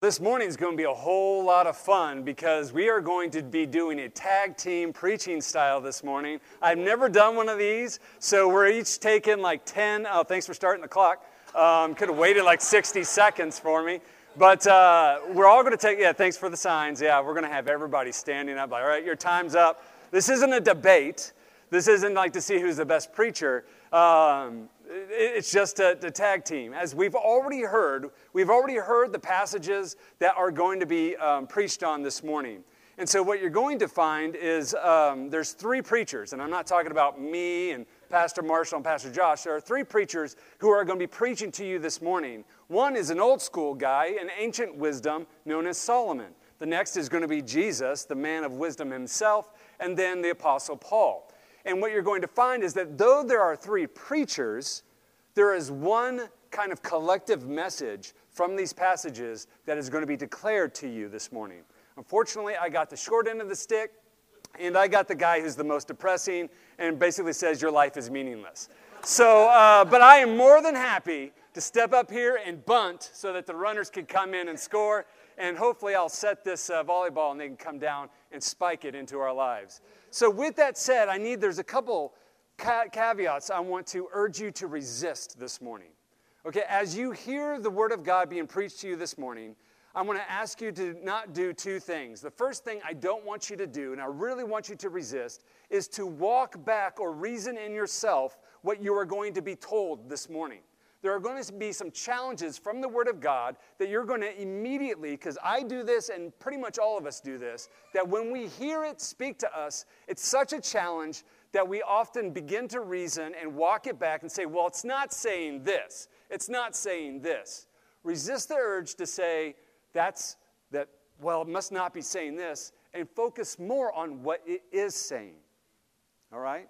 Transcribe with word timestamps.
This 0.00 0.20
morning 0.20 0.46
is 0.46 0.56
going 0.56 0.74
to 0.74 0.76
be 0.76 0.84
a 0.84 0.94
whole 0.94 1.44
lot 1.44 1.66
of 1.66 1.76
fun 1.76 2.22
because 2.22 2.72
we 2.72 2.88
are 2.88 3.00
going 3.00 3.32
to 3.32 3.42
be 3.42 3.66
doing 3.66 3.98
a 3.98 4.08
tag 4.08 4.56
team 4.56 4.92
preaching 4.92 5.40
style 5.40 5.80
this 5.80 6.04
morning. 6.04 6.38
I've 6.62 6.78
never 6.78 7.08
done 7.08 7.34
one 7.34 7.48
of 7.48 7.58
these, 7.58 7.98
so 8.20 8.48
we're 8.48 8.68
each 8.68 9.00
taking 9.00 9.40
like 9.40 9.64
10. 9.64 10.06
Oh, 10.08 10.22
thanks 10.22 10.46
for 10.46 10.54
starting 10.54 10.82
the 10.82 10.88
clock. 10.88 11.26
Um, 11.52 11.96
could 11.96 12.10
have 12.10 12.16
waited 12.16 12.44
like 12.44 12.60
60 12.60 13.02
seconds 13.02 13.58
for 13.58 13.82
me. 13.82 13.98
But 14.36 14.64
uh, 14.68 15.18
we're 15.32 15.46
all 15.46 15.64
going 15.64 15.76
to 15.76 15.84
take, 15.84 15.98
yeah, 15.98 16.12
thanks 16.12 16.36
for 16.36 16.48
the 16.48 16.56
signs. 16.56 17.00
Yeah, 17.00 17.20
we're 17.20 17.34
going 17.34 17.46
to 17.46 17.52
have 17.52 17.66
everybody 17.66 18.12
standing 18.12 18.56
up, 18.56 18.70
like, 18.70 18.84
all 18.84 18.88
right, 18.88 19.04
your 19.04 19.16
time's 19.16 19.56
up. 19.56 19.82
This 20.12 20.28
isn't 20.28 20.52
a 20.52 20.60
debate. 20.60 21.32
This 21.70 21.88
isn't 21.88 22.14
like 22.14 22.34
to 22.34 22.40
see 22.40 22.60
who's 22.60 22.76
the 22.76 22.86
best 22.86 23.12
preacher. 23.12 23.64
Um, 23.92 24.68
it's 24.88 25.52
just 25.52 25.80
a, 25.80 25.90
a, 26.04 26.10
tag 26.10 26.44
team. 26.44 26.72
As 26.72 26.94
we've 26.94 27.14
already 27.14 27.62
heard, 27.62 28.10
we've 28.32 28.50
already 28.50 28.76
heard 28.76 29.12
the 29.12 29.18
passages 29.18 29.96
that 30.18 30.34
are 30.36 30.50
going 30.50 30.80
to 30.80 30.86
be 30.86 31.14
um, 31.16 31.46
preached 31.46 31.82
on 31.82 32.02
this 32.02 32.22
morning. 32.22 32.64
And 32.96 33.08
so, 33.08 33.22
what 33.22 33.40
you're 33.40 33.50
going 33.50 33.78
to 33.78 33.88
find 33.88 34.34
is 34.34 34.74
um, 34.74 35.30
there's 35.30 35.52
three 35.52 35.82
preachers, 35.82 36.32
and 36.32 36.42
I'm 36.42 36.50
not 36.50 36.66
talking 36.66 36.90
about 36.90 37.20
me 37.20 37.70
and 37.70 37.86
Pastor 38.10 38.42
Marshall 38.42 38.76
and 38.76 38.84
Pastor 38.84 39.12
Josh. 39.12 39.42
There 39.42 39.54
are 39.54 39.60
three 39.60 39.84
preachers 39.84 40.34
who 40.58 40.70
are 40.70 40.84
going 40.84 40.98
to 40.98 41.02
be 41.02 41.06
preaching 41.06 41.52
to 41.52 41.64
you 41.64 41.78
this 41.78 42.02
morning. 42.02 42.44
One 42.66 42.96
is 42.96 43.10
an 43.10 43.20
old 43.20 43.40
school 43.40 43.74
guy, 43.74 44.16
an 44.20 44.30
ancient 44.36 44.74
wisdom 44.74 45.26
known 45.44 45.66
as 45.66 45.78
Solomon. 45.78 46.32
The 46.58 46.66
next 46.66 46.96
is 46.96 47.08
going 47.08 47.22
to 47.22 47.28
be 47.28 47.40
Jesus, 47.40 48.04
the 48.04 48.16
man 48.16 48.42
of 48.42 48.52
wisdom 48.52 48.90
himself, 48.90 49.52
and 49.78 49.96
then 49.96 50.20
the 50.20 50.30
Apostle 50.30 50.76
Paul. 50.76 51.27
And 51.64 51.80
what 51.80 51.92
you're 51.92 52.02
going 52.02 52.22
to 52.22 52.28
find 52.28 52.62
is 52.62 52.74
that 52.74 52.98
though 52.98 53.22
there 53.26 53.40
are 53.40 53.56
three 53.56 53.86
preachers, 53.86 54.82
there 55.34 55.54
is 55.54 55.70
one 55.70 56.28
kind 56.50 56.72
of 56.72 56.82
collective 56.82 57.46
message 57.46 58.14
from 58.30 58.56
these 58.56 58.72
passages 58.72 59.46
that 59.66 59.76
is 59.78 59.90
going 59.90 60.02
to 60.02 60.06
be 60.06 60.16
declared 60.16 60.74
to 60.76 60.88
you 60.88 61.08
this 61.08 61.32
morning. 61.32 61.62
Unfortunately, 61.96 62.54
I 62.56 62.68
got 62.68 62.90
the 62.90 62.96
short 62.96 63.26
end 63.26 63.40
of 63.40 63.48
the 63.48 63.56
stick, 63.56 63.92
and 64.58 64.76
I 64.76 64.88
got 64.88 65.08
the 65.08 65.14
guy 65.14 65.40
who's 65.40 65.56
the 65.56 65.64
most 65.64 65.88
depressing 65.88 66.48
and 66.78 66.98
basically 66.98 67.32
says 67.32 67.60
your 67.60 67.70
life 67.70 67.96
is 67.96 68.10
meaningless. 68.10 68.68
So, 69.02 69.48
uh, 69.48 69.84
but 69.84 70.00
I 70.00 70.18
am 70.18 70.36
more 70.36 70.62
than 70.62 70.74
happy 70.74 71.32
to 71.54 71.60
step 71.60 71.92
up 71.92 72.10
here 72.10 72.38
and 72.44 72.64
bunt 72.64 73.10
so 73.12 73.32
that 73.32 73.46
the 73.46 73.54
runners 73.54 73.90
can 73.90 74.06
come 74.06 74.34
in 74.34 74.48
and 74.48 74.58
score. 74.58 75.06
And 75.36 75.56
hopefully, 75.56 75.94
I'll 75.94 76.08
set 76.08 76.44
this 76.44 76.70
uh, 76.70 76.82
volleyball 76.82 77.30
and 77.30 77.40
they 77.40 77.46
can 77.46 77.56
come 77.56 77.78
down 77.78 78.08
and 78.32 78.42
spike 78.42 78.84
it 78.84 78.94
into 78.94 79.18
our 79.18 79.32
lives. 79.32 79.80
So, 80.10 80.30
with 80.30 80.56
that 80.56 80.78
said, 80.78 81.08
I 81.08 81.18
need, 81.18 81.40
there's 81.40 81.58
a 81.58 81.64
couple 81.64 82.14
caveats 82.56 83.50
I 83.50 83.60
want 83.60 83.86
to 83.88 84.08
urge 84.12 84.40
you 84.40 84.50
to 84.52 84.66
resist 84.66 85.38
this 85.38 85.60
morning. 85.60 85.90
Okay, 86.46 86.64
as 86.68 86.96
you 86.96 87.10
hear 87.10 87.60
the 87.60 87.70
Word 87.70 87.92
of 87.92 88.02
God 88.02 88.30
being 88.30 88.46
preached 88.46 88.80
to 88.80 88.88
you 88.88 88.96
this 88.96 89.18
morning, 89.18 89.54
I 89.94 90.02
want 90.02 90.18
to 90.18 90.30
ask 90.30 90.60
you 90.60 90.70
to 90.72 90.94
not 91.02 91.34
do 91.34 91.52
two 91.52 91.80
things. 91.80 92.20
The 92.20 92.30
first 92.30 92.64
thing 92.64 92.80
I 92.84 92.92
don't 92.92 93.24
want 93.24 93.50
you 93.50 93.56
to 93.56 93.66
do, 93.66 93.92
and 93.92 94.00
I 94.00 94.06
really 94.06 94.44
want 94.44 94.68
you 94.68 94.76
to 94.76 94.88
resist, 94.88 95.44
is 95.70 95.88
to 95.88 96.06
walk 96.06 96.64
back 96.64 97.00
or 97.00 97.12
reason 97.12 97.58
in 97.58 97.74
yourself 97.74 98.38
what 98.62 98.82
you 98.82 98.94
are 98.94 99.04
going 99.04 99.34
to 99.34 99.42
be 99.42 99.56
told 99.56 100.08
this 100.08 100.28
morning. 100.30 100.60
There 101.00 101.14
are 101.14 101.20
going 101.20 101.42
to 101.42 101.52
be 101.52 101.72
some 101.72 101.92
challenges 101.92 102.58
from 102.58 102.80
the 102.80 102.88
Word 102.88 103.06
of 103.06 103.20
God 103.20 103.56
that 103.78 103.88
you're 103.88 104.04
going 104.04 104.20
to 104.20 104.40
immediately, 104.40 105.12
because 105.12 105.38
I 105.44 105.62
do 105.62 105.84
this 105.84 106.08
and 106.08 106.36
pretty 106.40 106.58
much 106.58 106.76
all 106.78 106.98
of 106.98 107.06
us 107.06 107.20
do 107.20 107.38
this, 107.38 107.68
that 107.94 108.06
when 108.06 108.32
we 108.32 108.48
hear 108.48 108.84
it 108.84 109.00
speak 109.00 109.38
to 109.38 109.56
us, 109.56 109.84
it's 110.08 110.26
such 110.26 110.52
a 110.52 110.60
challenge 110.60 111.22
that 111.52 111.66
we 111.66 111.82
often 111.82 112.32
begin 112.32 112.66
to 112.68 112.80
reason 112.80 113.32
and 113.40 113.54
walk 113.54 113.86
it 113.86 113.98
back 113.98 114.22
and 114.22 114.30
say, 114.30 114.44
well, 114.44 114.66
it's 114.66 114.84
not 114.84 115.12
saying 115.12 115.62
this. 115.62 116.08
It's 116.30 116.48
not 116.48 116.74
saying 116.74 117.22
this. 117.22 117.68
Resist 118.02 118.48
the 118.48 118.56
urge 118.56 118.96
to 118.96 119.06
say, 119.06 119.54
that's 119.92 120.36
that, 120.72 120.88
well, 121.20 121.42
it 121.42 121.48
must 121.48 121.72
not 121.72 121.94
be 121.94 122.02
saying 122.02 122.36
this, 122.36 122.72
and 122.92 123.08
focus 123.08 123.58
more 123.58 123.94
on 123.94 124.22
what 124.22 124.42
it 124.46 124.62
is 124.72 124.94
saying. 124.94 125.36
All 126.32 126.40
right? 126.40 126.68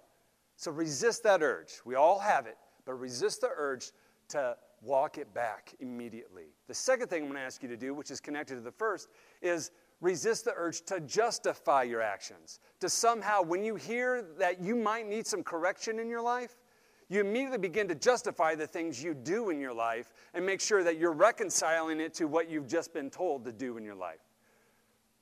So 0.55 0.71
resist 0.71 1.23
that 1.23 1.41
urge. 1.41 1.81
We 1.83 1.95
all 1.95 2.19
have 2.19 2.45
it, 2.45 2.57
but 2.85 2.93
resist 2.93 3.41
the 3.41 3.49
urge 3.55 3.91
to 4.29 4.55
walk 4.81 5.17
it 5.17 5.33
back 5.33 5.73
immediately. 5.79 6.53
The 6.67 6.73
second 6.73 7.09
thing 7.09 7.23
I'm 7.23 7.29
going 7.29 7.39
to 7.39 7.45
ask 7.45 7.61
you 7.61 7.69
to 7.69 7.77
do, 7.77 7.93
which 7.93 8.11
is 8.11 8.19
connected 8.19 8.55
to 8.55 8.61
the 8.61 8.71
first, 8.71 9.09
is 9.41 9.71
resist 10.01 10.45
the 10.45 10.53
urge 10.55 10.81
to 10.85 10.99
justify 11.01 11.83
your 11.83 12.01
actions. 12.01 12.59
To 12.79 12.89
somehow, 12.89 13.41
when 13.41 13.63
you 13.63 13.75
hear 13.75 14.25
that 14.37 14.61
you 14.61 14.75
might 14.75 15.07
need 15.07 15.27
some 15.27 15.43
correction 15.43 15.99
in 15.99 16.09
your 16.09 16.21
life, 16.21 16.55
you 17.09 17.21
immediately 17.21 17.57
begin 17.57 17.87
to 17.87 17.95
justify 17.95 18.55
the 18.55 18.67
things 18.67 19.03
you 19.03 19.13
do 19.13 19.49
in 19.49 19.59
your 19.59 19.73
life 19.73 20.13
and 20.33 20.45
make 20.45 20.61
sure 20.61 20.83
that 20.83 20.97
you're 20.97 21.11
reconciling 21.11 21.99
it 21.99 22.13
to 22.15 22.25
what 22.25 22.49
you've 22.49 22.67
just 22.67 22.93
been 22.93 23.09
told 23.09 23.43
to 23.45 23.51
do 23.51 23.77
in 23.77 23.83
your 23.83 23.95
life. 23.95 24.21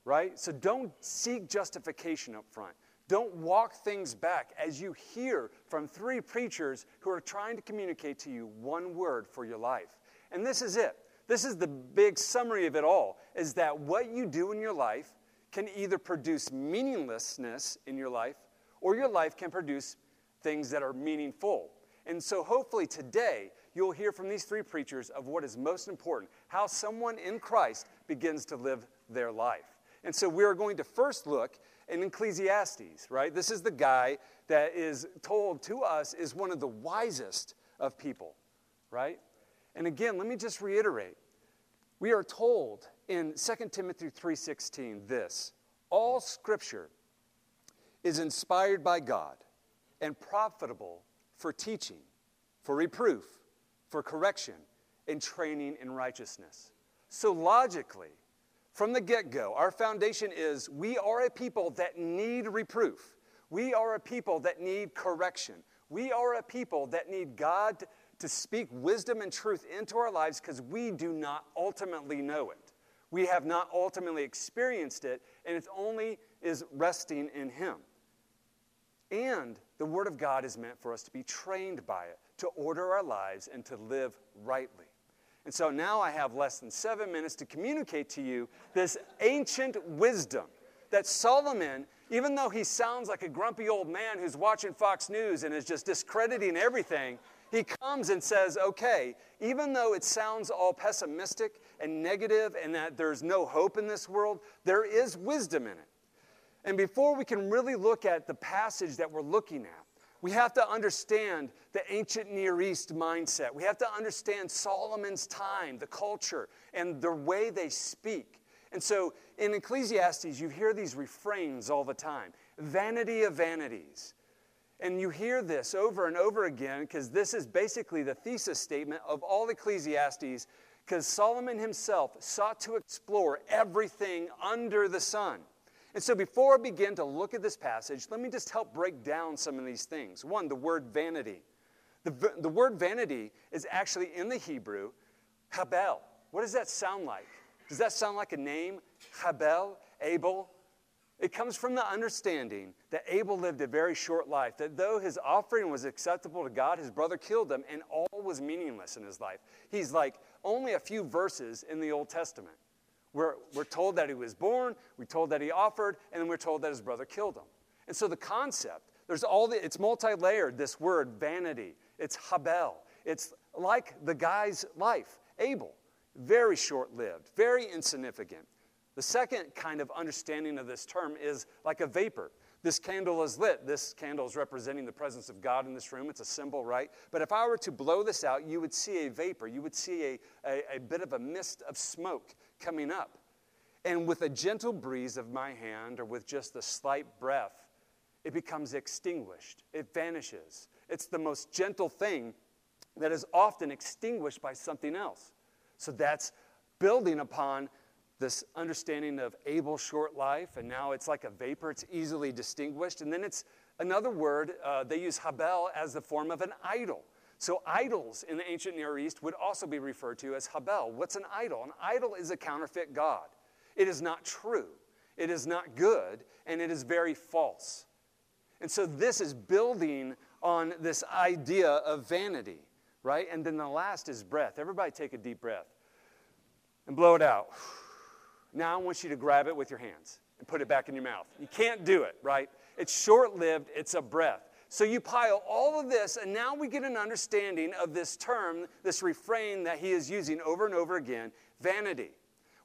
Right? 0.04 0.38
So 0.38 0.52
don't 0.52 0.92
seek 1.00 1.48
justification 1.48 2.34
up 2.34 2.44
front. 2.50 2.74
Don't 3.08 3.34
walk 3.36 3.72
things 3.72 4.14
back 4.14 4.52
as 4.62 4.80
you 4.80 4.92
hear 4.92 5.50
from 5.66 5.88
three 5.88 6.20
preachers 6.20 6.84
who 7.00 7.10
are 7.10 7.20
trying 7.20 7.56
to 7.56 7.62
communicate 7.62 8.18
to 8.20 8.30
you 8.30 8.50
one 8.60 8.94
word 8.94 9.26
for 9.26 9.46
your 9.46 9.56
life. 9.56 9.96
And 10.30 10.44
this 10.44 10.60
is 10.60 10.76
it. 10.76 10.94
This 11.26 11.44
is 11.44 11.56
the 11.56 11.66
big 11.66 12.18
summary 12.18 12.66
of 12.66 12.76
it 12.76 12.84
all 12.84 13.18
is 13.34 13.54
that 13.54 13.78
what 13.78 14.10
you 14.10 14.26
do 14.26 14.52
in 14.52 14.60
your 14.60 14.72
life 14.72 15.14
can 15.52 15.68
either 15.74 15.98
produce 15.98 16.52
meaninglessness 16.52 17.78
in 17.86 17.96
your 17.96 18.10
life 18.10 18.36
or 18.80 18.94
your 18.94 19.08
life 19.08 19.36
can 19.36 19.50
produce 19.50 19.96
things 20.42 20.70
that 20.70 20.82
are 20.82 20.92
meaningful. 20.92 21.70
And 22.06 22.22
so 22.22 22.42
hopefully 22.42 22.86
today 22.86 23.50
you'll 23.74 23.92
hear 23.92 24.12
from 24.12 24.28
these 24.28 24.44
three 24.44 24.62
preachers 24.62 25.10
of 25.10 25.26
what 25.26 25.44
is 25.44 25.56
most 25.56 25.88
important, 25.88 26.30
how 26.48 26.66
someone 26.66 27.18
in 27.18 27.38
Christ 27.38 27.86
begins 28.06 28.44
to 28.46 28.56
live 28.56 28.86
their 29.08 29.32
life. 29.32 29.76
And 30.04 30.14
so 30.14 30.28
we're 30.28 30.54
going 30.54 30.76
to 30.76 30.84
first 30.84 31.26
look 31.26 31.58
in 31.88 32.02
Ecclesiastes, 32.02 33.06
right? 33.10 33.34
This 33.34 33.50
is 33.50 33.62
the 33.62 33.70
guy 33.70 34.18
that 34.48 34.74
is 34.74 35.06
told 35.22 35.62
to 35.64 35.82
us 35.82 36.14
is 36.14 36.34
one 36.34 36.50
of 36.50 36.60
the 36.60 36.68
wisest 36.68 37.54
of 37.80 37.96
people, 37.98 38.34
right? 38.90 39.18
And 39.74 39.86
again, 39.86 40.18
let 40.18 40.26
me 40.26 40.36
just 40.36 40.60
reiterate. 40.60 41.16
We 42.00 42.12
are 42.12 42.22
told 42.22 42.88
in 43.08 43.34
2 43.36 43.72
Timothy 43.72 44.10
3:16 44.10 45.06
this, 45.06 45.52
all 45.90 46.20
scripture 46.20 46.90
is 48.04 48.18
inspired 48.18 48.84
by 48.84 49.00
God 49.00 49.36
and 50.00 50.18
profitable 50.18 51.02
for 51.36 51.52
teaching, 51.52 52.00
for 52.62 52.76
reproof, 52.76 53.24
for 53.88 54.02
correction, 54.02 54.54
and 55.06 55.20
training 55.20 55.76
in 55.80 55.90
righteousness. 55.90 56.72
So 57.08 57.32
logically, 57.32 58.17
from 58.78 58.92
the 58.92 59.00
get-go, 59.00 59.54
our 59.56 59.72
foundation 59.72 60.30
is 60.32 60.70
we 60.70 60.96
are 60.98 61.26
a 61.26 61.30
people 61.30 61.70
that 61.70 61.98
need 61.98 62.46
reproof. 62.46 63.16
We 63.50 63.74
are 63.74 63.96
a 63.96 63.98
people 63.98 64.38
that 64.38 64.60
need 64.60 64.94
correction. 64.94 65.56
We 65.88 66.12
are 66.12 66.34
a 66.34 66.42
people 66.44 66.86
that 66.86 67.10
need 67.10 67.34
God 67.34 67.82
to 68.20 68.28
speak 68.28 68.68
wisdom 68.70 69.20
and 69.20 69.32
truth 69.32 69.66
into 69.76 69.98
our 69.98 70.12
lives 70.12 70.40
because 70.40 70.62
we 70.62 70.92
do 70.92 71.12
not 71.12 71.46
ultimately 71.56 72.22
know 72.22 72.52
it. 72.52 72.72
We 73.10 73.26
have 73.26 73.44
not 73.44 73.68
ultimately 73.74 74.22
experienced 74.22 75.04
it, 75.04 75.22
and 75.44 75.56
it 75.56 75.66
only 75.76 76.20
is 76.40 76.62
resting 76.70 77.30
in 77.34 77.50
Him. 77.50 77.78
And 79.10 79.58
the 79.78 79.86
Word 79.86 80.06
of 80.06 80.16
God 80.16 80.44
is 80.44 80.56
meant 80.56 80.80
for 80.80 80.92
us 80.92 81.02
to 81.02 81.10
be 81.10 81.24
trained 81.24 81.84
by 81.84 82.04
it, 82.04 82.20
to 82.36 82.46
order 82.54 82.92
our 82.92 83.02
lives, 83.02 83.48
and 83.52 83.64
to 83.64 83.76
live 83.76 84.16
rightly. 84.44 84.86
And 85.44 85.54
so 85.54 85.70
now 85.70 86.00
I 86.00 86.10
have 86.10 86.34
less 86.34 86.58
than 86.58 86.70
seven 86.70 87.10
minutes 87.10 87.34
to 87.36 87.46
communicate 87.46 88.08
to 88.10 88.22
you 88.22 88.48
this 88.74 88.98
ancient 89.20 89.82
wisdom 89.88 90.44
that 90.90 91.06
Solomon, 91.06 91.86
even 92.10 92.34
though 92.34 92.48
he 92.48 92.64
sounds 92.64 93.08
like 93.08 93.22
a 93.22 93.28
grumpy 93.28 93.68
old 93.68 93.88
man 93.88 94.18
who's 94.18 94.36
watching 94.36 94.72
Fox 94.72 95.08
News 95.08 95.44
and 95.44 95.54
is 95.54 95.64
just 95.64 95.86
discrediting 95.86 96.56
everything, 96.56 97.18
he 97.50 97.64
comes 97.64 98.10
and 98.10 98.22
says, 98.22 98.58
okay, 98.58 99.14
even 99.40 99.72
though 99.72 99.94
it 99.94 100.04
sounds 100.04 100.50
all 100.50 100.72
pessimistic 100.72 101.60
and 101.80 102.02
negative 102.02 102.54
and 102.62 102.74
that 102.74 102.96
there's 102.96 103.22
no 103.22 103.46
hope 103.46 103.78
in 103.78 103.86
this 103.86 104.08
world, 104.08 104.40
there 104.64 104.84
is 104.84 105.16
wisdom 105.16 105.66
in 105.66 105.72
it. 105.72 105.88
And 106.64 106.76
before 106.76 107.16
we 107.16 107.24
can 107.24 107.48
really 107.48 107.74
look 107.74 108.04
at 108.04 108.26
the 108.26 108.34
passage 108.34 108.96
that 108.96 109.10
we're 109.10 109.22
looking 109.22 109.64
at, 109.64 109.84
we 110.20 110.30
have 110.32 110.52
to 110.54 110.68
understand 110.68 111.50
the 111.72 111.82
ancient 111.92 112.32
Near 112.32 112.60
East 112.60 112.94
mindset. 112.94 113.54
We 113.54 113.62
have 113.62 113.78
to 113.78 113.86
understand 113.96 114.50
Solomon's 114.50 115.26
time, 115.26 115.78
the 115.78 115.86
culture, 115.86 116.48
and 116.74 117.00
the 117.00 117.12
way 117.12 117.50
they 117.50 117.68
speak. 117.68 118.40
And 118.72 118.82
so 118.82 119.14
in 119.38 119.54
Ecclesiastes, 119.54 120.40
you 120.40 120.48
hear 120.48 120.74
these 120.74 120.94
refrains 120.94 121.70
all 121.70 121.84
the 121.84 121.94
time 121.94 122.32
vanity 122.58 123.22
of 123.22 123.34
vanities. 123.34 124.14
And 124.80 125.00
you 125.00 125.10
hear 125.10 125.42
this 125.42 125.74
over 125.74 126.06
and 126.06 126.16
over 126.16 126.44
again 126.44 126.82
because 126.82 127.10
this 127.10 127.34
is 127.34 127.46
basically 127.46 128.02
the 128.02 128.14
thesis 128.14 128.60
statement 128.60 129.00
of 129.06 129.22
all 129.22 129.48
Ecclesiastes 129.48 130.46
because 130.84 131.06
Solomon 131.06 131.58
himself 131.58 132.16
sought 132.20 132.60
to 132.60 132.76
explore 132.76 133.40
everything 133.48 134.28
under 134.42 134.88
the 134.88 135.00
sun. 135.00 135.40
And 135.94 136.02
so 136.02 136.14
before 136.14 136.54
I 136.54 136.58
begin 136.58 136.94
to 136.96 137.04
look 137.04 137.34
at 137.34 137.42
this 137.42 137.56
passage, 137.56 138.06
let 138.10 138.20
me 138.20 138.28
just 138.28 138.50
help 138.50 138.74
break 138.74 139.02
down 139.02 139.36
some 139.36 139.58
of 139.58 139.64
these 139.64 139.84
things. 139.84 140.24
One, 140.24 140.48
the 140.48 140.54
word 140.54 140.86
vanity. 140.92 141.42
The, 142.04 142.32
the 142.38 142.48
word 142.48 142.78
vanity 142.78 143.32
is 143.52 143.66
actually 143.70 144.10
in 144.14 144.28
the 144.28 144.36
Hebrew, 144.36 144.92
habel. 145.52 145.98
What 146.30 146.42
does 146.42 146.52
that 146.52 146.68
sound 146.68 147.04
like? 147.04 147.26
Does 147.68 147.78
that 147.78 147.92
sound 147.92 148.16
like 148.16 148.32
a 148.32 148.36
name? 148.36 148.80
Habel, 149.22 149.76
Abel? 150.00 150.48
It 151.18 151.32
comes 151.32 151.56
from 151.56 151.74
the 151.74 151.84
understanding 151.84 152.74
that 152.90 153.02
Abel 153.08 153.36
lived 153.36 153.60
a 153.60 153.66
very 153.66 153.94
short 153.94 154.28
life, 154.28 154.56
that 154.58 154.76
though 154.76 155.00
his 155.00 155.18
offering 155.24 155.68
was 155.68 155.84
acceptable 155.84 156.44
to 156.44 156.50
God, 156.50 156.78
his 156.78 156.90
brother 156.90 157.16
killed 157.16 157.50
him, 157.50 157.64
and 157.68 157.82
all 157.90 158.06
was 158.22 158.40
meaningless 158.40 158.96
in 158.96 159.04
his 159.04 159.20
life. 159.20 159.40
He's 159.70 159.92
like 159.92 160.14
only 160.44 160.74
a 160.74 160.78
few 160.78 161.02
verses 161.02 161.64
in 161.68 161.80
the 161.80 161.90
Old 161.90 162.08
Testament. 162.08 162.54
We're, 163.12 163.34
we're 163.54 163.64
told 163.64 163.96
that 163.96 164.08
he 164.08 164.14
was 164.14 164.34
born, 164.34 164.74
we're 164.98 165.04
told 165.04 165.30
that 165.30 165.40
he 165.40 165.50
offered, 165.50 165.96
and 166.12 166.20
then 166.20 166.28
we're 166.28 166.36
told 166.36 166.62
that 166.62 166.68
his 166.68 166.82
brother 166.82 167.04
killed 167.04 167.36
him. 167.36 167.44
And 167.86 167.96
so 167.96 168.06
the 168.06 168.16
concept, 168.16 168.90
there's 169.06 169.24
all 169.24 169.48
the, 169.48 169.64
it's 169.64 169.78
multi 169.78 170.14
layered, 170.14 170.58
this 170.58 170.78
word, 170.78 171.14
vanity. 171.18 171.74
It's 171.98 172.16
Habel. 172.16 172.74
It's 173.04 173.32
like 173.56 173.94
the 174.04 174.14
guy's 174.14 174.64
life, 174.76 175.20
Abel. 175.38 175.72
Very 176.16 176.56
short 176.56 176.94
lived, 176.94 177.30
very 177.34 177.64
insignificant. 177.64 178.46
The 178.96 179.02
second 179.02 179.54
kind 179.54 179.80
of 179.80 179.90
understanding 179.96 180.58
of 180.58 180.66
this 180.66 180.84
term 180.84 181.14
is 181.20 181.46
like 181.64 181.80
a 181.80 181.86
vapor. 181.86 182.32
This 182.64 182.80
candle 182.80 183.22
is 183.22 183.38
lit. 183.38 183.64
This 183.64 183.94
candle 183.94 184.26
is 184.26 184.34
representing 184.34 184.84
the 184.84 184.92
presence 184.92 185.28
of 185.28 185.40
God 185.40 185.66
in 185.66 185.74
this 185.74 185.92
room. 185.92 186.10
It's 186.10 186.18
a 186.18 186.24
symbol, 186.24 186.64
right? 186.64 186.90
But 187.12 187.22
if 187.22 187.30
I 187.30 187.46
were 187.46 187.56
to 187.58 187.70
blow 187.70 188.02
this 188.02 188.24
out, 188.24 188.44
you 188.44 188.60
would 188.60 188.74
see 188.74 189.06
a 189.06 189.10
vapor. 189.10 189.46
You 189.46 189.62
would 189.62 189.74
see 189.74 190.02
a, 190.02 190.18
a, 190.44 190.76
a 190.76 190.80
bit 190.80 191.00
of 191.00 191.12
a 191.12 191.18
mist 191.18 191.62
of 191.68 191.76
smoke 191.76 192.34
coming 192.58 192.90
up. 192.90 193.18
And 193.84 194.06
with 194.06 194.22
a 194.22 194.28
gentle 194.28 194.72
breeze 194.72 195.16
of 195.16 195.30
my 195.30 195.52
hand 195.52 196.00
or 196.00 196.04
with 196.04 196.26
just 196.26 196.56
a 196.56 196.62
slight 196.62 197.06
breath, 197.20 197.52
it 198.24 198.32
becomes 198.32 198.74
extinguished. 198.74 199.62
It 199.72 199.92
vanishes. 199.94 200.68
It's 200.88 201.06
the 201.06 201.18
most 201.18 201.52
gentle 201.52 201.88
thing 201.88 202.34
that 202.96 203.12
is 203.12 203.24
often 203.32 203.70
extinguished 203.70 204.42
by 204.42 204.52
something 204.52 204.96
else. 204.96 205.32
So 205.76 205.92
that's 205.92 206.32
building 206.78 207.20
upon 207.20 207.68
this 208.18 208.42
understanding 208.56 209.20
of 209.20 209.36
Abel's 209.46 209.80
short 209.80 210.16
life, 210.16 210.56
and 210.56 210.68
now 210.68 210.90
it's 210.90 211.06
like 211.06 211.24
a 211.24 211.30
vapor, 211.30 211.70
it's 211.70 211.84
easily 211.90 212.32
distinguished. 212.32 213.00
And 213.00 213.12
then 213.12 213.22
it's 213.22 213.44
another 213.78 214.10
word, 214.10 214.54
uh, 214.64 214.82
they 214.82 215.00
use 215.00 215.18
Habel 215.18 215.68
as 215.74 215.92
the 215.92 216.00
form 216.00 216.32
of 216.32 216.42
an 216.42 216.52
idol. 216.64 217.04
So, 217.40 217.62
idols 217.66 218.24
in 218.28 218.36
the 218.36 218.50
ancient 218.50 218.76
Near 218.76 218.98
East 218.98 219.22
would 219.22 219.34
also 219.34 219.66
be 219.66 219.78
referred 219.78 220.18
to 220.18 220.34
as 220.34 220.48
Habel. 220.48 220.90
What's 220.92 221.14
an 221.14 221.22
idol? 221.32 221.62
An 221.62 221.70
idol 221.80 222.14
is 222.14 222.32
a 222.32 222.36
counterfeit 222.36 222.92
God. 222.92 223.28
It 223.76 223.86
is 223.86 224.02
not 224.02 224.24
true, 224.24 224.66
it 225.16 225.30
is 225.30 225.46
not 225.46 225.76
good, 225.76 226.24
and 226.46 226.60
it 226.60 226.70
is 226.70 226.82
very 226.82 227.14
false. 227.14 227.86
And 228.60 228.68
so, 228.68 228.86
this 228.86 229.20
is 229.20 229.34
building 229.34 230.16
on 230.42 230.74
this 230.80 231.04
idea 231.14 231.70
of 231.70 232.08
vanity, 232.08 232.58
right? 233.04 233.28
And 233.32 233.44
then 233.44 233.56
the 233.56 233.68
last 233.68 234.08
is 234.08 234.24
breath. 234.24 234.58
Everybody 234.58 234.90
take 234.90 235.12
a 235.12 235.18
deep 235.18 235.40
breath 235.40 235.66
and 236.88 236.96
blow 236.96 237.14
it 237.14 237.22
out. 237.22 237.50
Now, 238.52 238.74
I 238.74 238.76
want 238.82 239.04
you 239.04 239.10
to 239.10 239.16
grab 239.16 239.46
it 239.46 239.54
with 239.54 239.70
your 239.70 239.78
hands 239.78 240.18
and 240.38 240.48
put 240.48 240.60
it 240.60 240.68
back 240.68 240.88
in 240.88 240.94
your 240.94 241.04
mouth. 241.04 241.26
You 241.38 241.46
can't 241.46 241.84
do 241.84 242.02
it, 242.02 242.16
right? 242.22 242.48
It's 242.76 243.00
short 243.00 243.36
lived, 243.36 243.68
it's 243.76 243.94
a 243.94 244.02
breath. 244.02 244.47
So 244.68 244.84
you 244.84 245.00
pile 245.00 245.42
all 245.48 245.80
of 245.80 245.88
this, 245.88 246.18
and 246.20 246.32
now 246.32 246.54
we 246.54 246.68
get 246.68 246.84
an 246.84 246.96
understanding 246.96 247.72
of 247.82 247.94
this 247.94 248.16
term, 248.16 248.66
this 248.82 249.02
refrain 249.02 249.62
that 249.64 249.78
he 249.78 249.92
is 249.92 250.10
using 250.10 250.40
over 250.42 250.66
and 250.66 250.74
over 250.74 250.96
again 250.96 251.32
vanity. 251.60 252.10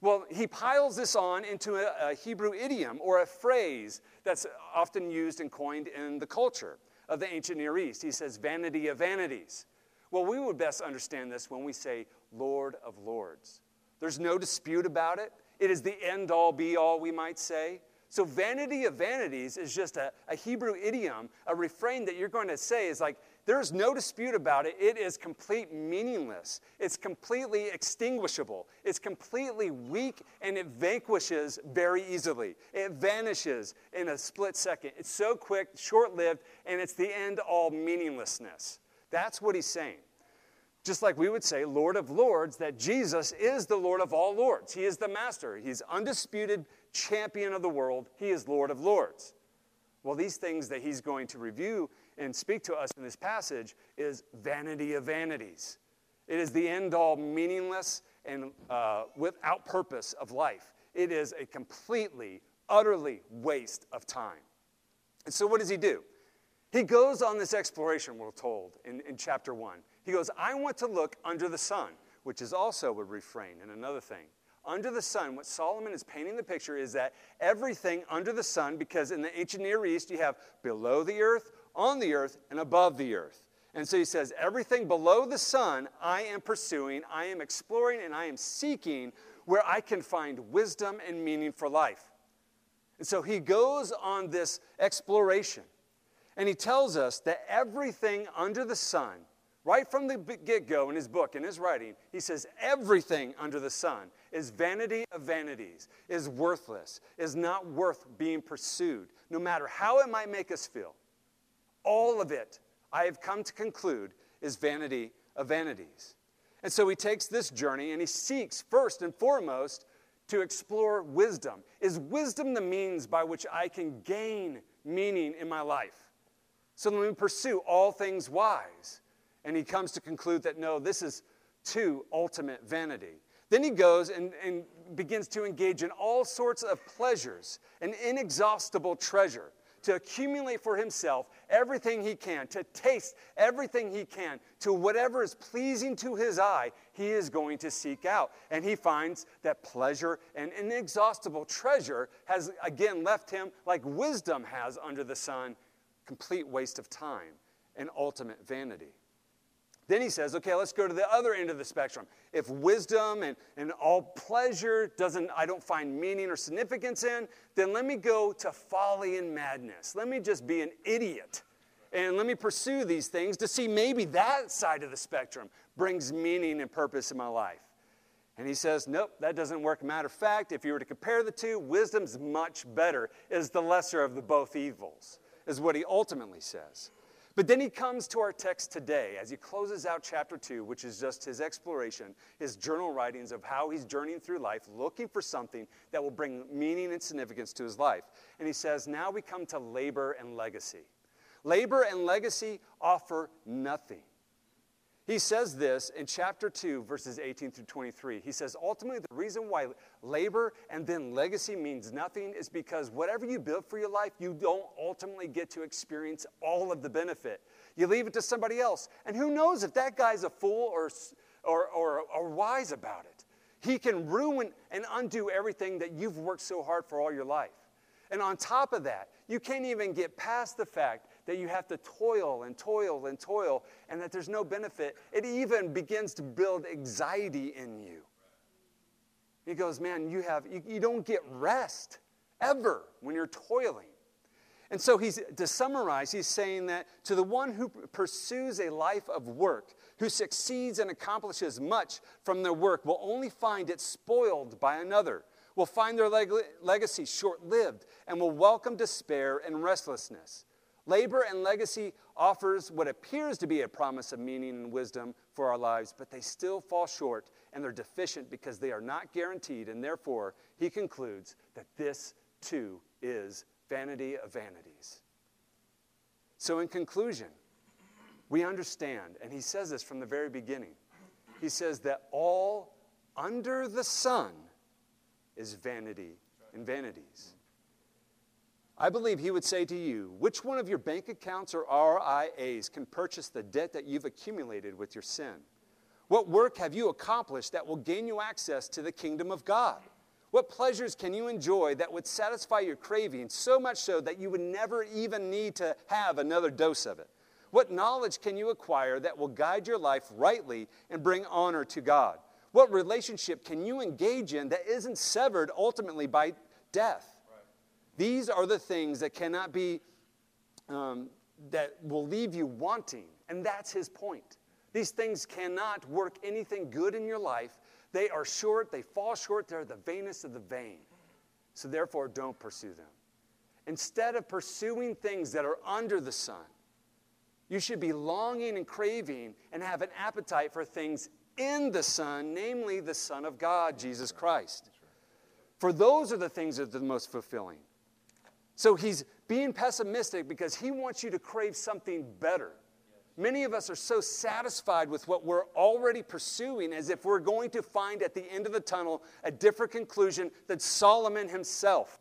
Well, 0.02 0.26
he 0.30 0.46
piles 0.48 0.98
this 0.98 1.16
on 1.16 1.46
into 1.46 1.76
a, 1.76 2.12
a, 2.12 2.14
Hebrew 2.14 2.54
idiom 2.54 3.00
or 3.02 3.22
a 3.22 3.26
phrase 3.26 4.02
that's 4.26 4.46
often 4.76 5.10
used 5.10 5.40
and 5.40 5.50
coined 5.50 5.88
in 5.88 6.20
the 6.20 6.28
culture 6.28 6.78
of 7.08 7.22
the 7.22 7.34
ancient 7.34 7.58
Near 7.58 7.78
East. 7.78 8.02
He 8.02 8.12
says, 8.12 8.36
vanity 8.36 8.88
of 8.88 8.98
vanities. 8.98 9.66
Well, 10.12 10.26
we 10.26 10.40
would 10.40 10.58
best 10.58 10.82
understand 10.82 11.32
this 11.32 11.50
when 11.50 11.64
we 11.64 11.72
say 11.72 12.06
Lord 12.34 12.76
of 12.86 12.98
Lords. 12.98 13.62
There's 14.02 14.20
no 14.20 14.38
dispute 14.38 14.86
about 14.86 15.20
it. 15.20 15.32
It 15.62 15.72
is 15.72 15.82
the 15.82 15.96
end 16.04 16.32
all 16.32 16.52
be 16.52 16.76
all, 16.76 17.00
we 17.00 17.12
might 17.12 17.40
say. 17.40 17.80
So, 18.13 18.24
vanity 18.24 18.86
of 18.86 18.94
vanities 18.94 19.57
is 19.57 19.74
just 19.74 19.98
a, 19.98 20.12
a 20.27 20.36
Hebrew 20.36 20.75
idiom, 20.75 21.30
a 21.48 21.56
refrain 21.56 22.06
that 22.06 22.15
you're 22.15 22.30
going 22.30 22.48
to 22.48 22.57
say 22.57 22.88
is 22.88 23.01
like, 23.01 23.18
there's 23.48 23.74
no 23.74 23.92
dispute 23.92 24.36
about 24.36 24.68
it. 24.68 24.75
It 24.80 25.00
is 25.00 25.18
complete 25.18 25.74
meaningless. 25.74 26.62
It's 26.80 26.95
completely 26.95 27.69
extinguishable. 27.69 28.68
It's 28.83 29.00
completely 29.00 29.71
weak 29.71 30.21
and 30.44 30.60
it 30.60 30.68
vanquishes 30.68 31.57
very 31.74 32.04
easily. 32.07 32.54
It 32.71 32.92
vanishes 32.92 33.74
in 33.94 34.10
a 34.10 34.18
split 34.19 34.56
second. 34.56 34.92
It's 34.95 35.09
so 35.09 35.33
quick, 35.33 35.69
short 35.75 36.16
lived, 36.16 36.44
and 36.68 36.80
it's 36.80 36.94
the 36.94 37.09
end 37.12 37.39
all 37.39 37.71
meaninglessness. 37.71 38.77
That's 39.09 39.42
what 39.42 39.56
he's 39.56 39.66
saying. 39.66 39.98
Just 40.83 41.01
like 41.01 41.18
we 41.18 41.30
would 41.30 41.44
say, 41.44 41.66
Lord 41.66 41.95
of 41.95 42.12
Lords, 42.12 42.57
that 42.57 42.77
Jesus 42.77 43.31
is 43.39 43.66
the 43.66 43.77
Lord 43.77 44.01
of 44.01 44.13
all 44.13 44.36
Lords. 44.36 44.71
He 44.71 44.83
is 44.83 44.98
the 44.98 45.07
Master. 45.07 45.57
He's 45.57 45.81
undisputed 45.89 46.66
champion 46.94 47.54
of 47.54 47.62
the 47.62 47.69
world, 47.69 48.10
He 48.18 48.30
is 48.30 48.48
Lord 48.48 48.72
of 48.72 48.80
Lords. 48.80 49.34
Well, 50.04 50.16
these 50.16 50.38
things 50.38 50.69
that 50.69 50.81
He's 50.81 51.01
going 51.01 51.28
to 51.28 51.40
review 51.40 51.90
and 52.18 52.36
speak 52.36 52.63
to 52.63 52.75
us 52.75 52.90
in 52.98 53.04
this 53.04 53.16
passage 53.16 53.75
is 53.98 54.24
vanity 54.42 54.94
of 54.94 55.04
vanities. 55.04 55.80
It 56.28 56.40
is 56.40 56.51
the 56.51 56.68
end 56.68 56.94
all 56.94 57.16
meaningless 57.16 58.01
and 58.25 58.51
uh, 58.69 59.04
without 59.18 59.66
purpose 59.66 60.13
of 60.13 60.31
life. 60.31 60.74
It 60.94 61.12
is 61.12 61.34
a 61.40 61.45
completely, 61.45 62.42
utterly 62.69 63.22
waste 63.30 63.88
of 63.92 64.06
time. 64.06 64.40
And 65.25 65.34
so, 65.34 65.48
what 65.48 65.60
does 65.60 65.69
he 65.69 65.78
do? 65.78 66.04
He 66.72 66.84
goes 66.84 67.22
on 67.22 67.38
this 67.38 67.54
exploration, 67.54 68.18
we're 68.18 68.31
told 68.31 68.74
in, 68.84 69.01
in 69.07 69.16
chapter 69.16 69.54
1. 69.54 69.78
He 70.04 70.12
goes, 70.12 70.30
I 70.38 70.54
want 70.56 70.78
to 70.80 70.88
look 70.88 71.16
under 71.24 71.48
the 71.48 71.57
sun, 71.57 71.90
which 72.24 72.42
is 72.42 72.51
also 72.51 72.98
a 73.00 73.04
refrain 73.04 73.56
and 73.62 73.72
another 73.72 74.01
thing 74.01 74.25
under 74.65 74.92
the 74.92 75.01
sun, 75.01 75.36
what 75.36 75.45
Solomon 75.45 75.94
is 75.94 76.04
painting 76.04 76.38
the 76.38 76.44
picture 76.44 76.77
is 76.77 76.94
that 76.94 77.13
everything 77.39 78.04
under 78.10 78.31
the 78.31 78.44
sun, 78.44 78.77
because 78.77 79.12
in 79.12 79.21
the 79.21 79.38
ancient 79.38 79.63
Near 79.63 79.86
East, 79.86 80.10
you 80.10 80.18
have 80.18 80.38
below 80.62 81.04
the 81.04 81.21
earth, 81.21 81.51
on 81.75 82.00
the 82.00 82.13
earth, 82.13 82.38
and 82.50 82.60
above 82.60 82.98
the 82.98 83.15
earth. 83.15 83.44
And 83.74 83.88
so 83.88 83.98
he 83.98 84.06
says, 84.06 84.31
everything 84.39 84.88
below 84.88 85.25
the 85.25 85.38
sun, 85.38 85.89
I 86.01 86.21
am 86.24 86.42
pursuing, 86.42 87.01
I 87.12 87.25
am 87.25 87.42
exploring, 87.42 88.01
and 88.04 88.13
I 88.13 88.25
am 88.25 88.38
seeking 88.38 89.12
where 89.45 89.65
I 89.65 89.81
can 89.81 90.01
find 90.01 90.39
wisdom 90.51 91.00
and 91.07 91.24
meaning 91.24 91.51
for 91.51 91.68
life. 91.68 92.12
And 93.00 93.07
so 93.07 93.21
he 93.21 93.39
goes 93.39 93.92
on 93.92 94.30
this 94.30 94.59
exploration. 94.80 95.63
And 96.38 96.48
he 96.48 96.56
tells 96.56 96.95
us 96.98 97.19
that 97.21 97.44
everything 97.50 98.27
under 98.36 98.66
the 98.66 98.75
sun, 98.75 99.18
right 99.65 99.89
from 99.89 100.07
the 100.07 100.18
get 100.18 100.68
go 100.68 100.89
in 100.89 100.95
his 100.95 101.07
book, 101.07 101.36
in 101.36 101.44
his 101.44 101.60
writing, 101.60 101.95
he 102.12 102.19
says, 102.19 102.45
everything 102.60 103.33
under 103.39 103.60
the 103.60 103.69
sun 103.69 104.07
is 104.31 104.50
vanity 104.50 105.06
of 105.12 105.21
vanities, 105.21 105.88
is 106.10 106.27
worthless, 106.27 107.00
is 107.18 107.36
not 107.36 107.66
worth 107.68 108.06
being 108.18 108.42
pursued, 108.42 109.09
no 109.30 109.40
matter 109.40 109.68
how 109.68 109.99
it 109.99 110.09
might 110.09 110.30
make 110.30 110.52
us 110.52 110.68
feel. 110.68 110.95
All 111.83 112.21
of 112.21 112.31
it, 112.31 112.59
I 112.92 113.04
have 113.04 113.21
come 113.21 113.44
to 113.44 113.54
conclude, 113.54 114.14
is 114.42 114.56
vanity 114.56 115.11
of 115.35 115.47
vanities. 115.47 116.16
And 116.64 116.71
so 116.71 116.88
he 116.88 116.95
takes 116.95 117.28
this 117.28 117.49
journey 117.49 117.92
and 117.92 118.02
he 118.02 118.07
seeks 118.07 118.64
first 118.69 119.02
and 119.02 119.14
foremost 119.14 119.85
to 120.30 120.42
explore 120.42 121.04
wisdom. 121.04 121.61
Is 121.81 121.99
wisdom 121.99 122.54
the 122.54 122.61
means 122.61 123.06
by 123.06 123.23
which 123.23 123.45
I 123.52 123.68
can 123.68 124.02
gain 124.02 124.61
meaning 124.85 125.33
in 125.40 125.49
my 125.49 125.61
life? 125.61 126.09
So 126.76 126.90
let 126.90 127.07
me 127.07 127.14
pursue 127.14 127.59
all 127.68 127.92
things 127.92 128.30
wise. 128.30 129.02
And 129.45 129.56
he 129.56 129.64
comes 129.64 129.92
to 129.94 130.02
conclude 130.02 130.44
that 130.44 130.57
no, 130.57 130.80
this 130.80 131.02
is 131.02 131.23
too 131.64 132.06
ultimate 132.12 132.68
vanity. 132.68 133.19
Then 133.50 133.64
he 133.64 133.69
goes 133.69 134.09
and, 134.09 134.33
and 134.44 134.64
begins 134.95 135.28
to 135.30 135.45
engage 135.45 135.83
in 135.83 135.92
all 135.92 136.26
sorts 136.26 136.64
of 136.64 136.83
pleasures, 136.85 137.59
an 137.81 137.94
inexhaustible 138.04 138.95
treasure, 138.95 139.52
to 139.83 139.95
accumulate 139.95 140.62
for 140.62 140.76
himself 140.76 141.28
everything 141.50 142.02
he 142.02 142.16
can, 142.16 142.47
to 142.47 142.64
taste 142.73 143.16
everything 143.38 143.94
he 143.94 144.06
can, 144.06 144.40
to 144.62 144.73
whatever 144.73 145.21
is 145.21 145.35
pleasing 145.35 145.95
to 145.97 146.16
his 146.16 146.40
eye, 146.40 146.71
he 146.94 147.09
is 147.09 147.30
going 147.30 147.57
to 147.59 147.69
seek 147.69 148.06
out. 148.06 148.31
And 148.50 148.64
he 148.64 148.76
finds 148.76 149.26
that 149.44 149.62
pleasure 149.62 150.19
and 150.35 150.52
inexhaustible 150.54 151.45
treasure 151.45 152.09
has 152.26 152.50
again 152.64 153.04
left 153.04 153.30
him 153.30 153.52
like 153.66 153.81
wisdom 153.83 154.44
has 154.45 154.78
under 154.81 155.04
the 155.04 155.16
sun, 155.16 155.56
complete 156.06 156.47
waste 156.47 156.80
of 156.80 156.90
time 156.90 157.33
and 157.76 157.90
ultimate 157.97 158.47
vanity. 158.47 158.94
Then 159.94 160.02
he 160.02 160.09
says, 160.09 160.33
okay, 160.33 160.56
let's 160.56 160.73
go 160.73 160.88
to 160.88 160.94
the 160.94 161.07
other 161.14 161.35
end 161.35 161.52
of 161.52 161.59
the 161.59 161.64
spectrum. 161.64 162.07
If 162.33 162.50
wisdom 162.50 163.21
and, 163.21 163.38
and 163.57 163.71
all 163.73 164.02
pleasure 164.02 164.92
doesn't, 164.97 165.30
I 165.38 165.45
don't 165.45 165.64
find 165.64 166.02
meaning 166.02 166.31
or 166.31 166.35
significance 166.35 167.04
in, 167.04 167.28
then 167.54 167.73
let 167.73 167.85
me 167.85 167.97
go 167.97 168.33
to 168.40 168.52
folly 168.52 169.19
and 169.19 169.35
madness. 169.35 169.95
Let 169.95 170.07
me 170.07 170.19
just 170.19 170.47
be 170.47 170.62
an 170.62 170.71
idiot. 170.83 171.44
And 171.92 172.18
let 172.18 172.26
me 172.26 172.33
pursue 172.33 172.85
these 172.85 173.07
things 173.07 173.38
to 173.38 173.47
see 173.47 173.68
maybe 173.68 174.06
that 174.06 174.50
side 174.50 174.81
of 174.81 174.90
the 174.90 174.97
spectrum 174.97 175.47
brings 175.78 176.12
meaning 176.12 176.62
and 176.62 176.71
purpose 176.71 177.12
in 177.12 177.18
my 177.18 177.28
life. 177.28 177.62
And 178.40 178.47
he 178.47 178.56
says, 178.56 178.88
nope, 178.88 179.12
that 179.19 179.35
doesn't 179.35 179.62
work. 179.62 179.83
Matter 179.83 180.07
of 180.07 180.12
fact, 180.12 180.52
if 180.54 180.66
you 180.66 180.73
were 180.73 180.80
to 180.80 180.85
compare 180.85 181.21
the 181.21 181.31
two, 181.31 181.59
wisdom's 181.59 182.18
much 182.18 182.66
better, 182.73 183.12
is 183.30 183.52
the 183.52 183.62
lesser 183.62 184.04
of 184.04 184.16
the 184.16 184.23
both 184.23 184.56
evils, 184.56 185.19
is 185.45 185.62
what 185.62 185.76
he 185.76 185.85
ultimately 185.88 186.40
says. 186.40 186.90
But 187.35 187.47
then 187.47 187.59
he 187.59 187.69
comes 187.69 188.07
to 188.09 188.19
our 188.19 188.31
text 188.31 188.71
today 188.71 189.16
as 189.19 189.30
he 189.30 189.37
closes 189.37 189.87
out 189.87 190.04
chapter 190.04 190.37
2, 190.37 190.63
which 190.63 190.83
is 190.83 190.99
just 190.99 191.25
his 191.25 191.42
exploration, 191.42 192.13
his 192.37 192.56
journal 192.56 192.92
writings 192.92 193.31
of 193.31 193.44
how 193.44 193.71
he's 193.71 193.85
journeying 193.85 194.19
through 194.19 194.37
life, 194.37 194.61
looking 194.71 195.07
for 195.07 195.21
something 195.21 195.66
that 195.92 196.04
will 196.04 196.11
bring 196.11 196.44
meaning 196.52 196.92
and 196.92 197.02
significance 197.02 197.52
to 197.54 197.63
his 197.63 197.80
life. 197.80 198.04
And 198.37 198.47
he 198.47 198.54
says, 198.54 198.87
Now 198.87 199.09
we 199.09 199.23
come 199.23 199.47
to 199.47 199.57
labor 199.57 200.11
and 200.19 200.37
legacy. 200.37 200.85
Labor 201.44 201.81
and 201.90 202.06
legacy 202.06 202.59
offer 202.80 203.31
nothing. 203.47 204.04
He 205.06 205.19
says 205.19 205.57
this 205.57 205.92
in 205.98 206.06
chapter 206.06 206.50
2, 206.50 206.83
verses 206.86 207.19
18 207.19 207.52
through 207.52 207.66
23. 207.66 208.22
He 208.24 208.31
says, 208.31 208.56
ultimately, 208.62 209.00
the 209.00 209.16
reason 209.16 209.50
why 209.50 209.68
labor 210.02 210.54
and 210.69 210.88
then 210.88 211.14
legacy 211.14 211.57
means 211.57 211.92
nothing 211.92 212.33
is 212.38 212.48
because 212.48 212.90
whatever 212.90 213.26
you 213.26 213.38
build 213.38 213.66
for 213.66 213.78
your 213.78 213.90
life, 213.90 214.14
you 214.19 214.33
don't 214.33 214.64
ultimately 214.81 215.28
get 215.28 215.50
to 215.52 215.62
experience 215.64 216.26
all 216.42 216.72
of 216.72 216.81
the 216.81 216.90
benefit. 216.90 217.42
You 217.76 217.88
leave 217.88 218.07
it 218.07 218.14
to 218.14 218.22
somebody 218.22 218.62
else. 218.62 218.88
And 219.06 219.14
who 219.14 219.30
knows 219.30 219.64
if 219.64 219.74
that 219.74 219.98
guy's 219.98 220.24
a 220.24 220.30
fool 220.30 220.69
or, 220.72 220.90
or, 221.44 221.68
or, 221.68 222.04
or 222.16 222.30
wise 222.30 222.72
about 222.72 223.04
it? 223.04 223.26
He 223.60 223.80
can 223.80 224.07
ruin 224.07 224.52
and 224.72 224.86
undo 224.94 225.30
everything 225.30 225.80
that 225.80 225.92
you've 225.92 226.18
worked 226.18 226.42
so 226.42 226.64
hard 226.64 226.86
for 226.86 227.02
all 227.02 227.12
your 227.12 227.26
life. 227.26 227.52
And 228.10 228.22
on 228.22 228.38
top 228.38 228.72
of 228.74 228.83
that, 228.83 229.10
you 229.28 229.40
can't 229.40 229.66
even 229.66 229.92
get 229.94 230.16
past 230.16 230.56
the 230.56 230.66
fact 230.66 231.07
that 231.25 231.37
you 231.37 231.47
have 231.47 231.68
to 231.68 231.77
toil 231.77 232.44
and 232.44 232.57
toil 232.57 233.06
and 233.06 233.19
toil 233.19 233.63
and 233.89 234.01
that 234.01 234.11
there's 234.11 234.30
no 234.30 234.44
benefit, 234.44 234.97
it 235.11 235.25
even 235.25 235.73
begins 235.73 236.13
to 236.15 236.21
build 236.21 236.65
anxiety 236.65 237.53
in 237.56 237.81
you. 237.81 238.01
He 239.45 239.53
goes, 239.56 239.80
Man, 239.80 240.09
you, 240.09 240.21
have, 240.21 240.45
you, 240.49 240.61
you 240.65 240.80
don't 240.80 241.06
get 241.06 241.19
rest 241.30 241.99
ever 242.42 242.85
when 243.01 243.15
you're 243.15 243.27
toiling. 243.27 243.87
And 244.71 244.81
so 244.81 244.97
he's 244.97 245.19
to 245.35 245.45
summarize, 245.45 246.11
he's 246.11 246.25
saying 246.25 246.65
that 246.68 246.87
to 247.03 247.13
the 247.13 247.23
one 247.23 247.53
who 247.53 247.69
pursues 247.69 248.59
a 248.59 248.71
life 248.71 249.07
of 249.07 249.27
work, 249.27 249.75
who 249.99 250.09
succeeds 250.09 250.80
and 250.80 250.89
accomplishes 250.89 251.61
much 251.61 251.99
from 252.23 252.42
their 252.42 252.53
work, 252.53 252.83
will 252.83 252.99
only 252.99 253.30
find 253.30 253.69
it 253.69 253.80
spoiled 253.80 254.59
by 254.59 254.77
another, 254.77 255.25
will 255.56 255.68
find 255.68 255.95
their 255.95 256.09
leg- 256.09 256.31
legacy 256.61 257.06
short 257.06 257.45
lived, 257.45 257.85
and 258.07 258.19
will 258.19 258.31
welcome 258.31 258.75
despair 258.75 259.42
and 259.45 259.61
restlessness. 259.61 260.45
Labor 260.85 261.25
and 261.30 261.44
legacy 261.44 261.94
offers 262.18 262.69
what 262.69 262.87
appears 262.87 263.37
to 263.37 263.47
be 263.47 263.61
a 263.61 263.68
promise 263.68 264.11
of 264.11 264.19
meaning 264.19 264.49
and 264.49 264.71
wisdom 264.71 265.16
for 265.33 265.49
our 265.49 265.57
lives, 265.57 265.94
but 265.97 266.11
they 266.11 266.19
still 266.19 266.59
fall 266.59 266.85
short 266.85 267.30
and 267.54 267.63
they're 267.63 267.71
deficient 267.71 268.30
because 268.30 268.59
they 268.59 268.71
are 268.71 268.81
not 268.81 269.13
guaranteed, 269.13 269.69
and 269.69 269.83
therefore, 269.83 270.33
he 270.57 270.69
concludes 270.69 271.35
that 271.56 271.66
this 271.78 272.13
too 272.42 272.81
is 273.02 273.45
vanity 273.69 274.18
of 274.18 274.33
vanities. 274.33 275.02
So, 276.37 276.59
in 276.59 276.68
conclusion, 276.68 277.28
we 278.30 278.44
understand, 278.44 279.18
and 279.21 279.31
he 279.31 279.40
says 279.40 279.69
this 279.69 279.83
from 279.83 279.99
the 279.99 280.06
very 280.06 280.30
beginning. 280.30 280.73
He 281.40 281.49
says 281.49 281.80
that 281.80 282.04
all 282.11 282.73
under 283.16 283.68
the 283.68 283.83
sun 283.83 284.31
is 285.37 285.54
vanity 285.54 286.18
and 286.54 286.66
vanities. 286.66 287.35
I 288.77 288.89
believe 288.89 289.19
he 289.19 289.31
would 289.31 289.44
say 289.44 289.65
to 289.65 289.75
you, 289.75 290.13
which 290.19 290.44
one 290.44 290.57
of 290.57 290.68
your 290.68 290.80
bank 290.80 291.07
accounts 291.07 291.53
or 291.53 291.65
RIAs 291.71 292.69
can 292.69 292.85
purchase 292.85 293.30
the 293.30 293.44
debt 293.44 293.71
that 293.73 293.85
you've 293.85 294.06
accumulated 294.06 294.77
with 294.77 294.95
your 294.95 295.01
sin? 295.03 295.35
What 296.07 296.27
work 296.27 296.57
have 296.57 296.73
you 296.73 296.89
accomplished 296.89 297.51
that 297.53 297.65
will 297.65 297.77
gain 297.77 298.07
you 298.07 298.19
access 298.19 298.68
to 298.69 298.81
the 298.81 298.92
kingdom 298.92 299.31
of 299.31 299.45
God? 299.45 299.81
What 300.31 300.49
pleasures 300.49 300.95
can 300.95 301.13
you 301.13 301.27
enjoy 301.27 301.75
that 301.75 301.94
would 301.94 302.07
satisfy 302.07 302.61
your 302.61 302.75
craving 302.75 303.30
so 303.30 303.59
much 303.59 303.77
so 303.77 304.01
that 304.01 304.19
you 304.19 304.31
would 304.31 304.42
never 304.42 304.83
even 304.83 305.30
need 305.30 305.53
to 305.56 305.75
have 305.87 306.18
another 306.18 306.49
dose 306.49 306.87
of 306.87 306.97
it? 306.97 307.07
What 307.51 307.71
knowledge 307.71 308.19
can 308.19 308.35
you 308.35 308.49
acquire 308.49 308.99
that 308.99 309.15
will 309.15 309.27
guide 309.27 309.68
your 309.68 309.77
life 309.77 310.06
rightly 310.15 310.68
and 310.89 311.03
bring 311.03 311.27
honor 311.27 311.63
to 311.65 311.81
God? 311.81 312.18
What 312.51 312.71
relationship 312.71 313.45
can 313.45 313.63
you 313.63 313.80
engage 313.80 314.33
in 314.33 314.49
that 314.49 314.68
isn't 314.68 314.97
severed 314.97 315.51
ultimately 315.56 316.07
by 316.07 316.33
death? 316.71 317.13
These 317.97 318.30
are 318.30 318.45
the 318.45 318.59
things 318.59 319.00
that 319.00 319.14
cannot 319.14 319.52
be, 319.52 319.81
um, 320.69 321.09
that 321.52 321.76
will 321.81 322.06
leave 322.06 322.33
you 322.33 322.45
wanting. 322.45 323.06
And 323.30 323.45
that's 323.45 323.71
his 323.71 323.90
point. 323.90 324.38
These 324.73 324.92
things 324.92 325.26
cannot 325.26 325.88
work 325.90 326.16
anything 326.23 326.69
good 326.69 326.95
in 326.95 327.06
your 327.06 327.19
life. 327.19 327.59
They 327.92 328.09
are 328.09 328.26
short, 328.26 328.71
they 328.71 328.81
fall 328.81 329.14
short, 329.16 329.47
they're 329.47 329.66
the 329.66 329.78
vainest 329.85 330.26
of 330.26 330.33
the 330.33 330.40
vain. 330.40 330.80
So 331.54 331.68
therefore, 331.68 332.07
don't 332.07 332.38
pursue 332.40 332.73
them. 332.73 332.88
Instead 333.68 334.16
of 334.16 334.28
pursuing 334.28 334.95
things 334.95 335.31
that 335.31 335.45
are 335.45 335.59
under 335.66 336.02
the 336.02 336.12
sun, 336.12 336.45
you 337.50 337.59
should 337.59 337.80
be 337.80 337.94
longing 337.94 338.57
and 338.57 338.66
craving 338.66 339.35
and 339.52 339.62
have 339.62 339.83
an 339.83 339.90
appetite 339.97 340.52
for 340.52 340.66
things 340.66 341.09
in 341.38 341.71
the 341.71 341.83
Son, 341.83 342.33
namely 342.33 342.80
the 342.80 342.94
Son 342.94 343.26
of 343.26 343.38
God, 343.38 343.78
Jesus 343.78 344.12
Christ. 344.12 344.69
For 345.59 345.71
those 345.71 346.12
are 346.12 346.18
the 346.18 346.30
things 346.30 346.57
that 346.57 346.64
are 346.64 346.80
the 346.80 346.80
most 346.80 347.12
fulfilling. 347.12 347.59
So 348.56 348.76
he's 348.76 349.06
being 349.28 349.54
pessimistic 349.54 350.28
because 350.28 350.56
he 350.56 350.72
wants 350.72 351.04
you 351.04 351.10
to 351.12 351.19
crave 351.19 351.56
something 351.56 352.06
better. 352.19 352.52
Many 353.16 353.44
of 353.44 353.54
us 353.54 353.69
are 353.69 353.76
so 353.76 354.02
satisfied 354.02 354.90
with 354.90 355.07
what 355.07 355.24
we're 355.24 355.45
already 355.56 356.02
pursuing 356.02 356.74
as 356.74 356.90
if 356.90 357.06
we're 357.06 357.19
going 357.19 357.52
to 357.52 357.62
find 357.62 358.02
at 358.02 358.16
the 358.16 358.31
end 358.31 358.48
of 358.48 358.54
the 358.54 358.60
tunnel 358.60 359.04
a 359.24 359.31
different 359.31 359.72
conclusion 359.72 360.31
than 360.48 360.60
Solomon 360.60 361.30
himself. 361.30 362.00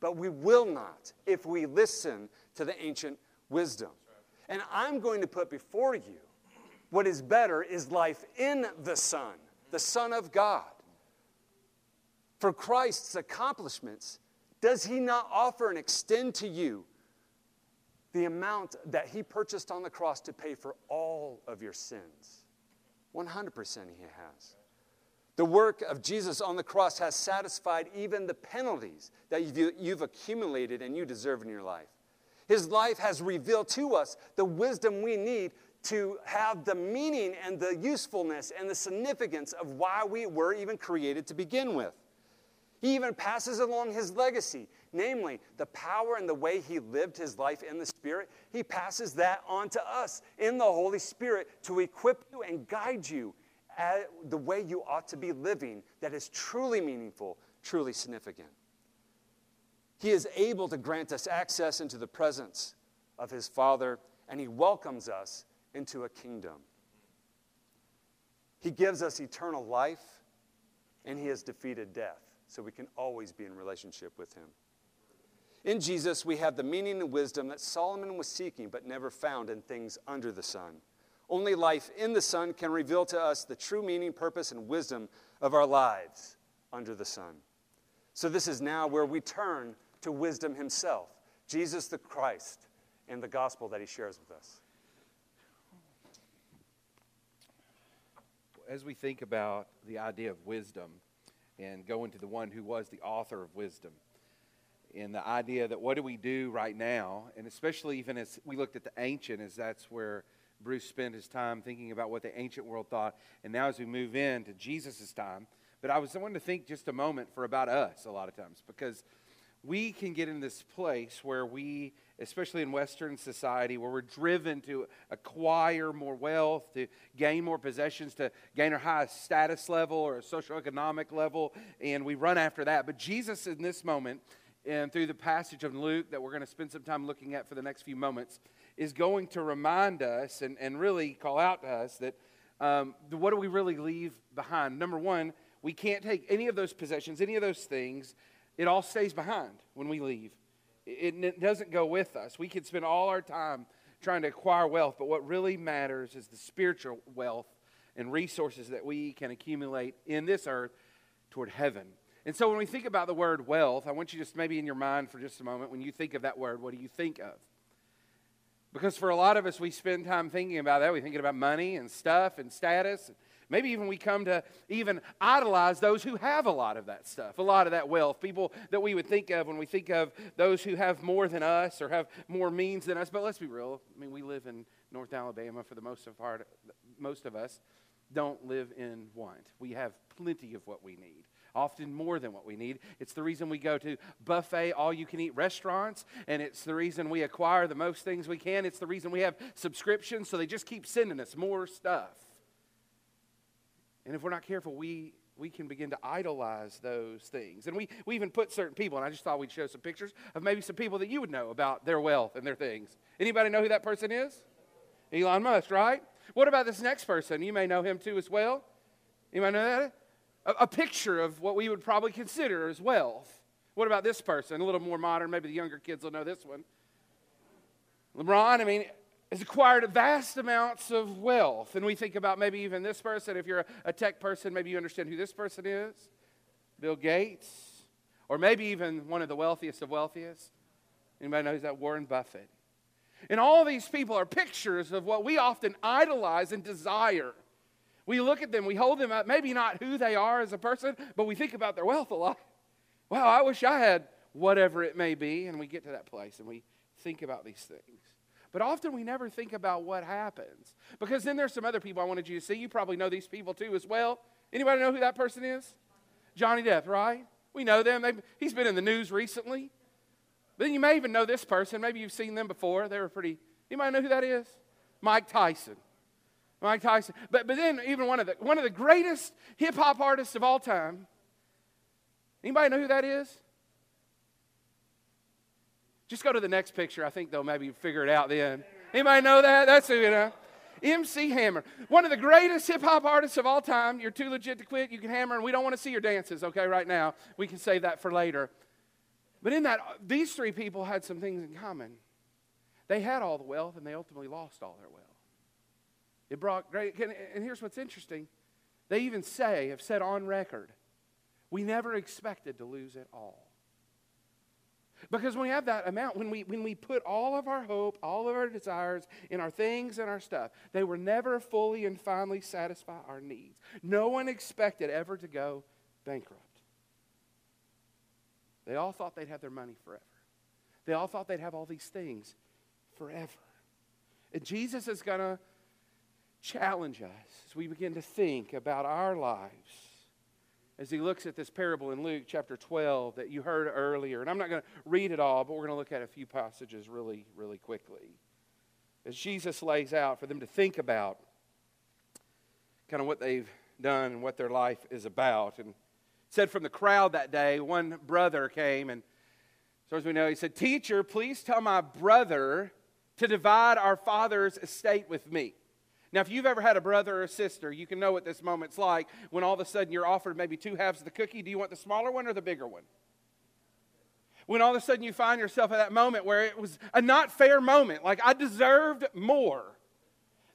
But 0.00 0.16
we 0.16 0.28
will 0.28 0.66
not 0.66 1.12
if 1.26 1.46
we 1.46 1.66
listen 1.66 2.28
to 2.54 2.64
the 2.64 2.80
ancient 2.80 3.18
wisdom. 3.48 3.90
And 4.48 4.62
I'm 4.70 5.00
going 5.00 5.20
to 5.20 5.26
put 5.26 5.50
before 5.50 5.96
you 5.96 6.20
what 6.90 7.06
is 7.08 7.22
better 7.22 7.62
is 7.62 7.90
life 7.90 8.24
in 8.38 8.66
the 8.84 8.96
Son, 8.96 9.34
the 9.72 9.78
Son 9.78 10.12
of 10.12 10.30
God. 10.30 10.64
For 12.38 12.52
Christ's 12.52 13.16
accomplishments 13.16 14.20
does 14.66 14.84
he 14.84 14.98
not 14.98 15.28
offer 15.32 15.68
and 15.68 15.78
extend 15.78 16.34
to 16.34 16.48
you 16.48 16.84
the 18.12 18.24
amount 18.24 18.74
that 18.84 19.06
he 19.06 19.22
purchased 19.22 19.70
on 19.70 19.84
the 19.84 19.88
cross 19.88 20.20
to 20.22 20.32
pay 20.32 20.56
for 20.56 20.74
all 20.88 21.40
of 21.46 21.62
your 21.62 21.72
sins? 21.72 22.42
100% 23.14 23.76
he 23.96 24.02
has. 24.02 24.56
The 25.36 25.44
work 25.44 25.82
of 25.82 26.02
Jesus 26.02 26.40
on 26.40 26.56
the 26.56 26.64
cross 26.64 26.98
has 26.98 27.14
satisfied 27.14 27.90
even 27.94 28.26
the 28.26 28.34
penalties 28.34 29.12
that 29.30 29.44
you've 29.78 30.02
accumulated 30.02 30.82
and 30.82 30.96
you 30.96 31.04
deserve 31.04 31.42
in 31.42 31.48
your 31.48 31.62
life. 31.62 31.86
His 32.48 32.66
life 32.66 32.98
has 32.98 33.22
revealed 33.22 33.68
to 33.68 33.94
us 33.94 34.16
the 34.34 34.44
wisdom 34.44 35.00
we 35.00 35.16
need 35.16 35.52
to 35.84 36.18
have 36.24 36.64
the 36.64 36.74
meaning 36.74 37.36
and 37.46 37.60
the 37.60 37.76
usefulness 37.76 38.50
and 38.58 38.68
the 38.68 38.74
significance 38.74 39.52
of 39.52 39.70
why 39.74 40.02
we 40.04 40.26
were 40.26 40.52
even 40.52 40.76
created 40.76 41.24
to 41.28 41.34
begin 41.34 41.76
with. 41.76 41.92
He 42.80 42.94
even 42.94 43.14
passes 43.14 43.58
along 43.60 43.92
his 43.92 44.12
legacy, 44.12 44.68
namely 44.92 45.40
the 45.56 45.66
power 45.66 46.16
and 46.16 46.28
the 46.28 46.34
way 46.34 46.60
he 46.60 46.78
lived 46.78 47.16
his 47.16 47.38
life 47.38 47.62
in 47.62 47.78
the 47.78 47.86
Spirit. 47.86 48.30
He 48.52 48.62
passes 48.62 49.14
that 49.14 49.42
on 49.48 49.68
to 49.70 49.88
us 49.88 50.22
in 50.38 50.58
the 50.58 50.64
Holy 50.64 50.98
Spirit 50.98 51.48
to 51.64 51.80
equip 51.80 52.24
you 52.30 52.42
and 52.42 52.68
guide 52.68 53.08
you 53.08 53.34
at 53.78 54.10
the 54.28 54.36
way 54.36 54.60
you 54.60 54.82
ought 54.84 55.08
to 55.08 55.16
be 55.16 55.32
living 55.32 55.82
that 56.00 56.12
is 56.12 56.28
truly 56.28 56.80
meaningful, 56.80 57.38
truly 57.62 57.92
significant. 57.92 58.48
He 59.98 60.10
is 60.10 60.28
able 60.36 60.68
to 60.68 60.76
grant 60.76 61.12
us 61.12 61.26
access 61.26 61.80
into 61.80 61.96
the 61.96 62.06
presence 62.06 62.74
of 63.18 63.30
his 63.30 63.48
Father, 63.48 63.98
and 64.28 64.38
he 64.38 64.48
welcomes 64.48 65.08
us 65.08 65.46
into 65.74 66.04
a 66.04 66.08
kingdom. 66.10 66.56
He 68.60 68.70
gives 68.70 69.02
us 69.02 69.20
eternal 69.20 69.64
life, 69.64 70.04
and 71.06 71.18
he 71.18 71.26
has 71.28 71.42
defeated 71.42 71.94
death 71.94 72.25
so 72.46 72.62
we 72.62 72.72
can 72.72 72.88
always 72.96 73.32
be 73.32 73.44
in 73.44 73.56
relationship 73.56 74.12
with 74.16 74.34
Him. 74.34 74.48
In 75.64 75.80
Jesus, 75.80 76.24
we 76.24 76.36
have 76.36 76.56
the 76.56 76.62
meaning 76.62 77.00
and 77.00 77.10
wisdom 77.10 77.48
that 77.48 77.60
Solomon 77.60 78.16
was 78.16 78.28
seeking 78.28 78.68
but 78.68 78.86
never 78.86 79.10
found 79.10 79.50
in 79.50 79.62
things 79.62 79.98
under 80.06 80.30
the 80.30 80.42
sun. 80.42 80.76
Only 81.28 81.56
life 81.56 81.90
in 81.96 82.12
the 82.12 82.22
Son 82.22 82.52
can 82.52 82.70
reveal 82.70 83.04
to 83.06 83.20
us 83.20 83.44
the 83.44 83.56
true 83.56 83.82
meaning, 83.82 84.12
purpose, 84.12 84.52
and 84.52 84.68
wisdom 84.68 85.08
of 85.40 85.54
our 85.54 85.66
lives 85.66 86.36
under 86.72 86.94
the 86.94 87.04
sun. 87.04 87.34
So, 88.14 88.28
this 88.28 88.46
is 88.46 88.62
now 88.62 88.86
where 88.86 89.04
we 89.04 89.20
turn 89.20 89.74
to 90.02 90.12
wisdom 90.12 90.54
Himself, 90.54 91.08
Jesus 91.48 91.88
the 91.88 91.98
Christ, 91.98 92.68
and 93.08 93.20
the 93.20 93.28
gospel 93.28 93.68
that 93.70 93.80
He 93.80 93.86
shares 93.86 94.20
with 94.20 94.36
us. 94.36 94.60
As 98.68 98.84
we 98.84 98.94
think 98.94 99.22
about 99.22 99.66
the 99.86 99.98
idea 99.98 100.30
of 100.30 100.36
wisdom, 100.44 100.90
and 101.58 101.86
going 101.86 102.10
to 102.10 102.18
the 102.18 102.26
one 102.26 102.50
who 102.50 102.62
was 102.62 102.88
the 102.88 103.00
author 103.00 103.42
of 103.42 103.54
wisdom. 103.54 103.92
And 104.94 105.14
the 105.14 105.26
idea 105.26 105.68
that 105.68 105.80
what 105.80 105.94
do 105.94 106.02
we 106.02 106.16
do 106.16 106.50
right 106.50 106.76
now, 106.76 107.24
and 107.36 107.46
especially 107.46 107.98
even 107.98 108.16
as 108.16 108.38
we 108.44 108.56
looked 108.56 108.76
at 108.76 108.84
the 108.84 108.92
ancient, 108.98 109.40
as 109.40 109.54
that's 109.54 109.90
where 109.90 110.24
Bruce 110.62 110.84
spent 110.84 111.14
his 111.14 111.28
time 111.28 111.60
thinking 111.60 111.92
about 111.92 112.10
what 112.10 112.22
the 112.22 112.38
ancient 112.38 112.66
world 112.66 112.88
thought. 112.88 113.16
And 113.44 113.52
now 113.52 113.68
as 113.68 113.78
we 113.78 113.84
move 113.84 114.16
into 114.16 114.54
Jesus' 114.54 115.12
time, 115.12 115.46
but 115.82 115.90
I 115.90 115.98
was 115.98 116.14
wanting 116.14 116.34
to 116.34 116.40
think 116.40 116.66
just 116.66 116.88
a 116.88 116.92
moment 116.92 117.28
for 117.34 117.44
about 117.44 117.68
us 117.68 118.06
a 118.06 118.10
lot 118.10 118.28
of 118.28 118.36
times 118.36 118.62
because 118.66 119.04
we 119.62 119.92
can 119.92 120.12
get 120.14 120.28
in 120.28 120.40
this 120.40 120.62
place 120.74 121.20
where 121.22 121.44
we, 121.44 121.92
especially 122.18 122.62
in 122.62 122.72
Western 122.72 123.16
society, 123.16 123.76
where 123.76 123.90
we're 123.90 124.02
driven 124.02 124.60
to 124.62 124.86
acquire 125.10 125.92
more 125.92 126.14
wealth, 126.14 126.72
to 126.74 126.86
gain 127.16 127.44
more 127.44 127.58
possessions, 127.58 128.14
to 128.14 128.30
gain 128.54 128.72
our 128.72 128.78
highest 128.78 129.24
status 129.24 129.68
level 129.68 129.98
or 129.98 130.18
a 130.18 130.22
socioeconomic 130.22 131.12
level, 131.12 131.52
and 131.80 132.04
we 132.04 132.14
run 132.14 132.38
after 132.38 132.64
that. 132.64 132.86
But 132.86 132.98
Jesus, 132.98 133.46
in 133.46 133.62
this 133.62 133.84
moment, 133.84 134.20
and 134.64 134.92
through 134.92 135.06
the 135.06 135.14
passage 135.14 135.62
of 135.62 135.74
Luke 135.74 136.10
that 136.10 136.20
we're 136.20 136.30
going 136.30 136.40
to 136.40 136.46
spend 136.46 136.72
some 136.72 136.82
time 136.82 137.06
looking 137.06 137.34
at 137.34 137.48
for 137.48 137.54
the 137.54 137.62
next 137.62 137.82
few 137.82 137.96
moments, 137.96 138.40
is 138.76 138.92
going 138.92 139.26
to 139.28 139.42
remind 139.42 140.02
us 140.02 140.42
and, 140.42 140.56
and 140.60 140.78
really 140.80 141.14
call 141.14 141.38
out 141.38 141.62
to 141.62 141.68
us 141.68 141.96
that 141.98 142.14
um, 142.60 142.94
what 143.10 143.30
do 143.30 143.36
we 143.36 143.46
really 143.46 143.76
leave 143.76 144.12
behind? 144.34 144.78
Number 144.78 144.98
one, 144.98 145.32
we 145.62 145.72
can't 145.72 146.02
take 146.02 146.26
any 146.28 146.48
of 146.48 146.56
those 146.56 146.72
possessions, 146.72 147.20
any 147.20 147.36
of 147.36 147.42
those 147.42 147.64
things. 147.64 148.14
It 148.56 148.66
all 148.66 148.82
stays 148.82 149.12
behind 149.12 149.52
when 149.74 149.88
we 149.88 150.00
leave. 150.00 150.32
It, 150.86 151.14
it 151.22 151.40
doesn't 151.40 151.70
go 151.70 151.84
with 151.84 152.16
us. 152.16 152.38
We 152.38 152.48
could 152.48 152.64
spend 152.64 152.84
all 152.84 153.08
our 153.08 153.22
time 153.22 153.66
trying 154.00 154.22
to 154.22 154.28
acquire 154.28 154.66
wealth, 154.66 154.96
but 154.98 155.08
what 155.08 155.26
really 155.26 155.56
matters 155.56 156.14
is 156.14 156.28
the 156.28 156.36
spiritual 156.36 156.98
wealth 157.14 157.46
and 157.96 158.12
resources 158.12 158.68
that 158.68 158.84
we 158.84 159.12
can 159.12 159.30
accumulate 159.30 159.94
in 160.06 160.26
this 160.26 160.46
earth 160.46 160.72
toward 161.30 161.48
heaven. 161.48 161.86
And 162.24 162.34
so 162.36 162.48
when 162.48 162.58
we 162.58 162.66
think 162.66 162.84
about 162.84 163.06
the 163.06 163.14
word 163.14 163.46
wealth, 163.46 163.86
I 163.86 163.92
want 163.92 164.12
you 164.12 164.18
just 164.18 164.36
maybe 164.36 164.58
in 164.58 164.66
your 164.66 164.74
mind 164.74 165.10
for 165.10 165.18
just 165.18 165.40
a 165.40 165.44
moment, 165.44 165.70
when 165.70 165.80
you 165.80 165.92
think 165.92 166.14
of 166.14 166.22
that 166.22 166.38
word, 166.38 166.60
what 166.60 166.74
do 166.74 166.80
you 166.80 166.88
think 166.88 167.18
of? 167.18 167.34
Because 168.72 168.96
for 168.96 169.08
a 169.08 169.16
lot 169.16 169.36
of 169.36 169.46
us, 169.46 169.58
we 169.58 169.70
spend 169.70 170.04
time 170.04 170.28
thinking 170.28 170.58
about 170.58 170.80
that. 170.80 170.92
We're 170.92 171.00
thinking 171.00 171.20
about 171.20 171.34
money 171.34 171.76
and 171.76 171.90
stuff 171.90 172.38
and 172.38 172.52
status. 172.52 173.10
Maybe 173.48 173.70
even 173.70 173.86
we 173.86 173.96
come 173.96 174.24
to 174.24 174.42
even 174.68 175.00
idolize 175.20 175.78
those 175.78 176.02
who 176.02 176.16
have 176.16 176.46
a 176.46 176.50
lot 176.50 176.76
of 176.76 176.86
that 176.86 177.06
stuff, 177.06 177.38
a 177.38 177.42
lot 177.42 177.66
of 177.66 177.70
that 177.70 177.88
wealth. 177.88 178.20
People 178.20 178.52
that 178.70 178.80
we 178.80 178.94
would 178.94 179.06
think 179.06 179.30
of 179.30 179.46
when 179.46 179.56
we 179.56 179.66
think 179.66 179.88
of 179.88 180.12
those 180.36 180.62
who 180.64 180.74
have 180.74 181.02
more 181.02 181.28
than 181.28 181.42
us 181.42 181.80
or 181.80 181.88
have 181.88 182.08
more 182.26 182.50
means 182.50 182.86
than 182.86 182.98
us. 182.98 183.08
But 183.08 183.22
let's 183.22 183.38
be 183.38 183.46
real. 183.46 183.80
I 183.96 184.00
mean, 184.00 184.10
we 184.10 184.22
live 184.22 184.46
in 184.46 184.66
North 184.90 185.12
Alabama 185.12 185.62
for 185.62 185.74
the 185.74 185.80
most 185.80 186.06
of 186.06 186.18
part. 186.18 186.46
Most 186.98 187.24
of 187.24 187.36
us 187.36 187.60
don't 188.12 188.44
live 188.46 188.72
in 188.76 189.06
want. 189.14 189.46
We 189.58 189.72
have 189.72 189.92
plenty 190.16 190.54
of 190.54 190.66
what 190.66 190.82
we 190.82 190.96
need 190.96 191.24
often 191.54 191.92
more 191.92 192.18
than 192.18 192.32
what 192.32 192.44
we 192.44 192.54
need. 192.54 192.78
It's 193.00 193.14
the 193.14 193.22
reason 193.22 193.48
we 193.48 193.58
go 193.58 193.78
to 193.78 193.96
buffet, 194.22 194.72
all 194.72 194.92
you 194.92 195.06
can 195.06 195.18
eat 195.20 195.34
restaurants, 195.34 196.04
and 196.28 196.42
it's 196.42 196.64
the 196.64 196.74
reason 196.74 197.08
we 197.08 197.22
acquire 197.22 197.66
the 197.66 197.74
most 197.74 198.04
things 198.04 198.28
we 198.28 198.36
can. 198.36 198.66
It's 198.66 198.78
the 198.78 198.86
reason 198.86 199.10
we 199.10 199.20
have 199.20 199.36
subscriptions, 199.54 200.28
so 200.28 200.36
they 200.36 200.46
just 200.46 200.66
keep 200.66 200.86
sending 200.86 201.18
us 201.18 201.34
more 201.34 201.66
stuff. 201.66 202.25
And 204.06 204.14
if 204.14 204.22
we're 204.22 204.30
not 204.30 204.42
careful, 204.42 204.74
we 204.74 205.12
we 205.38 205.50
can 205.50 205.68
begin 205.68 205.90
to 205.90 205.98
idolize 206.02 206.78
those 206.82 207.20
things. 207.20 207.66
And 207.66 207.76
we, 207.76 207.90
we 208.06 208.14
even 208.14 208.30
put 208.30 208.50
certain 208.50 208.74
people, 208.74 208.96
and 208.96 209.04
I 209.04 209.10
just 209.10 209.22
thought 209.22 209.38
we'd 209.38 209.52
show 209.52 209.66
some 209.66 209.82
pictures 209.82 210.14
of 210.34 210.42
maybe 210.42 210.62
some 210.62 210.76
people 210.76 210.98
that 211.00 211.08
you 211.08 211.20
would 211.20 211.30
know 211.30 211.50
about 211.50 211.84
their 211.84 212.00
wealth 212.00 212.36
and 212.36 212.46
their 212.46 212.54
things. 212.54 212.96
Anybody 213.20 213.50
know 213.50 213.60
who 213.60 213.68
that 213.68 213.82
person 213.82 214.10
is? 214.10 214.42
Elon 215.12 215.42
Musk, 215.42 215.70
right? 215.70 216.02
What 216.32 216.48
about 216.48 216.64
this 216.64 216.80
next 216.80 217.04
person? 217.04 217.42
You 217.42 217.52
may 217.52 217.66
know 217.66 217.82
him 217.82 217.98
too 217.98 218.16
as 218.16 218.30
well. 218.30 218.64
You 219.30 219.42
know 219.42 219.52
that? 219.52 219.92
a, 220.46 220.52
a 220.60 220.66
picture 220.66 221.20
of 221.20 221.40
what 221.40 221.56
we 221.56 221.68
would 221.68 221.82
probably 221.82 222.12
consider 222.12 222.68
as 222.68 222.80
wealth. 222.80 223.40
What 223.74 223.86
about 223.86 224.04
this 224.04 224.20
person? 224.20 224.60
A 224.60 224.64
little 224.64 224.80
more 224.80 224.96
modern. 224.96 225.30
Maybe 225.30 225.48
the 225.48 225.54
younger 225.54 225.78
kids 225.78 226.04
will 226.04 226.12
know 226.12 226.24
this 226.24 226.44
one. 226.44 226.64
LeBron, 228.16 228.60
I 228.60 228.64
mean, 228.64 228.84
has 229.30 229.42
acquired 229.42 229.92
vast 229.92 230.36
amounts 230.36 230.90
of 230.90 231.18
wealth. 231.18 231.74
And 231.74 231.84
we 231.84 231.94
think 231.94 232.14
about 232.14 232.38
maybe 232.38 232.60
even 232.60 232.82
this 232.82 233.00
person. 233.00 233.36
If 233.36 233.46
you're 233.46 233.64
a, 233.84 233.92
tech 233.92 234.20
person, 234.20 234.54
maybe 234.54 234.70
you 234.70 234.76
understand 234.76 235.08
who 235.08 235.16
this 235.16 235.32
person 235.32 235.66
is 235.66 235.94
Bill 236.78 236.96
Gates, 236.96 237.84
or 238.28 238.38
maybe 238.38 238.66
even 238.66 239.08
one 239.08 239.22
of 239.22 239.28
the 239.28 239.36
wealthiest 239.36 239.82
of 239.82 239.90
wealthiest. 239.90 240.52
Anybody 241.20 241.44
knows 241.44 241.62
that? 241.62 241.78
Warren 241.78 242.04
Buffett. 242.04 242.48
And 243.30 243.40
all 243.40 243.64
these 243.64 243.88
people 243.88 244.14
are 244.14 244.26
pictures 244.26 244.92
of 244.92 245.04
what 245.04 245.24
we 245.24 245.38
often 245.38 245.74
idolize 245.82 246.52
and 246.52 246.62
desire. 246.62 247.32
We 248.04 248.20
look 248.20 248.42
at 248.42 248.52
them, 248.52 248.66
we 248.66 248.74
hold 248.76 249.00
them 249.00 249.10
up, 249.10 249.26
maybe 249.26 249.52
not 249.52 249.82
who 249.82 249.98
they 249.98 250.14
are 250.14 250.40
as 250.40 250.52
a 250.52 250.58
person, 250.58 250.96
but 251.16 251.24
we 251.24 251.34
think 251.34 251.54
about 251.54 251.74
their 251.74 251.84
wealth 251.84 252.10
a 252.10 252.14
lot. 252.14 252.38
Wow, 253.08 253.26
I 253.26 253.42
wish 253.42 253.64
I 253.64 253.78
had 253.78 254.04
whatever 254.32 254.82
it 254.84 254.96
may 254.96 255.14
be. 255.14 255.46
And 255.46 255.58
we 255.58 255.66
get 255.66 255.84
to 255.84 255.90
that 255.90 256.06
place 256.06 256.38
and 256.38 256.46
we 256.46 256.62
think 256.98 257.22
about 257.22 257.44
these 257.44 257.64
things. 257.68 258.00
But 258.56 258.62
often 258.62 258.94
we 258.94 259.04
never 259.04 259.28
think 259.28 259.52
about 259.52 259.82
what 259.82 260.02
happens. 260.02 260.74
Because 260.98 261.24
then 261.24 261.36
there's 261.36 261.52
some 261.52 261.66
other 261.66 261.78
people 261.78 262.00
I 262.00 262.06
wanted 262.06 262.26
you 262.26 262.40
to 262.40 262.46
see. 262.46 262.54
You 262.54 262.70
probably 262.70 262.96
know 262.96 263.10
these 263.10 263.28
people 263.28 263.52
too 263.52 263.74
as 263.74 263.86
well. 263.86 264.18
Anybody 264.50 264.80
know 264.80 264.92
who 264.92 265.00
that 265.00 265.14
person 265.14 265.44
is? 265.44 265.74
Johnny 266.34 266.62
Depp, 266.62 266.86
right? 266.86 267.26
We 267.52 267.64
know 267.64 267.82
them. 267.82 268.00
They've, 268.00 268.18
he's 268.38 268.54
been 268.54 268.66
in 268.66 268.74
the 268.74 268.80
news 268.80 269.12
recently. 269.12 269.70
But 270.56 270.64
Then 270.64 270.72
you 270.72 270.80
may 270.80 270.96
even 270.96 271.12
know 271.12 271.26
this 271.26 271.44
person. 271.44 271.82
Maybe 271.82 272.00
you've 272.00 272.12
seen 272.12 272.34
them 272.34 272.48
before. 272.48 272.88
They 272.88 272.98
were 272.98 273.10
pretty. 273.10 273.36
Anybody 273.70 273.92
know 273.92 274.00
who 274.00 274.08
that 274.08 274.24
is? 274.24 274.46
Mike 275.02 275.28
Tyson. 275.28 275.76
Mike 276.62 276.80
Tyson. 276.80 277.14
But, 277.30 277.46
but 277.46 277.58
then 277.58 277.82
even 277.86 278.06
one 278.06 278.20
of 278.20 278.26
the 278.26 278.36
one 278.38 278.56
of 278.56 278.64
the 278.64 278.70
greatest 278.70 279.34
hip 279.58 279.74
hop 279.74 280.00
artists 280.00 280.34
of 280.34 280.42
all 280.42 280.60
time. 280.60 281.06
Anybody 282.42 282.70
know 282.70 282.80
who 282.80 282.88
that 282.88 283.04
is? 283.04 283.38
Just 286.08 286.22
go 286.22 286.32
to 286.32 286.40
the 286.40 286.48
next 286.48 286.74
picture. 286.74 287.04
I 287.04 287.10
think 287.10 287.30
they'll 287.30 287.44
maybe 287.44 287.70
figure 287.70 288.02
it 288.04 288.08
out 288.08 288.28
then. 288.28 288.64
Anybody 288.94 289.22
know 289.22 289.42
that? 289.42 289.66
That's 289.66 289.88
who 289.88 289.94
you 289.94 290.10
know. 290.10 290.32
MC 290.82 291.30
Hammer, 291.30 291.64
one 291.88 292.04
of 292.04 292.10
the 292.10 292.16
greatest 292.16 292.66
hip 292.68 292.82
hop 292.82 293.04
artists 293.04 293.36
of 293.38 293.46
all 293.46 293.60
time. 293.60 293.98
You're 293.98 294.10
too 294.10 294.30
legit 294.30 294.58
to 294.58 294.64
quit. 294.64 294.92
You 294.92 294.98
can 294.98 295.10
hammer, 295.10 295.34
and 295.34 295.42
we 295.42 295.50
don't 295.50 295.64
want 295.64 295.74
to 295.74 295.80
see 295.80 295.90
your 295.90 296.02
dances, 296.02 296.44
okay, 296.44 296.66
right 296.66 296.86
now. 296.86 297.14
We 297.36 297.46
can 297.46 297.58
save 297.58 297.82
that 297.82 298.02
for 298.02 298.12
later. 298.12 298.50
But 299.42 299.52
in 299.52 299.62
that, 299.62 299.80
these 300.06 300.34
three 300.34 300.52
people 300.52 300.84
had 300.84 301.04
some 301.04 301.20
things 301.20 301.42
in 301.42 301.56
common. 301.56 301.92
They 302.88 303.00
had 303.00 303.22
all 303.22 303.38
the 303.38 303.44
wealth, 303.44 303.76
and 303.76 303.86
they 303.86 303.94
ultimately 303.94 304.28
lost 304.28 304.62
all 304.62 304.76
their 304.78 304.90
wealth. 304.90 305.02
It 306.28 306.40
brought 306.40 306.70
great, 306.70 306.94
and 306.98 307.42
here's 307.42 307.62
what's 307.62 307.78
interesting. 307.78 308.28
They 308.88 309.00
even 309.00 309.22
say, 309.22 309.68
have 309.68 309.80
said 309.82 310.02
on 310.02 310.26
record, 310.26 310.72
we 311.50 311.62
never 311.62 311.94
expected 311.94 312.58
to 312.58 312.64
lose 312.64 312.96
it 312.96 313.08
all. 313.12 313.45
Because 315.10 315.36
when 315.36 315.42
we 315.42 315.48
have 315.50 315.66
that 315.66 315.86
amount, 315.86 316.16
when 316.16 316.30
we, 316.30 316.42
when 316.44 316.62
we 316.62 316.74
put 316.74 317.02
all 317.04 317.36
of 317.38 317.46
our 317.46 317.64
hope, 317.64 317.98
all 318.02 318.28
of 318.28 318.34
our 318.34 318.48
desires 318.48 319.06
in 319.30 319.40
our 319.40 319.50
things 319.50 319.98
and 319.98 320.08
our 320.08 320.20
stuff, 320.20 320.50
they 320.72 320.84
were 320.84 320.96
never 320.96 321.38
fully 321.38 321.84
and 321.84 322.00
finally 322.00 322.40
satisfy 322.40 322.98
our 323.08 323.20
needs. 323.20 323.58
No 323.82 324.08
one 324.08 324.28
expected 324.28 324.90
ever 324.90 325.16
to 325.16 325.28
go 325.28 325.64
bankrupt. 326.04 326.42
They 328.66 328.76
all 328.76 328.92
thought 328.92 329.14
they'd 329.14 329.28
have 329.28 329.40
their 329.40 329.50
money 329.50 329.74
forever. 329.84 330.02
They 330.86 330.92
all 330.92 331.06
thought 331.06 331.28
they'd 331.28 331.40
have 331.40 331.54
all 331.54 331.66
these 331.66 331.86
things 331.86 332.34
forever. 332.96 333.30
And 334.32 334.44
Jesus 334.44 334.88
is 334.88 335.02
going 335.02 335.20
to 335.20 335.38
challenge 336.42 337.02
us 337.02 337.44
as 337.48 337.56
we 337.56 337.66
begin 337.66 337.94
to 337.94 338.02
think 338.02 338.52
about 338.52 338.86
our 338.86 339.16
lives 339.16 339.85
as 340.78 340.90
he 340.90 340.98
looks 340.98 341.26
at 341.26 341.36
this 341.36 341.50
parable 341.50 341.90
in 341.90 342.02
Luke 342.02 342.24
chapter 342.26 342.56
12 342.56 343.16
that 343.16 343.30
you 343.30 343.42
heard 343.42 343.70
earlier. 343.74 344.20
And 344.20 344.28
I'm 344.28 344.38
not 344.38 344.50
going 344.50 344.60
to 344.60 344.68
read 344.84 345.10
it 345.10 345.20
all, 345.20 345.44
but 345.44 345.54
we're 345.54 345.66
going 345.66 345.70
to 345.70 345.76
look 345.76 345.92
at 345.92 346.02
a 346.02 346.06
few 346.06 346.26
passages 346.26 346.88
really, 346.88 347.26
really 347.34 347.58
quickly. 347.58 348.18
As 349.06 349.16
Jesus 349.16 349.62
lays 349.62 349.94
out 349.94 350.20
for 350.20 350.26
them 350.26 350.40
to 350.40 350.46
think 350.46 350.78
about 350.78 351.18
kind 352.88 353.00
of 353.00 353.06
what 353.06 353.20
they've 353.20 353.48
done 353.80 354.12
and 354.12 354.22
what 354.22 354.36
their 354.36 354.50
life 354.50 354.84
is 354.90 355.04
about. 355.04 355.58
And 355.58 355.74
said 356.28 356.50
from 356.50 356.62
the 356.62 356.68
crowd 356.68 357.12
that 357.12 357.30
day, 357.30 357.60
one 357.60 357.98
brother 358.06 358.48
came 358.48 358.90
and 358.90 359.02
so 359.88 359.96
as 359.96 360.04
we 360.04 360.12
know, 360.12 360.28
he 360.28 360.34
said, 360.34 360.56
Teacher, 360.56 361.02
please 361.02 361.42
tell 361.42 361.60
my 361.60 361.80
brother 361.80 362.72
to 363.18 363.28
divide 363.28 363.78
our 363.78 363.96
father's 363.96 364.58
estate 364.58 365.08
with 365.08 365.30
me. 365.30 365.54
Now, 366.12 366.20
if 366.20 366.30
you've 366.30 366.46
ever 366.46 366.60
had 366.60 366.76
a 366.76 366.80
brother 366.80 367.16
or 367.16 367.22
a 367.24 367.28
sister, 367.28 367.72
you 367.72 367.86
can 367.86 367.98
know 367.98 368.12
what 368.12 368.24
this 368.24 368.42
moment's 368.42 368.78
like 368.78 369.08
when 369.30 369.44
all 369.44 369.54
of 369.54 369.60
a 369.60 369.64
sudden 369.64 369.92
you're 369.92 370.06
offered 370.06 370.36
maybe 370.36 370.56
two 370.56 370.76
halves 370.76 371.00
of 371.00 371.04
the 371.04 371.10
cookie. 371.10 371.42
Do 371.42 371.50
you 371.50 371.58
want 371.58 371.70
the 371.70 371.76
smaller 371.76 372.10
one 372.10 372.26
or 372.26 372.32
the 372.32 372.42
bigger 372.42 372.66
one? 372.66 372.84
When 374.46 374.62
all 374.62 374.70
of 374.70 374.76
a 374.76 374.80
sudden 374.80 375.02
you 375.02 375.12
find 375.12 375.40
yourself 375.40 375.72
at 375.72 375.78
that 375.78 375.92
moment 375.92 376.24
where 376.24 376.44
it 376.44 376.58
was 376.58 376.78
a 376.94 377.02
not 377.02 377.32
fair 377.32 377.60
moment, 377.60 378.04
like 378.04 378.20
I 378.24 378.32
deserved 378.32 379.04
more. 379.12 379.76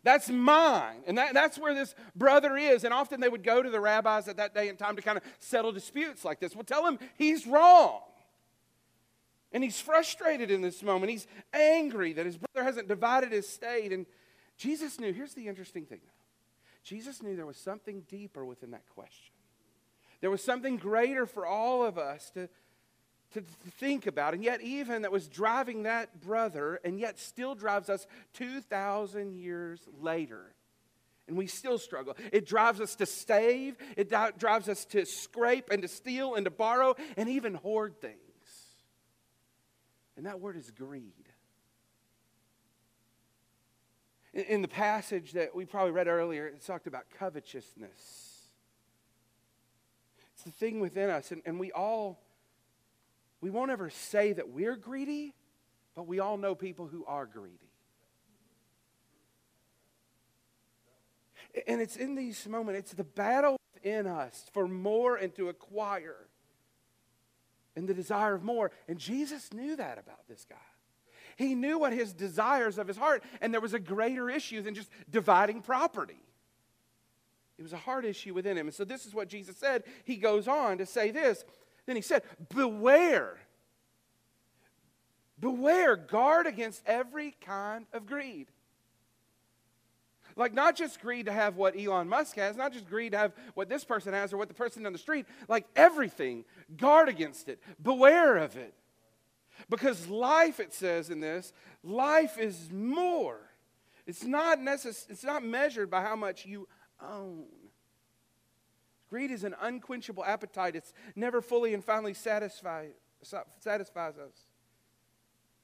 That's 0.04 0.30
mine. 0.30 1.04
And 1.06 1.18
that, 1.18 1.34
that's 1.34 1.60
where 1.60 1.76
this 1.76 1.94
brother 2.16 2.58
is. 2.58 2.84
And 2.84 2.94
often 2.94 3.20
they 3.20 3.30
would 3.30 3.44
go 3.44 3.62
to 3.62 3.70
the 3.70 3.80
rabbis 3.80 4.28
at 4.28 4.38
that 4.38 4.56
day 4.56 4.70
and 4.70 4.80
time 4.80 4.96
to 4.96 5.02
kind 5.02 5.18
of 5.18 5.24
settle 5.40 5.72
disputes 5.72 6.26
like 6.26 6.40
this. 6.40 6.56
Well, 6.56 6.64
tell 6.64 6.88
him 6.88 6.98
he's 7.18 7.46
wrong. 7.46 8.00
And 9.52 9.64
he's 9.64 9.80
frustrated 9.80 10.50
in 10.50 10.62
this 10.62 10.82
moment. 10.82 11.12
He's 11.12 11.28
angry 11.54 12.14
that 12.14 12.26
his 12.26 12.38
brother 12.38 12.66
hasn't 12.66 12.88
divided 12.88 13.32
his 13.32 13.48
state. 13.48 13.92
And 13.92 14.06
Jesus 14.62 15.00
knew, 15.00 15.12
here's 15.12 15.34
the 15.34 15.48
interesting 15.48 15.88
thing 15.88 16.02
Jesus 16.84 17.24
knew 17.24 17.36
there 17.36 17.48
was 17.48 17.58
something 17.58 18.04
deeper 18.08 18.46
within 18.46 18.72
that 18.72 18.88
question. 18.90 19.34
There 20.20 20.30
was 20.30 20.44
something 20.44 20.78
greater 20.78 21.26
for 21.26 21.48
all 21.48 21.84
of 21.84 21.98
us 21.98 22.30
to, 22.36 22.48
to, 23.34 23.42
think 23.80 24.06
about, 24.06 24.36
and 24.36 24.44
yet, 24.44 24.62
even 24.62 25.02
that 25.02 25.12
was 25.12 25.28
driving 25.28 25.84
that 25.84 26.22
brother, 26.22 26.80
and 26.86 27.00
yet 27.00 27.18
still 27.18 27.56
drives 27.56 27.90
us 27.90 28.06
2,000 28.34 29.34
years 29.34 29.88
later. 30.00 30.54
And 31.28 31.36
we 31.36 31.48
still 31.48 31.80
struggle. 31.80 32.16
It 32.32 32.46
drives 32.46 32.80
us 32.80 32.94
to 32.98 33.08
save, 33.08 33.78
it 33.98 34.14
drives 34.38 34.70
us 34.70 34.86
to 34.86 35.08
scrape 35.08 35.72
and 35.72 35.82
to 35.82 35.88
steal 35.88 36.36
and 36.36 36.46
to 36.46 36.52
borrow 36.52 36.96
and 37.18 37.28
even 37.30 37.56
hoard 37.56 38.00
things. 38.00 38.16
And 40.16 40.28
that 40.28 40.40
word 40.40 40.56
is 40.56 40.70
greed. 40.70 41.14
In, 41.16 41.32
in 44.34 44.62
the 44.62 44.68
passage 44.68 45.34
that 45.34 45.54
we 45.54 45.66
probably 45.66 45.92
read 45.92 46.08
earlier, 46.08 46.48
it 46.48 46.66
talked 46.66 46.88
about 46.88 47.04
covetousness. 47.18 48.50
It's 50.34 50.44
the 50.44 50.52
thing 50.52 50.80
within 50.80 51.10
us, 51.10 51.32
and, 51.32 51.42
and 51.46 51.60
we 51.60 51.72
all, 51.72 52.22
we 53.42 53.50
won't 53.50 53.72
ever 53.72 53.90
say 53.90 54.34
that 54.34 54.50
we're 54.50 54.76
greedy, 54.76 55.34
but 55.96 56.08
we 56.08 56.20
all 56.20 56.38
know 56.38 56.56
people 56.56 56.88
who 56.88 57.06
are 57.06 57.26
greedy. 57.26 57.58
And 61.68 61.82
it's 61.82 61.98
in 61.98 62.16
these 62.16 62.48
moments, 62.48 62.80
it's 62.80 62.94
the 62.94 63.04
battle 63.04 63.58
in 63.84 64.08
us 64.08 64.46
for 64.54 64.68
more 64.68 65.18
and 65.18 65.36
to 65.36 65.50
acquire 65.50 66.28
and 67.76 67.88
the 67.88 67.94
desire 67.94 68.34
of 68.34 68.44
more. 68.44 68.72
And 68.88 68.98
Jesus 68.98 69.52
knew 69.54 69.76
that 69.76 69.98
about 69.98 70.28
this 70.28 70.46
guy. 70.50 70.56
He 71.36 71.56
knew 71.56 71.80
what 71.80 71.94
his 71.94 72.14
desires 72.14 72.78
of 72.78 72.88
his 72.88 72.98
heart, 72.98 73.24
and 73.40 73.54
there 73.54 73.62
was 73.62 73.74
a 73.74 73.80
greater 73.80 74.30
issue 74.30 74.62
than 74.62 74.76
just 74.76 74.90
dividing 75.10 75.62
property. 75.62 76.22
It 77.58 77.64
was 77.64 77.74
a 77.74 77.78
heart 77.78 78.06
issue 78.06 78.34
within 78.34 78.58
him. 78.58 78.68
And 78.68 78.74
so 78.74 78.84
this 78.84 79.06
is 79.06 79.14
what 79.14 79.28
Jesus 79.28 79.56
said. 79.56 79.84
He 80.04 80.18
goes 80.18 80.48
on 80.48 80.80
to 80.80 80.86
say 80.86 81.12
this. 81.12 81.44
Then 81.86 81.96
he 81.96 82.02
said, 82.02 82.24
Beware. 82.54 83.38
Beware, 85.40 85.96
guard 85.96 86.48
against 86.48 86.82
every 86.86 87.36
kind 87.42 87.86
of 87.94 88.06
greed. 88.06 88.48
Like, 90.36 90.54
not 90.54 90.76
just 90.76 91.02
greed 91.02 91.26
to 91.26 91.32
have 91.32 91.56
what 91.56 91.78
Elon 91.78 92.08
Musk 92.08 92.36
has, 92.38 92.56
not 92.56 92.74
just 92.74 92.90
greed 92.90 93.12
to 93.12 93.18
have 93.18 93.34
what 93.54 93.70
this 93.70 93.84
person 93.84 94.14
has 94.14 94.34
or 94.34 94.38
what 94.38 94.48
the 94.48 94.54
person 94.54 94.86
on 94.86 94.94
the 94.94 95.00
street, 95.00 95.26
like 95.48 95.66
everything. 95.76 96.46
Guard 96.78 97.10
against 97.10 97.50
it, 97.50 97.62
beware 97.82 98.38
of 98.38 98.56
it. 98.56 98.74
Because 99.70 100.08
life, 100.08 100.60
it 100.60 100.74
says 100.74 101.10
in 101.10 101.20
this, 101.20 101.54
life 101.84 102.38
is 102.38 102.70
more. 102.72 103.40
It's 104.06 104.24
not, 104.24 104.60
necess- 104.60 105.10
it's 105.10 105.24
not 105.24 105.44
measured 105.44 105.90
by 105.90 106.02
how 106.02 106.16
much 106.16 106.46
you 106.46 106.68
own. 107.02 107.46
Greed 109.10 109.32
is 109.32 109.44
an 109.44 109.56
unquenchable 109.62 110.24
appetite. 110.24 110.76
It's 110.76 110.94
never 111.16 111.42
fully 111.42 111.74
and 111.74 111.84
finally 111.84 112.14
satisfy, 112.14 112.88
satisfies 113.60 114.18
us. 114.18 114.48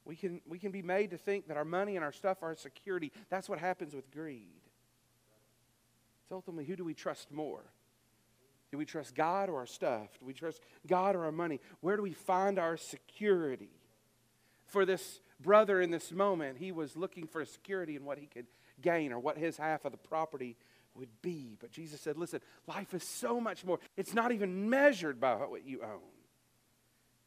We 0.04 0.16
can, 0.16 0.40
we 0.46 0.58
can 0.58 0.70
be 0.70 0.82
made 0.82 1.10
to 1.10 1.18
think 1.18 1.48
that 1.48 1.56
our 1.56 1.64
money 1.64 1.96
and 1.96 2.04
our 2.04 2.12
stuff 2.12 2.38
are 2.42 2.54
security. 2.54 3.12
That's 3.30 3.48
what 3.48 3.58
happens 3.58 3.94
with 3.94 4.10
greed. 4.10 4.62
It's 6.24 6.32
ultimately 6.32 6.64
who 6.66 6.76
do 6.76 6.84
we 6.84 6.94
trust 6.94 7.32
more? 7.32 7.62
Do 8.70 8.76
we 8.76 8.84
trust 8.84 9.14
God 9.14 9.48
or 9.48 9.58
our 9.58 9.66
stuff? 9.66 10.08
Do 10.20 10.26
we 10.26 10.34
trust 10.34 10.60
God 10.86 11.16
or 11.16 11.24
our 11.24 11.32
money? 11.32 11.58
Where 11.80 11.96
do 11.96 12.02
we 12.02 12.12
find 12.12 12.58
our 12.58 12.76
security? 12.76 13.70
For 14.68 14.84
this 14.84 15.20
brother 15.40 15.80
in 15.80 15.90
this 15.90 16.12
moment, 16.12 16.58
he 16.58 16.72
was 16.72 16.96
looking 16.96 17.26
for 17.26 17.44
security 17.44 17.96
in 17.96 18.04
what 18.04 18.18
he 18.18 18.26
could 18.26 18.46
gain 18.80 19.12
or 19.12 19.18
what 19.18 19.36
his 19.36 19.56
half 19.56 19.84
of 19.84 19.92
the 19.92 19.98
property 19.98 20.56
would 20.94 21.08
be. 21.22 21.56
But 21.58 21.70
Jesus 21.70 22.00
said, 22.00 22.16
listen, 22.16 22.40
life 22.66 22.94
is 22.94 23.02
so 23.02 23.40
much 23.40 23.64
more. 23.64 23.78
It's 23.96 24.14
not 24.14 24.32
even 24.32 24.68
measured 24.68 25.20
by 25.20 25.34
what 25.34 25.64
you 25.64 25.82
own. 25.82 26.00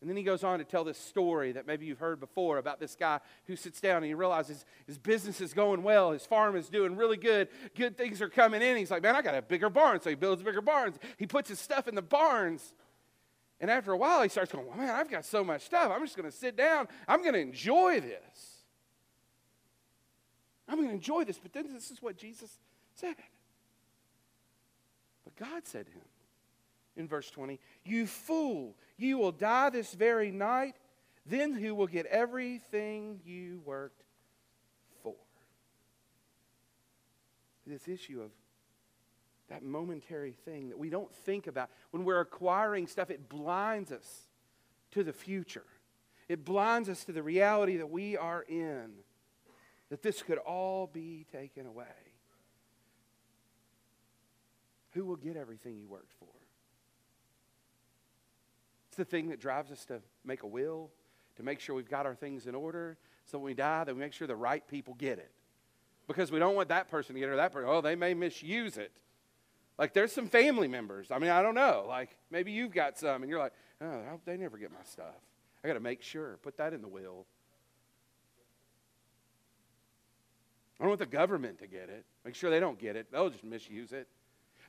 And 0.01 0.09
then 0.09 0.17
he 0.17 0.23
goes 0.23 0.43
on 0.43 0.57
to 0.57 0.65
tell 0.65 0.83
this 0.83 0.97
story 0.97 1.51
that 1.51 1.67
maybe 1.67 1.85
you've 1.85 1.99
heard 1.99 2.19
before 2.19 2.57
about 2.57 2.79
this 2.79 2.95
guy 2.95 3.19
who 3.45 3.55
sits 3.55 3.79
down 3.79 3.97
and 3.97 4.05
he 4.05 4.15
realizes 4.15 4.65
his 4.87 4.97
business 4.97 5.39
is 5.39 5.53
going 5.53 5.83
well, 5.83 6.11
his 6.11 6.25
farm 6.25 6.55
is 6.55 6.69
doing 6.69 6.95
really 6.95 7.17
good, 7.17 7.49
good 7.75 7.97
things 7.97 8.19
are 8.19 8.29
coming 8.29 8.63
in. 8.63 8.77
He's 8.77 8.89
like, 8.89 9.03
man, 9.03 9.15
I 9.15 9.21
got 9.21 9.35
a 9.35 9.43
bigger 9.43 9.69
barn. 9.69 10.01
So 10.01 10.09
he 10.09 10.15
builds 10.15 10.41
bigger 10.41 10.61
barns. 10.61 10.97
He 11.17 11.27
puts 11.27 11.49
his 11.49 11.59
stuff 11.59 11.87
in 11.87 11.93
the 11.93 12.01
barns. 12.01 12.73
And 13.61 13.69
after 13.69 13.91
a 13.91 13.97
while, 13.97 14.23
he 14.23 14.29
starts 14.29 14.51
going, 14.51 14.65
well, 14.65 14.75
man, 14.75 14.89
I've 14.89 15.09
got 15.09 15.23
so 15.23 15.43
much 15.43 15.61
stuff. 15.61 15.91
I'm 15.93 16.01
just 16.03 16.17
going 16.17 16.29
to 16.29 16.35
sit 16.35 16.57
down. 16.57 16.87
I'm 17.07 17.21
going 17.21 17.35
to 17.35 17.39
enjoy 17.39 18.01
this. 18.01 18.63
I'm 20.67 20.77
going 20.77 20.87
to 20.87 20.93
enjoy 20.95 21.25
this. 21.25 21.37
But 21.37 21.53
then 21.53 21.71
this 21.71 21.91
is 21.91 22.01
what 22.01 22.17
Jesus 22.17 22.49
said. 22.95 23.15
But 25.23 25.35
God 25.35 25.67
said 25.67 25.85
to 25.85 25.91
him, 25.91 26.01
in 26.97 27.07
verse 27.07 27.29
20, 27.29 27.59
You 27.85 28.07
fool, 28.07 28.75
you 28.97 29.19
will 29.19 29.31
die 29.31 29.69
this 29.69 29.93
very 29.93 30.31
night. 30.31 30.75
Then 31.27 31.53
who 31.53 31.75
will 31.75 31.87
get 31.87 32.07
everything 32.07 33.21
you 33.23 33.61
worked 33.63 34.03
for? 35.03 35.13
This 37.67 37.87
issue 37.87 38.21
of 38.21 38.31
that 39.51 39.63
momentary 39.63 40.31
thing 40.31 40.69
that 40.69 40.79
we 40.79 40.89
don't 40.89 41.13
think 41.13 41.45
about. 41.45 41.69
When 41.91 42.05
we're 42.05 42.21
acquiring 42.21 42.87
stuff, 42.87 43.09
it 43.09 43.27
blinds 43.27 43.91
us 43.91 44.29
to 44.91 45.03
the 45.03 45.11
future. 45.11 45.65
It 46.29 46.45
blinds 46.45 46.87
us 46.87 47.03
to 47.05 47.11
the 47.11 47.21
reality 47.21 47.77
that 47.77 47.89
we 47.89 48.15
are 48.15 48.43
in, 48.47 48.91
that 49.89 50.01
this 50.01 50.23
could 50.23 50.37
all 50.37 50.87
be 50.87 51.25
taken 51.33 51.65
away. 51.65 51.85
Who 54.91 55.03
will 55.03 55.17
get 55.17 55.35
everything 55.35 55.77
you 55.77 55.87
worked 55.87 56.13
for? 56.17 56.27
It's 58.87 58.97
the 58.97 59.05
thing 59.05 59.29
that 59.29 59.41
drives 59.41 59.69
us 59.69 59.83
to 59.85 60.01
make 60.23 60.43
a 60.43 60.47
will, 60.47 60.91
to 61.35 61.43
make 61.43 61.59
sure 61.59 61.75
we've 61.75 61.89
got 61.89 62.05
our 62.05 62.15
things 62.15 62.47
in 62.47 62.55
order, 62.55 62.97
so 63.25 63.37
when 63.37 63.47
we 63.47 63.53
die, 63.53 63.83
that 63.83 63.93
we 63.93 63.99
make 63.99 64.13
sure 64.13 64.27
the 64.27 64.35
right 64.35 64.65
people 64.65 64.93
get 64.93 65.17
it. 65.19 65.31
Because 66.07 66.31
we 66.31 66.39
don't 66.39 66.55
want 66.55 66.69
that 66.69 66.89
person 66.89 67.15
to 67.15 67.19
get 67.19 67.27
it 67.27 67.33
or 67.33 67.37
that 67.37 67.51
person. 67.51 67.69
Oh, 67.69 67.81
they 67.81 67.95
may 67.95 68.13
misuse 68.13 68.77
it. 68.77 68.91
Like 69.81 69.95
there's 69.95 70.11
some 70.11 70.27
family 70.27 70.67
members. 70.67 71.09
I 71.09 71.17
mean, 71.17 71.31
I 71.31 71.41
don't 71.41 71.55
know. 71.55 71.85
Like 71.87 72.15
maybe 72.29 72.51
you've 72.51 72.71
got 72.71 72.99
some 72.99 73.23
and 73.23 73.29
you're 73.31 73.39
like, 73.39 73.53
oh, 73.81 73.99
they 74.25 74.37
never 74.37 74.59
get 74.59 74.71
my 74.71 74.83
stuff. 74.85 75.15
I 75.63 75.67
got 75.67 75.73
to 75.73 75.79
make 75.79 76.03
sure. 76.03 76.37
Put 76.43 76.57
that 76.57 76.71
in 76.71 76.83
the 76.83 76.87
will. 76.87 77.25
I 80.79 80.83
don't 80.83 80.89
want 80.89 80.99
the 80.99 81.07
government 81.07 81.57
to 81.61 81.67
get 81.67 81.89
it. 81.89 82.05
Make 82.23 82.35
sure 82.35 82.51
they 82.51 82.59
don't 82.59 82.77
get 82.77 82.95
it. 82.95 83.07
They'll 83.11 83.31
just 83.31 83.43
misuse 83.43 83.91
it. 83.91 84.07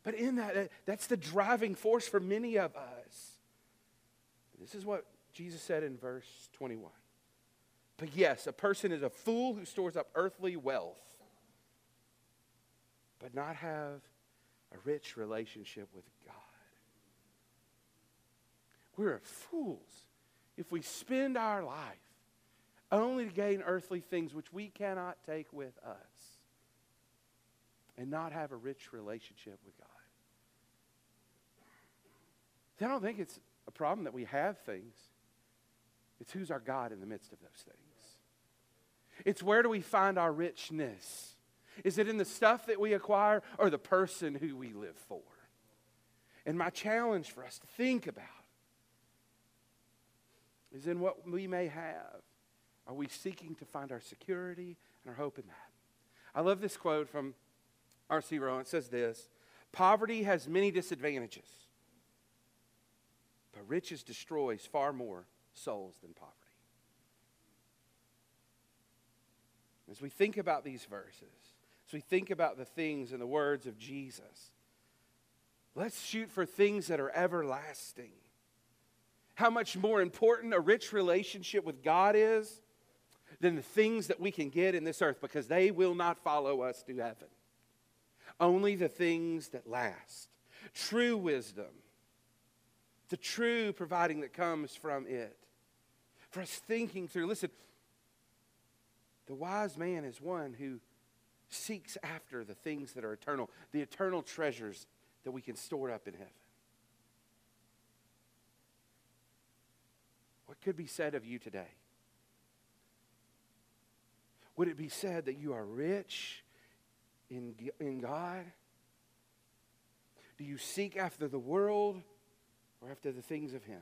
But 0.02 0.14
in 0.14 0.36
that, 0.36 0.70
that's 0.86 1.08
the 1.08 1.18
driving 1.18 1.74
force 1.74 2.08
for 2.08 2.18
many 2.18 2.56
of 2.56 2.74
us. 2.74 3.32
This 4.58 4.74
is 4.74 4.86
what 4.86 5.04
Jesus 5.34 5.60
said 5.60 5.82
in 5.82 5.98
verse 5.98 6.48
21. 6.54 6.90
But 7.98 8.16
yes, 8.16 8.46
a 8.46 8.52
person 8.52 8.92
is 8.92 9.02
a 9.02 9.10
fool 9.10 9.52
who 9.52 9.66
stores 9.66 9.94
up 9.94 10.08
earthly 10.14 10.56
wealth, 10.56 10.96
but 13.18 13.34
not 13.34 13.56
have 13.56 14.00
a 14.72 14.76
rich 14.84 15.16
relationship 15.16 15.88
with 15.94 16.04
God. 16.26 16.34
We're 18.96 19.20
fools 19.22 20.08
if 20.56 20.70
we 20.70 20.82
spend 20.82 21.36
our 21.36 21.62
life 21.62 21.78
only 22.90 23.24
to 23.24 23.32
gain 23.32 23.62
earthly 23.62 24.00
things 24.00 24.34
which 24.34 24.52
we 24.52 24.68
cannot 24.68 25.16
take 25.26 25.52
with 25.52 25.72
us 25.84 25.96
and 27.96 28.10
not 28.10 28.32
have 28.32 28.52
a 28.52 28.56
rich 28.56 28.92
relationship 28.92 29.58
with 29.64 29.76
God. 29.78 29.86
I 32.80 32.88
don't 32.88 33.02
think 33.02 33.18
it's 33.20 33.38
a 33.68 33.70
problem 33.70 34.04
that 34.04 34.14
we 34.14 34.24
have 34.24 34.58
things. 34.58 34.94
It's 36.20 36.32
who's 36.32 36.50
our 36.50 36.58
God 36.58 36.92
in 36.92 37.00
the 37.00 37.06
midst 37.06 37.32
of 37.32 37.38
those 37.40 37.64
things. 37.64 37.76
It's 39.24 39.42
where 39.42 39.62
do 39.62 39.68
we 39.68 39.80
find 39.80 40.18
our 40.18 40.32
richness? 40.32 41.31
Is 41.84 41.98
it 41.98 42.08
in 42.08 42.16
the 42.16 42.24
stuff 42.24 42.66
that 42.66 42.80
we 42.80 42.92
acquire 42.92 43.42
or 43.58 43.70
the 43.70 43.78
person 43.78 44.34
who 44.34 44.56
we 44.56 44.72
live 44.72 44.96
for? 45.08 45.22
And 46.46 46.58
my 46.58 46.70
challenge 46.70 47.30
for 47.30 47.44
us 47.44 47.58
to 47.58 47.66
think 47.66 48.06
about 48.06 48.24
is 50.72 50.86
in 50.86 51.00
what 51.00 51.28
we 51.28 51.46
may 51.46 51.68
have. 51.68 52.22
Are 52.86 52.94
we 52.94 53.08
seeking 53.08 53.54
to 53.56 53.64
find 53.64 53.92
our 53.92 54.00
security 54.00 54.76
and 55.04 55.10
our 55.10 55.16
hope 55.16 55.38
in 55.38 55.46
that? 55.46 55.70
I 56.34 56.40
love 56.40 56.60
this 56.60 56.76
quote 56.76 57.08
from 57.08 57.34
R.C. 58.10 58.38
Rowan. 58.38 58.62
It 58.62 58.68
says 58.68 58.88
this 58.88 59.28
Poverty 59.72 60.24
has 60.24 60.48
many 60.48 60.70
disadvantages. 60.70 61.48
But 63.52 63.68
riches 63.68 64.02
destroys 64.02 64.64
far 64.64 64.92
more 64.92 65.26
souls 65.54 65.96
than 66.02 66.14
poverty. 66.14 66.36
As 69.90 70.00
we 70.00 70.08
think 70.08 70.38
about 70.38 70.64
these 70.64 70.86
verses, 70.86 71.41
as 71.92 71.94
we 71.94 72.00
think 72.00 72.30
about 72.30 72.56
the 72.56 72.64
things 72.64 73.12
and 73.12 73.20
the 73.20 73.26
words 73.26 73.66
of 73.66 73.78
Jesus, 73.78 74.50
let's 75.74 76.02
shoot 76.02 76.30
for 76.30 76.46
things 76.46 76.86
that 76.86 77.00
are 77.00 77.10
everlasting. 77.14 78.12
How 79.34 79.50
much 79.50 79.76
more 79.76 80.00
important 80.00 80.54
a 80.54 80.60
rich 80.60 80.94
relationship 80.94 81.64
with 81.64 81.82
God 81.82 82.14
is 82.16 82.62
than 83.40 83.56
the 83.56 83.62
things 83.62 84.06
that 84.06 84.20
we 84.20 84.30
can 84.30 84.48
get 84.48 84.74
in 84.74 84.84
this 84.84 85.02
earth 85.02 85.20
because 85.20 85.48
they 85.48 85.70
will 85.70 85.94
not 85.94 86.18
follow 86.18 86.62
us 86.62 86.82
to 86.84 86.96
heaven. 86.96 87.28
Only 88.40 88.74
the 88.74 88.88
things 88.88 89.48
that 89.48 89.68
last. 89.68 90.28
True 90.74 91.16
wisdom 91.16 91.66
the 93.08 93.16
true 93.18 93.74
providing 93.74 94.22
that 94.22 94.32
comes 94.32 94.74
from 94.74 95.06
it. 95.06 95.36
For 96.30 96.40
us 96.40 96.48
thinking 96.66 97.08
through, 97.08 97.26
listen, 97.26 97.50
the 99.26 99.34
wise 99.34 99.76
man 99.76 100.06
is 100.06 100.18
one 100.18 100.54
who 100.54 100.80
seeks 101.52 101.96
after 102.02 102.44
the 102.44 102.54
things 102.54 102.92
that 102.92 103.04
are 103.04 103.12
eternal, 103.12 103.50
the 103.72 103.80
eternal 103.80 104.22
treasures 104.22 104.86
that 105.24 105.30
we 105.30 105.40
can 105.40 105.56
store 105.56 105.90
up 105.90 106.08
in 106.08 106.14
heaven. 106.14 106.32
What 110.46 110.60
could 110.60 110.76
be 110.76 110.86
said 110.86 111.14
of 111.14 111.24
you 111.24 111.38
today? 111.38 111.70
Would 114.56 114.68
it 114.68 114.76
be 114.76 114.88
said 114.88 115.26
that 115.26 115.38
you 115.38 115.54
are 115.54 115.64
rich 115.64 116.44
in, 117.30 117.54
in 117.80 118.00
God? 118.00 118.44
Do 120.36 120.44
you 120.44 120.58
seek 120.58 120.96
after 120.96 121.28
the 121.28 121.38
world 121.38 122.02
or 122.80 122.90
after 122.90 123.12
the 123.12 123.22
things 123.22 123.54
of 123.54 123.64
Him? 123.64 123.80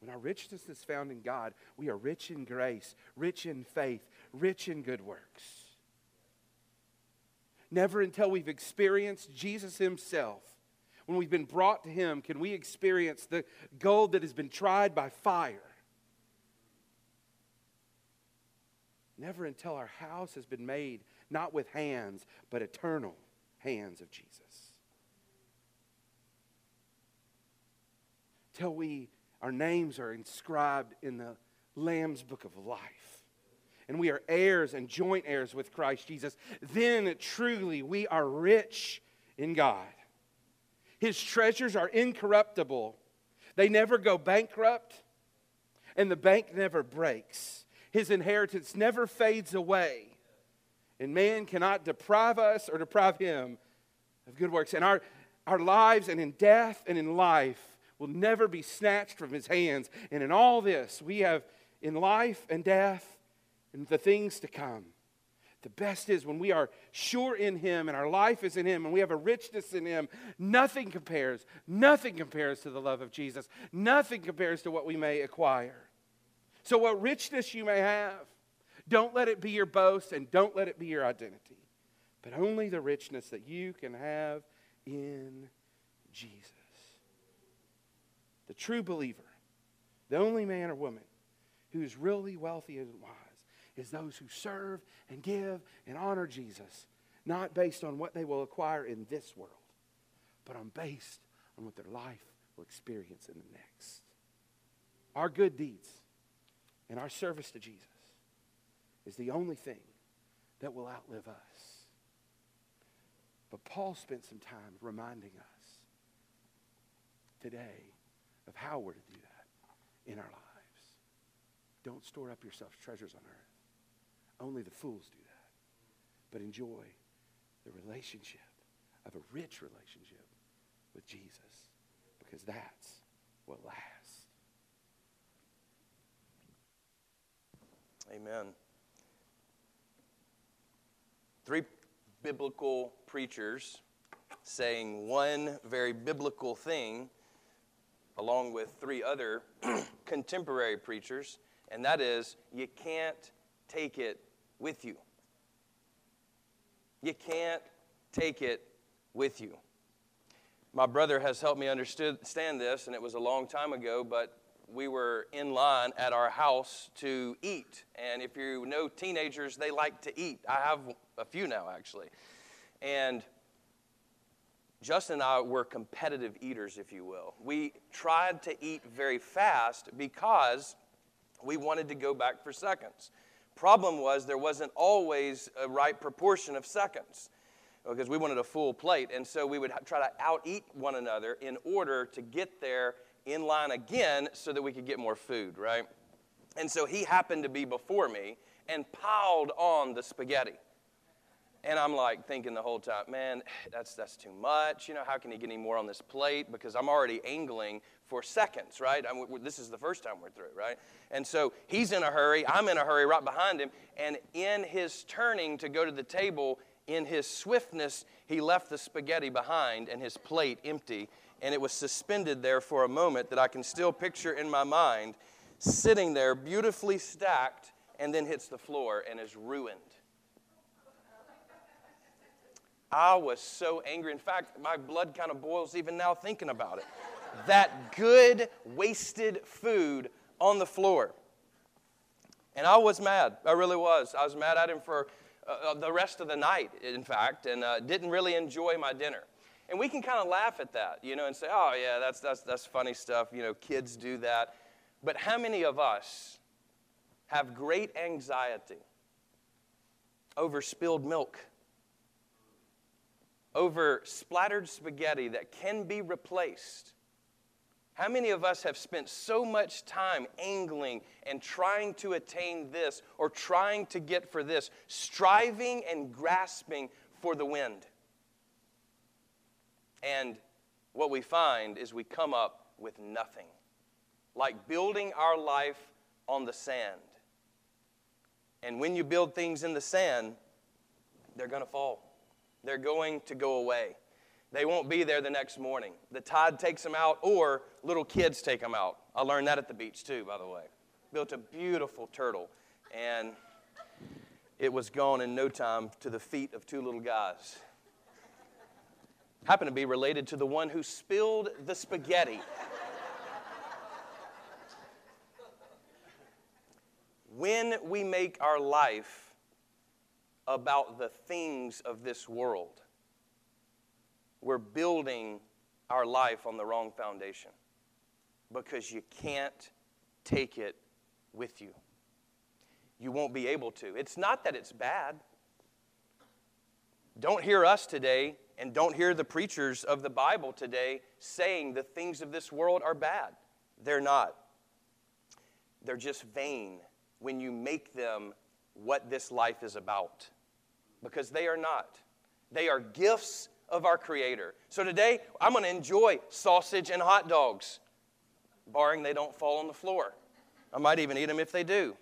When 0.00 0.10
our 0.10 0.18
richness 0.18 0.68
is 0.68 0.84
found 0.84 1.10
in 1.10 1.22
God, 1.22 1.54
we 1.76 1.88
are 1.88 1.96
rich 1.96 2.30
in 2.30 2.44
grace, 2.44 2.94
rich 3.16 3.46
in 3.46 3.64
faith, 3.64 4.06
rich 4.32 4.68
in 4.68 4.82
good 4.82 5.00
works. 5.00 5.42
Never 7.70 8.00
until 8.00 8.30
we've 8.30 8.48
experienced 8.48 9.34
Jesus 9.34 9.78
Himself, 9.78 10.42
when 11.06 11.18
we've 11.18 11.30
been 11.30 11.44
brought 11.44 11.84
to 11.84 11.90
Him, 11.90 12.22
can 12.22 12.38
we 12.38 12.52
experience 12.52 13.26
the 13.26 13.44
gold 13.78 14.12
that 14.12 14.22
has 14.22 14.32
been 14.32 14.48
tried 14.48 14.94
by 14.94 15.08
fire. 15.08 15.62
Never 19.18 19.44
until 19.44 19.74
our 19.74 19.90
house 19.98 20.34
has 20.34 20.46
been 20.46 20.64
made 20.64 21.02
not 21.30 21.52
with 21.52 21.68
hands, 21.70 22.24
but 22.50 22.62
eternal 22.62 23.16
hands 23.58 24.00
of 24.00 24.10
Jesus. 24.10 24.72
Till 28.54 28.74
we, 28.74 29.08
our 29.42 29.52
names 29.52 29.98
are 29.98 30.12
inscribed 30.12 30.94
in 31.02 31.18
the 31.18 31.36
Lamb's 31.74 32.22
book 32.22 32.44
of 32.44 32.56
life. 32.56 33.17
And 33.88 33.98
we 33.98 34.10
are 34.10 34.22
heirs 34.28 34.74
and 34.74 34.88
joint 34.88 35.24
heirs 35.26 35.54
with 35.54 35.72
Christ 35.72 36.06
Jesus. 36.06 36.36
Then 36.74 37.14
truly 37.18 37.82
we 37.82 38.06
are 38.06 38.28
rich 38.28 39.02
in 39.38 39.54
God. 39.54 39.86
His 40.98 41.20
treasures 41.20 41.76
are 41.76 41.88
incorruptible, 41.88 42.96
they 43.56 43.68
never 43.68 43.98
go 43.98 44.18
bankrupt, 44.18 45.02
and 45.96 46.10
the 46.10 46.16
bank 46.16 46.54
never 46.54 46.82
breaks. 46.82 47.64
His 47.90 48.10
inheritance 48.10 48.76
never 48.76 49.06
fades 49.06 49.54
away. 49.54 50.08
And 51.00 51.14
man 51.14 51.46
cannot 51.46 51.84
deprive 51.84 52.38
us 52.38 52.68
or 52.68 52.78
deprive 52.78 53.18
him 53.18 53.58
of 54.26 54.36
good 54.36 54.52
works. 54.52 54.74
And 54.74 54.84
our, 54.84 55.00
our 55.46 55.58
lives 55.58 56.08
and 56.08 56.20
in 56.20 56.32
death 56.32 56.82
and 56.86 56.98
in 56.98 57.16
life 57.16 57.76
will 57.98 58.08
never 58.08 58.46
be 58.46 58.62
snatched 58.62 59.16
from 59.16 59.30
his 59.30 59.46
hands. 59.46 59.90
And 60.10 60.22
in 60.22 60.30
all 60.30 60.60
this, 60.60 61.00
we 61.00 61.20
have 61.20 61.44
in 61.80 61.94
life 61.94 62.46
and 62.50 62.62
death 62.62 63.17
and 63.72 63.86
the 63.86 63.98
things 63.98 64.40
to 64.40 64.48
come. 64.48 64.84
The 65.62 65.70
best 65.70 66.08
is 66.08 66.24
when 66.24 66.38
we 66.38 66.52
are 66.52 66.70
sure 66.92 67.34
in 67.34 67.56
Him 67.56 67.88
and 67.88 67.96
our 67.96 68.08
life 68.08 68.44
is 68.44 68.56
in 68.56 68.64
Him 68.64 68.84
and 68.84 68.94
we 68.94 69.00
have 69.00 69.10
a 69.10 69.16
richness 69.16 69.72
in 69.72 69.84
Him, 69.84 70.08
nothing 70.38 70.90
compares, 70.90 71.44
nothing 71.66 72.14
compares 72.14 72.60
to 72.60 72.70
the 72.70 72.80
love 72.80 73.00
of 73.00 73.10
Jesus. 73.10 73.48
Nothing 73.72 74.22
compares 74.22 74.62
to 74.62 74.70
what 74.70 74.86
we 74.86 74.96
may 74.96 75.22
acquire. 75.22 75.88
So, 76.62 76.78
what 76.78 77.00
richness 77.00 77.54
you 77.54 77.64
may 77.64 77.78
have, 77.78 78.26
don't 78.88 79.14
let 79.14 79.28
it 79.28 79.40
be 79.40 79.50
your 79.50 79.66
boast 79.66 80.12
and 80.12 80.30
don't 80.30 80.54
let 80.54 80.68
it 80.68 80.78
be 80.78 80.86
your 80.86 81.04
identity, 81.04 81.58
but 82.22 82.34
only 82.38 82.68
the 82.68 82.80
richness 82.80 83.30
that 83.30 83.46
you 83.46 83.72
can 83.72 83.94
have 83.94 84.42
in 84.86 85.48
Jesus. 86.12 86.52
The 88.46 88.54
true 88.54 88.82
believer, 88.82 89.24
the 90.08 90.18
only 90.18 90.44
man 90.44 90.70
or 90.70 90.74
woman 90.74 91.04
who's 91.72 91.96
really 91.96 92.36
wealthy 92.36 92.78
and 92.78 92.88
wise, 93.00 93.12
is 93.78 93.90
those 93.90 94.16
who 94.16 94.26
serve 94.28 94.80
and 95.10 95.22
give 95.22 95.60
and 95.86 95.96
honor 95.96 96.26
Jesus, 96.26 96.86
not 97.24 97.54
based 97.54 97.84
on 97.84 97.98
what 97.98 98.14
they 98.14 98.24
will 98.24 98.42
acquire 98.42 98.84
in 98.84 99.06
this 99.10 99.36
world, 99.36 99.52
but 100.44 100.56
on 100.56 100.70
based 100.74 101.20
on 101.58 101.64
what 101.64 101.76
their 101.76 101.90
life 101.90 102.24
will 102.56 102.64
experience 102.64 103.28
in 103.28 103.34
the 103.34 103.52
next. 103.52 104.02
Our 105.14 105.28
good 105.28 105.56
deeds 105.56 105.88
and 106.90 106.98
our 106.98 107.08
service 107.08 107.50
to 107.52 107.58
Jesus 107.58 107.86
is 109.06 109.16
the 109.16 109.30
only 109.30 109.56
thing 109.56 109.80
that 110.60 110.74
will 110.74 110.88
outlive 110.88 111.26
us. 111.28 111.86
But 113.50 113.64
Paul 113.64 113.94
spent 113.94 114.24
some 114.24 114.38
time 114.38 114.76
reminding 114.80 115.30
us 115.38 115.70
today 117.40 117.92
of 118.46 118.54
how 118.54 118.78
we're 118.78 118.92
to 118.92 118.98
do 118.98 119.18
that 119.20 120.12
in 120.12 120.18
our 120.18 120.24
lives. 120.24 120.34
Don't 121.84 122.04
store 122.04 122.30
up 122.30 122.42
yourselves 122.42 122.74
treasures 122.82 123.14
on 123.14 123.22
earth. 123.24 123.47
Only 124.40 124.62
the 124.62 124.70
fools 124.70 125.08
do 125.10 125.18
that. 125.18 126.32
But 126.32 126.40
enjoy 126.40 126.84
the 127.64 127.72
relationship 127.84 128.40
of 129.06 129.14
a 129.14 129.20
rich 129.32 129.62
relationship 129.62 130.26
with 130.94 131.06
Jesus 131.06 131.70
because 132.18 132.42
that's 132.42 133.02
what 133.46 133.58
lasts. 133.64 134.26
Amen. 138.14 138.46
Three 141.44 141.62
biblical 142.22 142.92
preachers 143.06 143.78
saying 144.42 145.06
one 145.06 145.58
very 145.64 145.92
biblical 145.92 146.54
thing, 146.54 147.08
along 148.16 148.52
with 148.52 148.72
three 148.80 149.02
other 149.02 149.42
contemporary 150.06 150.76
preachers, 150.76 151.38
and 151.70 151.84
that 151.84 152.00
is 152.00 152.36
you 152.52 152.66
can't 152.76 153.32
take 153.68 153.98
it 153.98 154.20
with 154.58 154.84
you. 154.84 154.96
You 157.02 157.14
can't 157.14 157.62
take 158.12 158.42
it 158.42 158.62
with 159.14 159.40
you. 159.40 159.56
My 160.74 160.86
brother 160.86 161.20
has 161.20 161.40
helped 161.40 161.58
me 161.58 161.68
understand 161.68 162.18
this, 162.60 162.86
and 162.86 162.94
it 162.94 163.02
was 163.02 163.14
a 163.14 163.18
long 163.18 163.46
time 163.46 163.72
ago, 163.72 164.04
but 164.04 164.36
we 164.72 164.86
were 164.86 165.26
in 165.32 165.54
line 165.54 165.92
at 165.96 166.12
our 166.12 166.28
house 166.28 166.90
to 166.96 167.36
eat. 167.40 167.84
And 167.94 168.20
if 168.20 168.36
you 168.36 168.66
know 168.66 168.88
teenagers, 168.88 169.56
they 169.56 169.70
like 169.70 170.02
to 170.02 170.20
eat. 170.20 170.40
I 170.48 170.56
have 170.56 170.80
a 171.16 171.24
few 171.24 171.46
now, 171.46 171.68
actually. 171.74 172.08
And 172.82 173.22
Justin 174.82 175.14
and 175.14 175.22
I 175.22 175.40
were 175.40 175.64
competitive 175.64 176.36
eaters, 176.40 176.78
if 176.78 176.92
you 176.92 177.04
will. 177.04 177.34
We 177.42 177.72
tried 177.92 178.42
to 178.42 178.64
eat 178.64 178.82
very 178.84 179.18
fast 179.18 179.88
because 179.96 180.76
we 181.42 181.56
wanted 181.56 181.88
to 181.88 181.94
go 181.94 182.14
back 182.14 182.44
for 182.44 182.52
seconds. 182.52 183.10
Problem 183.58 184.00
was, 184.00 184.24
there 184.24 184.38
wasn't 184.38 184.70
always 184.76 185.50
a 185.60 185.68
right 185.68 186.00
proportion 186.00 186.54
of 186.54 186.64
seconds 186.64 187.28
because 187.88 188.08
we 188.08 188.16
wanted 188.16 188.38
a 188.38 188.44
full 188.44 188.72
plate. 188.72 189.08
And 189.12 189.26
so 189.26 189.48
we 189.48 189.58
would 189.58 189.72
try 189.84 189.98
to 189.98 190.12
out 190.20 190.42
eat 190.44 190.62
one 190.74 190.94
another 190.94 191.36
in 191.40 191.56
order 191.64 192.04
to 192.12 192.22
get 192.22 192.60
there 192.60 192.94
in 193.26 193.42
line 193.42 193.72
again 193.72 194.28
so 194.32 194.52
that 194.52 194.62
we 194.62 194.70
could 194.70 194.86
get 194.86 195.00
more 195.00 195.16
food, 195.16 195.58
right? 195.58 195.82
And 196.56 196.70
so 196.70 196.86
he 196.86 197.02
happened 197.02 197.42
to 197.42 197.48
be 197.48 197.64
before 197.64 198.08
me 198.08 198.36
and 198.68 198.84
piled 198.92 199.50
on 199.56 199.92
the 199.92 200.04
spaghetti. 200.04 200.54
And 201.64 201.80
I'm 201.80 201.96
like 201.96 202.28
thinking 202.28 202.54
the 202.54 202.62
whole 202.62 202.78
time, 202.78 203.10
man, 203.10 203.42
that's, 203.72 203.94
that's 203.94 204.16
too 204.16 204.32
much. 204.40 204.86
You 204.86 204.94
know, 204.94 205.02
how 205.04 205.18
can 205.18 205.32
he 205.32 205.36
get 205.36 205.46
any 205.46 205.56
more 205.56 205.76
on 205.76 205.86
this 205.88 206.00
plate? 206.00 206.52
Because 206.52 206.76
I'm 206.76 206.88
already 206.88 207.20
angling 207.24 207.80
for 208.08 208.22
seconds, 208.22 208.80
right? 208.80 209.04
I'm, 209.08 209.42
this 209.42 209.58
is 209.58 209.68
the 209.68 209.78
first 209.78 210.02
time 210.02 210.14
we're 210.22 210.30
through, 210.30 210.56
right? 210.56 210.78
And 211.10 211.26
so 211.26 211.52
he's 211.66 211.92
in 211.92 212.02
a 212.02 212.10
hurry. 212.10 212.46
I'm 212.46 212.68
in 212.68 212.76
a 212.78 212.84
hurry 212.84 213.06
right 213.06 213.24
behind 213.24 213.60
him. 213.60 213.70
And 213.96 214.18
in 214.34 214.64
his 214.64 215.04
turning 215.04 215.58
to 215.58 215.68
go 215.68 215.84
to 215.84 215.92
the 215.92 216.02
table, 216.02 216.58
in 216.86 217.04
his 217.04 217.26
swiftness, 217.26 218.04
he 218.26 218.40
left 218.40 218.70
the 218.70 218.78
spaghetti 218.78 219.28
behind 219.28 219.88
and 219.88 220.00
his 220.00 220.16
plate 220.16 220.58
empty 220.64 221.08
and 221.42 221.54
it 221.54 221.60
was 221.60 221.72
suspended 221.72 222.42
there 222.42 222.60
for 222.60 222.84
a 222.84 222.88
moment 222.88 223.30
that 223.30 223.38
I 223.38 223.48
can 223.48 223.62
still 223.62 223.92
picture 223.92 224.32
in 224.32 224.50
my 224.50 224.64
mind, 224.64 225.14
sitting 225.58 226.14
there 226.14 226.34
beautifully 226.34 226.98
stacked, 226.98 227.72
and 227.98 228.14
then 228.14 228.26
hits 228.26 228.48
the 228.48 228.58
floor 228.58 229.04
and 229.08 229.20
is 229.20 229.36
ruined. 229.36 229.78
I 232.90 233.16
was 233.16 233.38
so 233.40 233.82
angry. 233.86 234.12
In 234.12 234.18
fact, 234.18 234.58
my 234.60 234.76
blood 234.76 235.14
kind 235.16 235.30
of 235.30 235.42
boils 235.42 235.76
even 235.76 235.96
now 235.96 236.14
thinking 236.14 236.48
about 236.48 236.78
it. 236.78 236.86
That 237.46 237.96
good, 237.96 238.48
wasted 238.64 239.40
food 239.44 240.10
on 240.40 240.58
the 240.58 240.66
floor. 240.66 241.14
And 242.56 242.66
I 242.66 242.76
was 242.76 243.00
mad. 243.00 243.36
I 243.46 243.52
really 243.52 243.76
was. 243.76 244.14
I 244.18 244.24
was 244.24 244.34
mad 244.34 244.56
at 244.56 244.68
him 244.68 244.80
for 244.80 245.06
uh, 245.48 245.70
uh 245.70 245.74
the 245.74 245.92
rest 245.92 246.20
of 246.20 246.28
the 246.28 246.36
night, 246.36 246.70
in 246.82 247.04
fact, 247.04 247.46
and 247.46 247.62
uh, 247.62 247.80
didn't 247.80 248.10
really 248.10 248.34
enjoy 248.34 248.76
my 248.78 248.92
dinner. 248.92 249.24
And 249.68 249.78
we 249.78 249.88
can 249.88 250.00
kind 250.00 250.18
of 250.18 250.28
laugh 250.28 250.60
at 250.60 250.72
that, 250.72 250.98
you 251.02 251.14
know, 251.14 251.26
and 251.26 251.36
say, 251.36 251.46
oh, 251.50 251.74
yeah, 251.80 251.98
that's, 251.98 252.20
that's, 252.20 252.40
that's 252.40 252.64
funny 252.64 252.94
stuff. 252.94 253.28
You 253.32 253.42
know, 253.42 253.54
kids 253.54 253.96
do 253.96 254.16
that. 254.18 254.54
But 255.04 255.16
how 255.16 255.38
many 255.38 255.64
of 255.64 255.78
us 255.78 256.38
have 257.26 257.54
great 257.54 257.94
anxiety 257.96 258.82
over 260.36 260.62
spilled 260.62 261.04
milk, 261.04 261.38
over 263.54 264.00
splattered 264.04 264.68
spaghetti 264.68 265.28
that 265.28 265.52
can 265.52 265.84
be 265.84 266.00
replaced? 266.00 266.94
How 267.98 268.08
many 268.08 268.30
of 268.30 268.44
us 268.44 268.62
have 268.62 268.76
spent 268.76 269.08
so 269.08 269.44
much 269.44 269.84
time 269.84 270.28
angling 270.38 271.00
and 271.24 271.42
trying 271.42 271.94
to 271.94 272.12
attain 272.12 272.70
this 272.70 273.02
or 273.18 273.28
trying 273.28 273.86
to 273.86 273.98
get 273.98 274.30
for 274.30 274.44
this, 274.44 274.70
striving 274.86 275.82
and 275.90 276.12
grasping 276.14 276.90
for 277.20 277.34
the 277.34 277.44
wind? 277.44 277.86
And 280.04 280.36
what 280.92 281.10
we 281.10 281.20
find 281.20 281.76
is 281.76 281.92
we 281.92 282.04
come 282.04 282.32
up 282.32 282.66
with 282.78 283.00
nothing. 283.00 283.46
Like 284.36 284.68
building 284.68 285.12
our 285.16 285.36
life 285.36 285.80
on 286.28 286.44
the 286.44 286.52
sand. 286.52 287.00
And 288.62 288.78
when 288.78 288.94
you 288.94 289.02
build 289.02 289.34
things 289.34 289.64
in 289.64 289.74
the 289.74 289.80
sand, 289.80 290.36
they're 291.34 291.48
going 291.48 291.64
to 291.64 291.68
fall. 291.68 292.04
They're 292.62 292.78
going 292.78 293.22
to 293.26 293.34
go 293.34 293.56
away. 293.56 293.96
They 294.52 294.64
won't 294.64 294.88
be 294.88 295.02
there 295.02 295.20
the 295.20 295.30
next 295.30 295.58
morning. 295.58 295.94
The 296.12 296.20
tide 296.20 296.60
takes 296.60 296.84
them 296.84 296.94
out, 296.96 297.18
or 297.22 297.62
little 297.88 298.04
kids 298.04 298.42
take 298.42 298.60
them 298.60 298.74
out. 298.74 298.98
I 299.16 299.22
learned 299.22 299.46
that 299.48 299.56
at 299.56 299.66
the 299.66 299.74
beach, 299.74 300.04
too, 300.04 300.24
by 300.24 300.36
the 300.36 300.46
way. 300.46 300.64
Built 301.12 301.32
a 301.32 301.38
beautiful 301.38 302.08
turtle, 302.12 302.48
and 302.94 303.32
it 304.58 304.70
was 304.70 304.90
gone 304.90 305.22
in 305.22 305.34
no 305.34 305.48
time 305.48 305.90
to 306.00 306.10
the 306.10 306.20
feet 306.20 306.52
of 306.52 306.66
two 306.66 306.82
little 306.82 307.00
guys. 307.00 307.56
Happened 309.44 309.68
to 309.68 309.74
be 309.74 309.86
related 309.86 310.26
to 310.28 310.36
the 310.36 310.46
one 310.46 310.68
who 310.68 310.82
spilled 310.82 311.48
the 311.64 311.74
spaghetti. 311.74 312.40
when 317.36 317.76
we 317.82 318.04
make 318.04 318.36
our 318.42 318.60
life 318.60 319.32
about 320.46 320.98
the 320.98 321.08
things 321.08 321.80
of 321.86 322.04
this 322.04 322.28
world, 322.28 322.82
we're 324.42 324.58
building 324.58 325.40
our 325.88 326.04
life 326.04 326.46
on 326.46 326.58
the 326.58 326.66
wrong 326.66 326.92
foundation 326.94 327.50
because 328.52 328.90
you 328.90 329.02
can't 329.22 329.70
take 330.24 330.58
it 330.58 330.76
with 331.32 331.60
you. 331.60 331.70
You 332.98 333.12
won't 333.12 333.32
be 333.32 333.46
able 333.46 333.70
to. 333.72 333.94
It's 333.94 334.16
not 334.16 334.44
that 334.44 334.56
it's 334.56 334.72
bad. 334.72 335.16
Don't 337.20 337.42
hear 337.42 337.64
us 337.64 337.86
today 337.86 338.36
and 338.58 338.72
don't 338.72 338.94
hear 338.94 339.14
the 339.14 339.24
preachers 339.24 339.84
of 339.84 340.02
the 340.02 340.10
Bible 340.10 340.52
today 340.52 341.00
saying 341.18 341.74
the 341.74 341.82
things 341.82 342.20
of 342.20 342.32
this 342.32 342.50
world 342.50 342.82
are 342.84 342.94
bad. 342.94 343.34
They're 343.82 344.00
not. 344.00 344.34
They're 345.84 345.96
just 345.96 346.24
vain 346.34 346.78
when 347.20 347.40
you 347.40 347.52
make 347.52 347.94
them 347.94 348.32
what 348.74 349.10
this 349.10 349.30
life 349.30 349.62
is 349.62 349.76
about 349.76 350.28
because 351.02 351.30
they 351.30 351.46
are 351.46 351.56
not. 351.56 351.98
They 352.50 352.68
are 352.68 352.80
gifts 352.80 353.48
of 353.68 353.84
our 353.84 353.98
Creator. 353.98 354.54
So 354.68 354.82
today, 354.82 355.20
I'm 355.40 355.52
going 355.52 355.64
to 355.64 355.70
enjoy 355.70 356.20
sausage 356.30 356.90
and 356.90 357.02
hot 357.02 357.28
dogs, 357.28 357.80
barring 358.72 359.02
they 359.02 359.12
don't 359.12 359.36
fall 359.38 359.58
on 359.58 359.66
the 359.66 359.72
floor. 359.72 360.14
I 360.72 360.78
might 360.78 360.98
even 360.98 361.16
eat 361.16 361.26
them 361.26 361.40
if 361.40 361.50
they 361.50 361.64
do. 361.64 361.96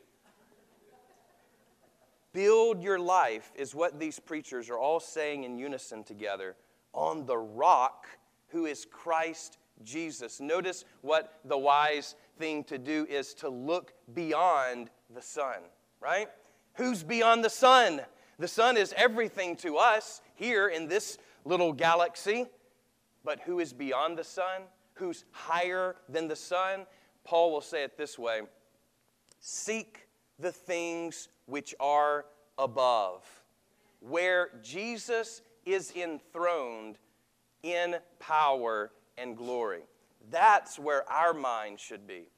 Build 2.32 2.82
your 2.82 2.98
life, 2.98 3.52
is 3.54 3.74
what 3.74 3.98
these 3.98 4.18
preachers 4.18 4.68
are 4.68 4.78
all 4.78 5.00
saying 5.00 5.44
in 5.44 5.56
unison 5.58 6.04
together, 6.04 6.56
on 6.92 7.24
the 7.24 7.38
rock 7.38 8.06
who 8.48 8.66
is 8.66 8.84
Christ 8.84 9.58
Jesus. 9.82 10.40
Notice 10.40 10.84
what 11.00 11.40
the 11.44 11.56
wise 11.56 12.14
thing 12.38 12.64
to 12.64 12.78
do 12.78 13.06
is 13.08 13.34
to 13.34 13.48
look 13.48 13.94
beyond 14.12 14.90
the 15.14 15.22
sun, 15.22 15.60
right? 16.00 16.28
Who's 16.74 17.02
beyond 17.02 17.44
the 17.44 17.50
sun? 17.50 18.02
The 18.38 18.48
sun 18.48 18.76
is 18.76 18.92
everything 18.96 19.56
to 19.56 19.76
us 19.78 20.20
here 20.34 20.68
in 20.68 20.88
this 20.88 21.16
little 21.44 21.72
galaxy. 21.72 22.46
But 23.24 23.40
who 23.40 23.60
is 23.60 23.72
beyond 23.72 24.18
the 24.18 24.24
sun? 24.24 24.62
Who's 24.96 25.24
higher 25.30 25.96
than 26.08 26.28
the 26.28 26.36
sun? 26.36 26.86
Paul 27.24 27.52
will 27.52 27.60
say 27.60 27.84
it 27.84 27.96
this 27.96 28.18
way 28.18 28.42
Seek 29.40 30.08
the 30.38 30.52
things 30.52 31.28
which 31.46 31.74
are 31.80 32.26
above, 32.58 33.24
where 34.00 34.50
Jesus 34.62 35.42
is 35.64 35.92
enthroned 35.94 36.98
in 37.62 37.96
power 38.18 38.92
and 39.18 39.36
glory. 39.36 39.82
That's 40.30 40.78
where 40.78 41.08
our 41.10 41.34
mind 41.34 41.80
should 41.80 42.06
be. 42.06 42.28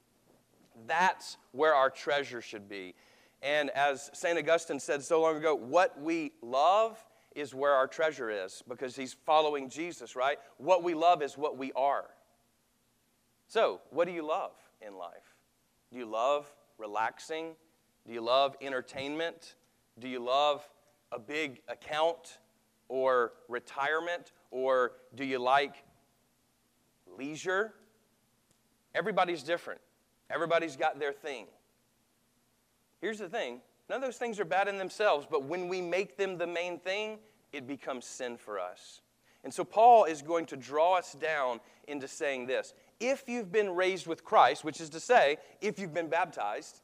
That's 0.87 1.37
where 1.53 1.75
our 1.75 1.91
treasure 1.91 2.41
should 2.41 2.69
be. 2.69 2.95
And 3.43 3.71
as 3.71 4.11
St. 4.15 4.39
Augustine 4.39 4.81
said 4.81 5.03
so 5.03 5.21
long 5.21 5.37
ago, 5.37 5.55
what 5.55 6.01
we 6.01 6.33
love 6.43 7.03
is 7.35 7.55
where 7.55 7.73
our 7.73 7.87
treasure 7.87 8.31
is 8.31 8.63
because 8.69 8.97
he's 8.97 9.15
following 9.27 9.69
Jesus, 9.69 10.17
right? 10.17 10.39
What 10.57 10.83
we 10.83 10.95
love 10.95 11.23
is 11.23 11.39
what 11.39 11.57
we 11.57 11.73
are. 11.73 12.07
So, 13.49 13.81
what 13.89 14.07
do 14.07 14.13
you 14.13 14.27
love 14.27 14.53
in 14.87 14.97
life? 14.97 15.35
Do 15.91 15.99
you 15.99 16.05
love 16.05 16.47
relaxing? 16.77 17.57
Do 18.07 18.13
you 18.13 18.21
love 18.21 18.55
entertainment? 18.61 19.55
Do 19.99 20.07
you 20.07 20.23
love 20.23 20.69
a 21.11 21.19
big 21.19 21.63
account 21.67 22.39
or 22.89 23.33
retirement? 23.49 24.33
Or 24.51 24.93
do 25.15 25.25
you 25.25 25.39
like 25.39 25.83
leisure? 27.19 27.73
Everybody's 28.95 29.43
different. 29.43 29.81
Everybody's 30.29 30.77
got 30.77 30.99
their 30.99 31.13
thing. 31.13 31.47
Here's 33.01 33.19
the 33.19 33.31
thing 33.31 33.63
none 33.89 33.97
of 33.97 34.03
those 34.03 34.19
things 34.19 34.39
are 34.39 34.45
bad 34.45 34.69
in 34.69 34.77
themselves, 34.77 35.27
but 35.31 35.45
when 35.45 35.69
we 35.69 35.81
make 35.81 36.19
them 36.19 36.37
the 36.37 36.47
main 36.47 36.79
thing, 36.79 37.19
it 37.55 37.67
becomes 37.67 38.05
sin 38.05 38.37
for 38.37 38.59
us. 38.61 39.01
And 39.45 39.55
so 39.55 39.65
Paul 39.65 40.05
is 40.05 40.21
going 40.21 40.45
to 40.47 40.57
draw 40.57 40.99
us 40.99 41.15
down 41.15 41.61
into 41.87 42.07
saying 42.07 42.47
this 42.47 42.75
if 43.01 43.29
you've 43.29 43.53
been 43.53 43.71
raised 43.71 44.07
with 44.07 44.25
Christ, 44.25 44.65
which 44.65 44.81
is 44.81 44.91
to 44.91 45.01
say, 45.01 45.39
if 45.61 45.79
you've 45.79 45.95
been 45.95 46.09
baptized, 46.09 46.81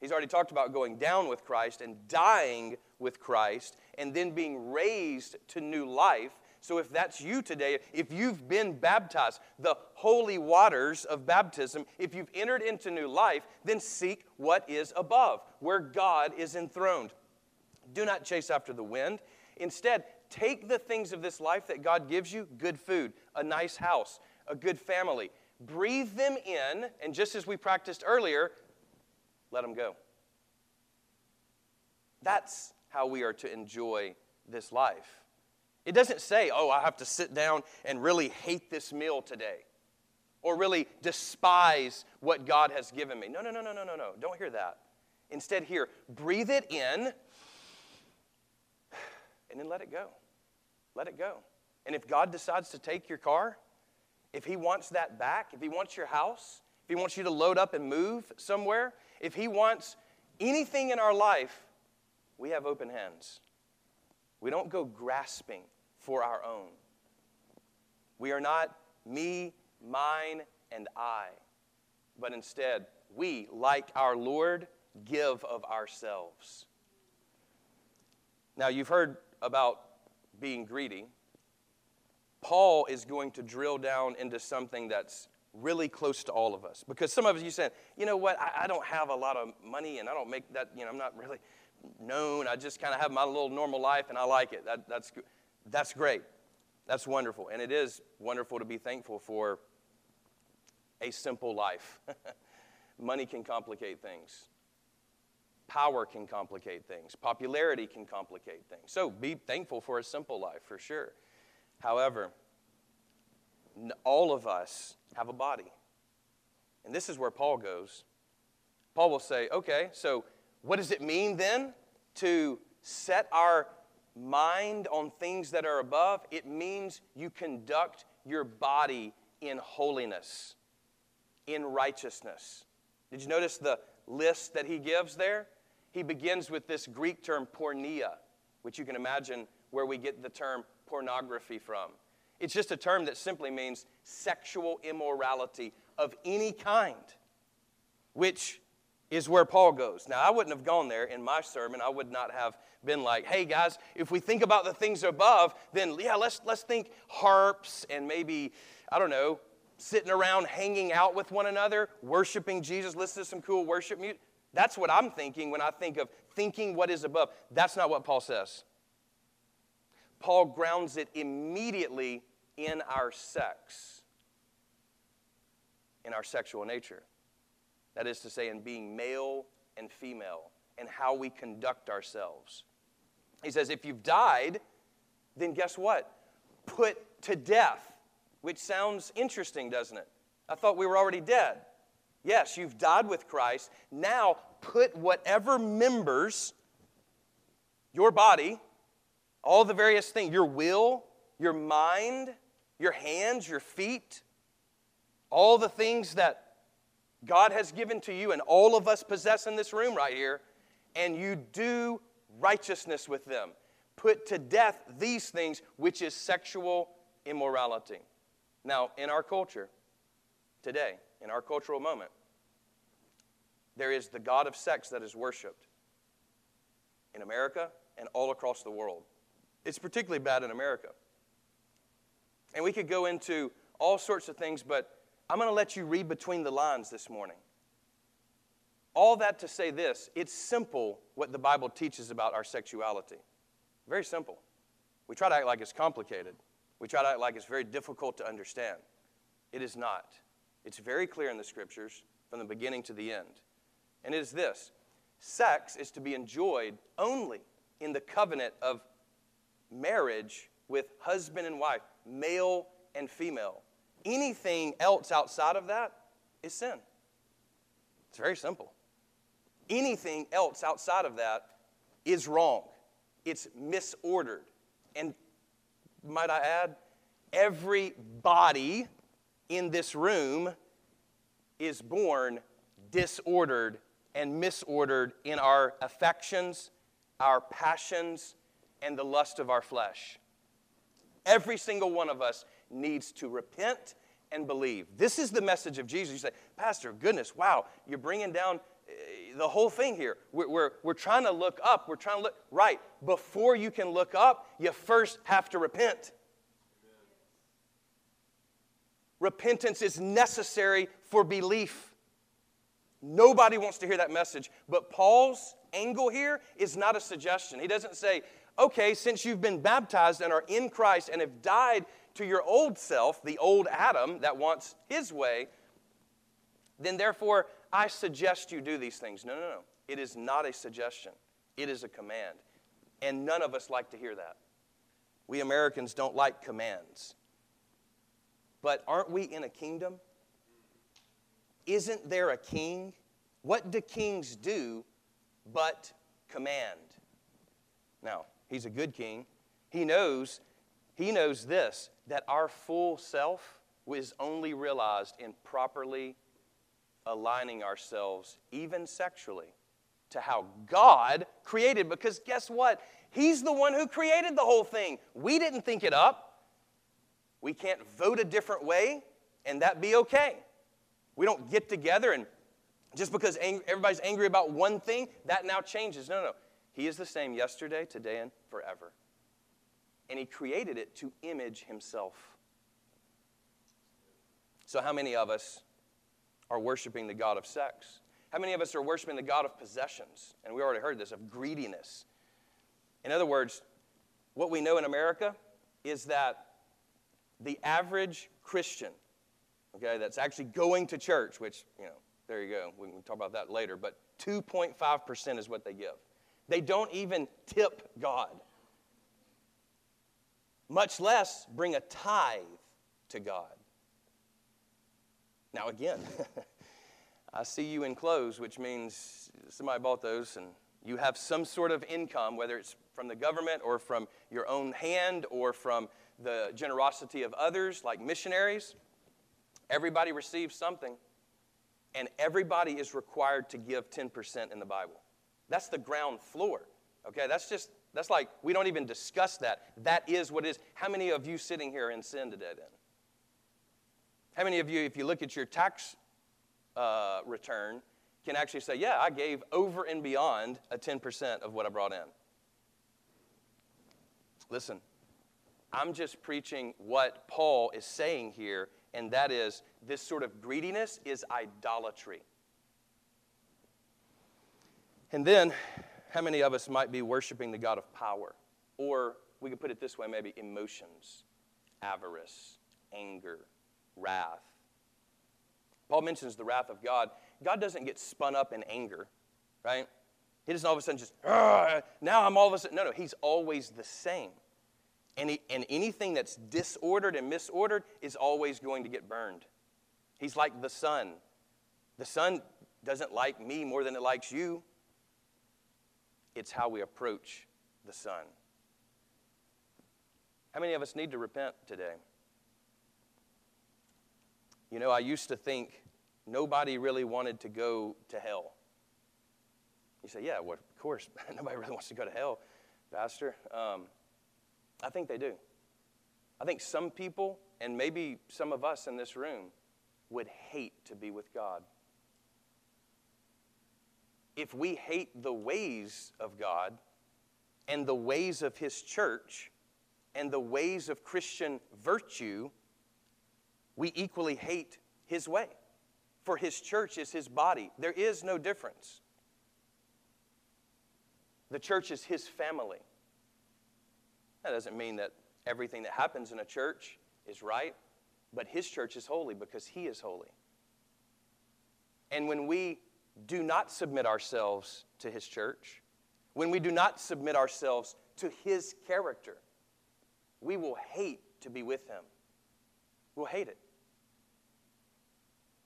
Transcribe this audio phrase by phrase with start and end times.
[0.00, 4.70] he's already talked about going down with Christ and dying with Christ and then being
[4.70, 6.32] raised to new life.
[6.62, 12.14] So, if that's you today, if you've been baptized, the holy waters of baptism, if
[12.14, 17.14] you've entered into new life, then seek what is above, where God is enthroned.
[17.94, 19.20] Do not chase after the wind.
[19.56, 23.76] Instead, take the things of this life that God gives you good food, a nice
[23.76, 24.20] house,
[24.50, 25.30] a good family.
[25.60, 28.50] Breathe them in, and just as we practiced earlier,
[29.50, 29.96] let them go.
[32.22, 34.14] That's how we are to enjoy
[34.48, 35.20] this life.
[35.86, 39.60] It doesn't say, oh, I have to sit down and really hate this meal today
[40.42, 43.28] or really despise what God has given me.
[43.28, 44.10] No, no, no, no, no, no, no.
[44.20, 44.78] Don't hear that.
[45.30, 47.12] Instead, here, breathe it in
[49.50, 50.08] and then let it go.
[50.94, 51.38] Let it go.
[51.86, 53.56] And if God decides to take your car,
[54.32, 57.30] if He wants that back, if He wants your house, if He wants you to
[57.30, 59.96] load up and move somewhere, if He wants
[60.38, 61.62] anything in our life,
[62.38, 63.40] we have open hands.
[64.40, 65.62] We don't go grasping
[65.98, 66.68] for our own.
[68.18, 68.74] We are not
[69.06, 69.52] me,
[69.86, 71.26] mine, and I,
[72.18, 74.66] but instead, we, like our Lord,
[75.04, 76.66] give of ourselves.
[78.56, 79.80] Now, you've heard about
[80.38, 81.06] being greedy.
[82.42, 86.84] Paul is going to drill down into something that's really close to all of us.
[86.86, 89.36] Because some of us, you said, you know what, I, I, don't have a lot
[89.36, 91.38] of money and I don't make that, you know, I'm not really
[92.00, 92.46] known.
[92.46, 94.64] I just kind of have my little normal life and I like it.
[94.64, 95.12] That, that's,
[95.70, 96.22] that's great.
[96.86, 97.50] That's wonderful.
[97.52, 99.58] And it is wonderful to be thankful for
[101.00, 102.00] a simple life.
[103.00, 104.48] money can complicate things.
[105.66, 107.14] Power can complicate things.
[107.14, 108.82] Popularity can complicate things.
[108.86, 111.12] So be thankful for a simple life, for sure.
[111.80, 112.30] However,
[114.04, 115.72] all of us have a body.
[116.84, 118.04] And this is where Paul goes.
[118.94, 120.24] Paul will say, okay, so
[120.62, 121.72] what does it mean then
[122.16, 123.68] to set our
[124.16, 126.20] mind on things that are above?
[126.30, 130.54] It means you conduct your body in holiness,
[131.46, 132.64] in righteousness.
[133.10, 135.46] Did you notice the list that he gives there?
[135.92, 138.12] he begins with this Greek term porneia,
[138.62, 141.90] which you can imagine where we get the term pornography from.
[142.40, 146.96] It's just a term that simply means sexual immorality of any kind,
[148.14, 148.60] which
[149.10, 150.06] is where Paul goes.
[150.08, 151.80] Now, I wouldn't have gone there in my sermon.
[151.82, 155.54] I would not have been like, hey guys, if we think about the things above,
[155.72, 158.52] then yeah, let's, let's think harps and maybe,
[158.90, 159.40] I don't know,
[159.76, 164.20] sitting around hanging out with one another, worshiping Jesus, listen to some cool worship music.
[164.52, 167.30] That's what I'm thinking when I think of thinking what is above.
[167.50, 168.64] That's not what Paul says.
[170.20, 172.22] Paul grounds it immediately
[172.56, 174.02] in our sex,
[176.04, 177.02] in our sexual nature.
[177.96, 179.46] That is to say, in being male
[179.76, 182.64] and female, and how we conduct ourselves.
[183.42, 184.60] He says, if you've died,
[185.36, 186.12] then guess what?
[186.66, 187.92] Put to death,
[188.42, 190.06] which sounds interesting, doesn't it?
[190.48, 191.58] I thought we were already dead.
[192.22, 193.70] Yes, you've died with Christ.
[193.90, 196.52] Now put whatever members,
[197.94, 198.58] your body,
[199.42, 201.04] all the various things, your will,
[201.38, 202.34] your mind,
[202.78, 204.22] your hands, your feet,
[205.30, 206.44] all the things that
[207.24, 210.40] God has given to you and all of us possess in this room right here,
[210.96, 212.00] and you do
[212.38, 213.50] righteousness with them.
[213.96, 216.88] Put to death these things, which is sexual
[217.26, 217.98] immorality.
[218.64, 219.68] Now, in our culture,
[220.62, 222.10] today, in our cultural moment,
[223.76, 225.66] there is the God of sex that is worshiped
[227.14, 229.02] in America and all across the world.
[229.64, 230.88] It's particularly bad in America.
[232.54, 234.90] And we could go into all sorts of things, but
[235.28, 237.36] I'm going to let you read between the lines this morning.
[238.94, 243.16] All that to say this it's simple what the Bible teaches about our sexuality.
[243.88, 244.38] Very simple.
[245.06, 246.34] We try to act like it's complicated,
[246.78, 248.78] we try to act like it's very difficult to understand.
[249.52, 250.06] It is not.
[250.64, 253.40] It's very clear in the scriptures from the beginning to the end.
[254.04, 254.72] And it is this
[255.18, 257.40] sex is to be enjoyed only
[257.80, 258.80] in the covenant of
[259.70, 263.62] marriage with husband and wife, male and female.
[264.04, 265.92] Anything else outside of that
[266.42, 266.78] is sin.
[268.08, 268.72] It's very simple.
[269.68, 271.46] Anything else outside of that
[272.04, 272.62] is wrong.
[273.24, 274.40] It's misordered.
[274.96, 275.14] And
[276.06, 276.76] might I add,
[277.32, 278.86] every body
[279.48, 280.54] in this room
[281.58, 282.40] is born
[282.90, 283.78] disordered
[284.14, 286.70] and misordered in our affections,
[287.20, 288.34] our passions,
[288.82, 290.18] and the lust of our flesh.
[291.26, 293.94] Every single one of us needs to repent
[294.32, 294.86] and believe.
[294.96, 296.12] This is the message of Jesus.
[296.12, 300.16] You say, Pastor, goodness, wow, you're bringing down uh, the whole thing here.
[300.32, 301.88] We're, we're, we're trying to look up.
[301.88, 302.80] We're trying to look right.
[303.04, 306.12] Before you can look up, you first have to repent.
[309.18, 311.92] Repentance is necessary for belief.
[313.02, 314.50] Nobody wants to hear that message.
[314.68, 317.60] But Paul's angle here is not a suggestion.
[317.60, 318.22] He doesn't say,
[318.58, 322.78] okay, since you've been baptized and are in Christ and have died to your old
[322.78, 325.48] self, the old Adam that wants his way,
[326.78, 329.24] then therefore I suggest you do these things.
[329.24, 329.60] No, no, no.
[329.88, 331.12] It is not a suggestion,
[331.56, 332.38] it is a command.
[333.02, 334.36] And none of us like to hear that.
[335.26, 337.14] We Americans don't like commands.
[338.62, 339.94] But aren't we in a kingdom?
[341.66, 342.92] Isn't there a king?
[343.42, 344.84] What do kings do
[345.52, 345.92] but
[346.28, 346.80] command?
[348.02, 349.24] Now, he's a good king.
[349.70, 350.40] He knows,
[350.94, 356.16] he knows this that our full self is only realized in properly
[357.06, 359.54] aligning ourselves, even sexually,
[360.10, 361.88] to how God created.
[361.88, 362.80] Because guess what?
[363.10, 364.98] He's the one who created the whole thing.
[365.14, 366.42] We didn't think it up.
[367.40, 369.02] We can't vote a different way
[369.46, 370.36] and that be okay.
[371.16, 372.26] We don't get together and
[372.96, 376.08] just because ang- everybody's angry about one thing, that now changes.
[376.08, 376.32] No, no, no.
[376.80, 378.92] He is the same yesterday, today, and forever.
[380.08, 382.14] And He created it to image Himself.
[384.64, 385.60] So, how many of us
[386.50, 388.00] are worshiping the God of sex?
[388.30, 390.36] How many of us are worshiping the God of possessions?
[390.42, 392.06] And we already heard this of greediness.
[393.04, 393.60] In other words,
[394.32, 395.36] what we know in America
[395.84, 396.46] is that
[397.40, 398.92] the average Christian,
[399.76, 403.16] okay, that's actually going to church, which, you know, there you go, we can talk
[403.16, 405.96] about that later, but 2.5% is what they give.
[406.50, 408.28] They don't even tip God,
[410.68, 412.40] much less bring a tithe
[413.10, 413.54] to God.
[415.54, 416.00] Now, again,
[417.32, 420.46] I see you in clothes, which means somebody bought those and
[420.84, 424.72] you have some sort of income, whether it's from the government or from your own
[424.72, 425.88] hand or from
[426.20, 428.74] the generosity of others, like missionaries.
[429.68, 430.96] Everybody receives something,
[431.94, 434.99] and everybody is required to give 10% in the Bible.
[435.50, 436.62] That's the ground floor.
[437.06, 439.62] Okay, that's just, that's like, we don't even discuss that.
[439.82, 440.58] That is what it is.
[440.74, 442.66] How many of you sitting here in sin today then?
[444.34, 445.96] How many of you, if you look at your tax
[446.76, 447.82] uh, return,
[448.24, 451.92] can actually say, yeah, I gave over and beyond a 10% of what I brought
[451.92, 452.04] in?
[454.50, 454.80] Listen,
[455.72, 461.00] I'm just preaching what Paul is saying here, and that is this sort of greediness
[461.04, 462.22] is idolatry.
[465.12, 465.52] And then,
[466.10, 468.34] how many of us might be worshiping the God of power?
[468.78, 471.24] Or we could put it this way maybe emotions,
[471.82, 472.58] avarice,
[472.92, 473.38] anger,
[473.96, 474.40] wrath.
[475.88, 477.10] Paul mentions the wrath of God.
[477.42, 479.08] God doesn't get spun up in anger,
[479.64, 479.88] right?
[480.46, 482.76] He doesn't all of a sudden just, now I'm all of a sudden.
[482.76, 484.30] No, no, he's always the same.
[485.16, 489.44] And, he, and anything that's disordered and misordered is always going to get burned.
[490.18, 491.12] He's like the sun.
[491.98, 492.40] The sun
[492.84, 494.62] doesn't like me more than it likes you.
[496.34, 497.46] It's how we approach
[497.86, 498.24] the sun.
[500.52, 501.94] How many of us need to repent today?
[504.70, 505.82] You know, I used to think
[506.26, 508.52] nobody really wanted to go to hell.
[510.02, 512.38] You say, yeah, well, of course, nobody really wants to go to hell,
[512.92, 513.34] Pastor.
[513.52, 513.82] Um,
[514.82, 515.32] I think they do.
[516.40, 519.46] I think some people, and maybe some of us in this room,
[520.08, 521.62] would hate to be with God.
[524.40, 526.78] If we hate the ways of God
[527.68, 529.52] and the ways of His church
[530.14, 532.48] and the ways of Christian virtue,
[533.76, 535.48] we equally hate His way.
[536.22, 537.70] For His church is His body.
[537.78, 539.02] There is no difference.
[541.50, 542.78] The church is His family.
[544.42, 545.12] That doesn't mean that
[545.46, 547.74] everything that happens in a church is right,
[548.32, 550.30] but His church is holy because He is holy.
[552.10, 552.78] And when we
[553.26, 555.82] do not submit ourselves to His church,
[556.34, 559.36] when we do not submit ourselves to His character,
[560.40, 562.02] we will hate to be with Him.
[563.16, 563.58] We'll hate it.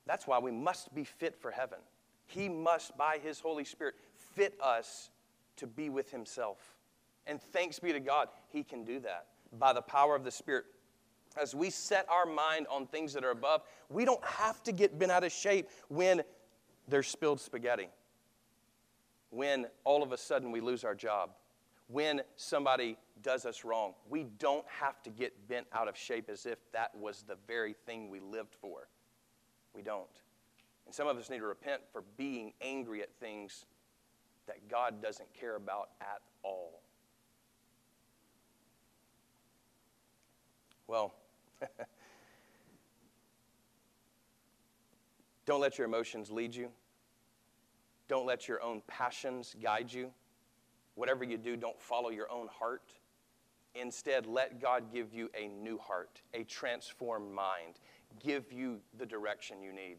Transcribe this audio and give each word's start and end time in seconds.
That's 0.05 0.27
why 0.27 0.39
we 0.39 0.51
must 0.51 0.93
be 0.93 1.03
fit 1.03 1.35
for 1.35 1.51
heaven. 1.51 1.79
He 2.27 2.49
must, 2.49 2.97
by 2.97 3.19
His 3.21 3.39
Holy 3.39 3.63
Spirit, 3.63 3.95
fit 4.33 4.55
us 4.61 5.09
to 5.57 5.67
be 5.67 5.89
with 5.89 6.11
Himself. 6.11 6.57
And 7.27 7.41
thanks 7.41 7.79
be 7.79 7.91
to 7.93 7.99
God, 7.99 8.29
He 8.49 8.63
can 8.63 8.83
do 8.83 8.99
that 9.01 9.27
by 9.57 9.73
the 9.73 9.81
power 9.81 10.15
of 10.15 10.23
the 10.23 10.31
Spirit. 10.31 10.65
As 11.41 11.53
we 11.53 11.69
set 11.69 12.07
our 12.09 12.25
mind 12.25 12.65
on 12.69 12.87
things 12.87 13.13
that 13.13 13.23
are 13.23 13.31
above, 13.31 13.61
we 13.89 14.05
don't 14.05 14.23
have 14.23 14.63
to 14.63 14.71
get 14.71 14.97
bent 14.97 15.11
out 15.11 15.23
of 15.23 15.31
shape 15.31 15.69
when 15.89 16.23
there's 16.87 17.07
spilled 17.07 17.39
spaghetti, 17.39 17.89
when 19.29 19.67
all 19.83 20.03
of 20.03 20.11
a 20.11 20.17
sudden 20.17 20.51
we 20.51 20.61
lose 20.61 20.83
our 20.83 20.95
job, 20.95 21.31
when 21.87 22.21
somebody 22.35 22.97
does 23.25 23.45
us 23.45 23.63
wrong. 23.65 23.93
We 24.09 24.25
don't 24.37 24.65
have 24.67 25.01
to 25.03 25.09
get 25.09 25.47
bent 25.47 25.67
out 25.73 25.87
of 25.87 25.97
shape 25.97 26.29
as 26.29 26.45
if 26.45 26.59
that 26.73 26.95
was 26.95 27.23
the 27.27 27.37
very 27.47 27.73
thing 27.85 28.09
we 28.09 28.19
lived 28.19 28.55
for. 28.61 28.87
We 29.73 29.81
don't. 29.81 30.05
And 30.85 30.93
some 30.93 31.07
of 31.07 31.17
us 31.17 31.29
need 31.29 31.39
to 31.39 31.47
repent 31.47 31.81
for 31.91 32.03
being 32.17 32.53
angry 32.61 33.01
at 33.01 33.09
things 33.19 33.65
that 34.47 34.69
God 34.69 35.01
doesn't 35.01 35.33
care 35.33 35.55
about 35.55 35.89
at 36.01 36.21
all. 36.43 36.81
Well, 40.87 41.15
don't 45.45 45.61
let 45.61 45.77
your 45.77 45.85
emotions 45.85 46.31
lead 46.31 46.55
you. 46.55 46.69
Don't 48.07 48.25
let 48.25 48.47
your 48.47 48.61
own 48.61 48.81
passions 48.87 49.55
guide 49.61 49.91
you. 49.91 50.11
Whatever 50.95 51.23
you 51.23 51.37
do, 51.37 51.55
don't 51.55 51.79
follow 51.79 52.09
your 52.09 52.31
own 52.31 52.47
heart. 52.47 52.93
Instead, 53.73 54.25
let 54.25 54.61
God 54.61 54.91
give 54.93 55.13
you 55.13 55.29
a 55.37 55.47
new 55.47 55.77
heart, 55.77 56.21
a 56.33 56.43
transformed 56.43 57.31
mind, 57.33 57.79
give 58.23 58.51
you 58.51 58.79
the 58.97 59.05
direction 59.05 59.61
you 59.61 59.73
need. 59.73 59.97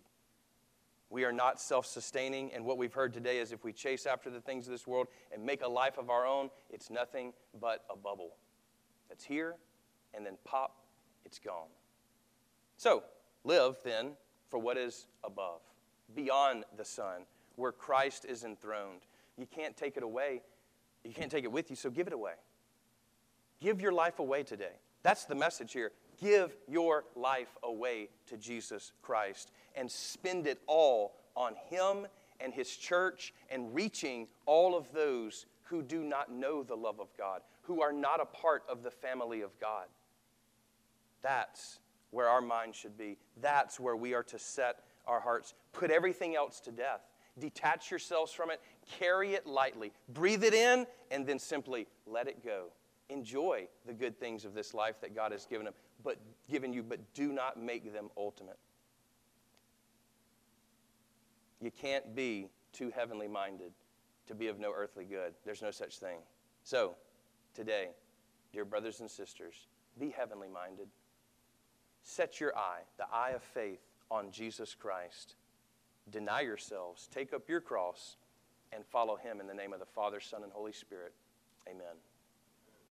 We 1.11 1.25
are 1.25 1.33
not 1.33 1.61
self 1.61 1.87
sustaining, 1.87 2.53
and 2.53 2.65
what 2.65 2.79
we've 2.79 2.93
heard 2.93 3.13
today 3.13 3.39
is 3.39 3.53
if 3.53 3.63
we 3.63 3.73
chase 3.73 4.07
after 4.07 4.31
the 4.31 4.41
things 4.41 4.67
of 4.67 4.73
this 4.73 4.87
world 4.87 5.07
and 5.33 5.45
make 5.45 5.63
a 5.63 5.69
life 5.69 5.99
of 5.99 6.11
our 6.11 6.27
own, 6.27 6.51
it's 6.71 6.91
nothing 6.91 7.33
but 7.61 7.85
a 7.91 7.97
bubble 7.97 8.37
that's 9.09 9.25
here 9.25 9.57
and 10.15 10.25
then 10.25 10.37
pop, 10.45 10.79
it's 11.25 11.39
gone. 11.39 11.69
So, 12.77 13.05
live 13.45 13.77
then 13.85 14.13
for 14.49 14.59
what 14.59 14.77
is 14.77 15.07
above, 15.25 15.61
beyond 16.15 16.65
the 16.77 16.85
sun, 16.85 17.23
where 17.57 17.73
Christ 17.73 18.25
is 18.25 18.45
enthroned. 18.45 19.03
You 19.37 19.47
can't 19.47 19.77
take 19.77 19.97
it 19.97 20.03
away. 20.03 20.43
You 21.05 21.13
can't 21.13 21.31
take 21.31 21.45
it 21.45 21.53
with 21.53 21.71
you, 21.71 21.77
so 21.77 21.91
give 21.91 22.07
it 22.07 22.13
away. 22.13 22.35
Give 23.61 23.81
your 23.81 23.93
life 23.93 24.19
away 24.19 24.43
today. 24.43 24.73
That's 25.03 25.25
the 25.25 25.35
message 25.35 25.73
here. 25.73 25.93
Give 26.21 26.57
your 26.69 27.05
life 27.15 27.57
away 27.63 28.09
to 28.27 28.37
Jesus 28.37 28.93
Christ 29.03 29.53
and 29.75 29.91
spend 29.91 30.47
it 30.47 30.61
all 30.67 31.17
on 31.37 31.55
Him 31.69 32.07
and 32.41 32.53
His 32.53 32.77
church 32.77 33.35
and 33.51 33.75
reaching 33.75 34.29
all 34.47 34.77
of 34.77 34.93
those 34.93 35.47
who 35.65 35.83
do 35.83 36.03
not 36.03 36.33
know 36.33 36.63
the 36.63 36.77
love 36.77 37.01
of 37.01 37.09
God, 37.17 37.43
who 37.63 37.83
are 37.83 37.93
not 37.93 38.21
a 38.21 38.25
part 38.25 38.63
of 38.69 38.83
the 38.83 38.91
family 38.91 39.43
of 39.43 39.59
God. 39.61 39.87
That's 41.23 41.79
where 42.17 42.31
our 42.31 42.41
mind 42.41 42.75
should 42.75 42.97
be. 42.97 43.19
That's 43.43 43.79
where 43.79 43.95
we 43.95 44.15
are 44.15 44.23
to 44.23 44.39
set 44.39 44.85
our 45.07 45.21
hearts. 45.21 45.53
Put 45.75 45.91
everything 45.91 46.35
else 46.35 46.61
to 46.61 46.73
death. 46.73 47.03
Detach 47.39 47.91
yourselves 47.91 48.33
from 48.33 48.51
it. 48.51 48.63
Carry 48.99 49.35
it 49.35 49.47
lightly. 49.47 49.93
Breathe 50.09 50.43
it 50.43 50.55
in 50.55 50.87
and 51.11 51.27
then 51.27 51.39
simply 51.39 51.87
let 52.07 52.27
it 52.27 52.43
go. 52.43 52.69
Enjoy 53.11 53.69
the 53.85 53.93
good 53.93 54.19
things 54.19 54.47
of 54.47 54.55
this 54.55 54.73
life 54.73 54.99
that 55.03 55.15
God 55.15 55.31
has 55.31 55.45
given 55.45 55.67
them, 55.67 55.75
but 56.03 56.17
given 56.51 56.73
you, 56.73 56.83
but 56.83 57.01
do 57.13 57.35
not 57.35 57.61
make 57.61 57.93
them 57.93 58.09
ultimate. 58.17 58.59
You 61.61 61.71
can't 61.71 62.15
be 62.15 62.49
too 62.73 62.91
heavenly 62.97 63.29
minded 63.29 63.73
to 64.27 64.35
be 64.35 64.49
of 64.49 64.59
no 64.59 64.73
earthly 64.75 65.05
good. 65.05 65.35
There's 65.45 65.61
no 65.61 65.71
such 65.71 65.99
thing. 65.99 66.21
So, 66.65 66.95
today, 67.53 67.91
dear 68.55 68.65
brothers 68.65 69.01
and 69.01 69.11
sisters, 69.11 69.67
be 70.01 70.09
heavenly 70.09 70.49
minded. 70.49 70.89
Set 72.09 72.41
your 72.41 72.57
eye, 72.57 72.83
the 72.99 73.07
eye 73.13 73.31
of 73.31 73.43
faith, 73.43 73.81
on 74.13 74.31
Jesus 74.31 74.77
Christ. 74.79 75.35
Deny 76.09 76.43
yourselves, 76.43 77.09
take 77.13 77.33
up 77.33 77.49
your 77.49 77.61
cross, 77.61 78.15
and 78.73 78.87
follow 78.87 79.17
him 79.17 79.41
in 79.41 79.49
the 79.49 79.55
name 79.55 79.73
of 79.73 79.81
the 79.81 79.87
Father, 79.87 80.21
Son, 80.21 80.45
and 80.45 80.53
Holy 80.53 80.73
Spirit. 80.73 81.13
Amen. 81.69 81.97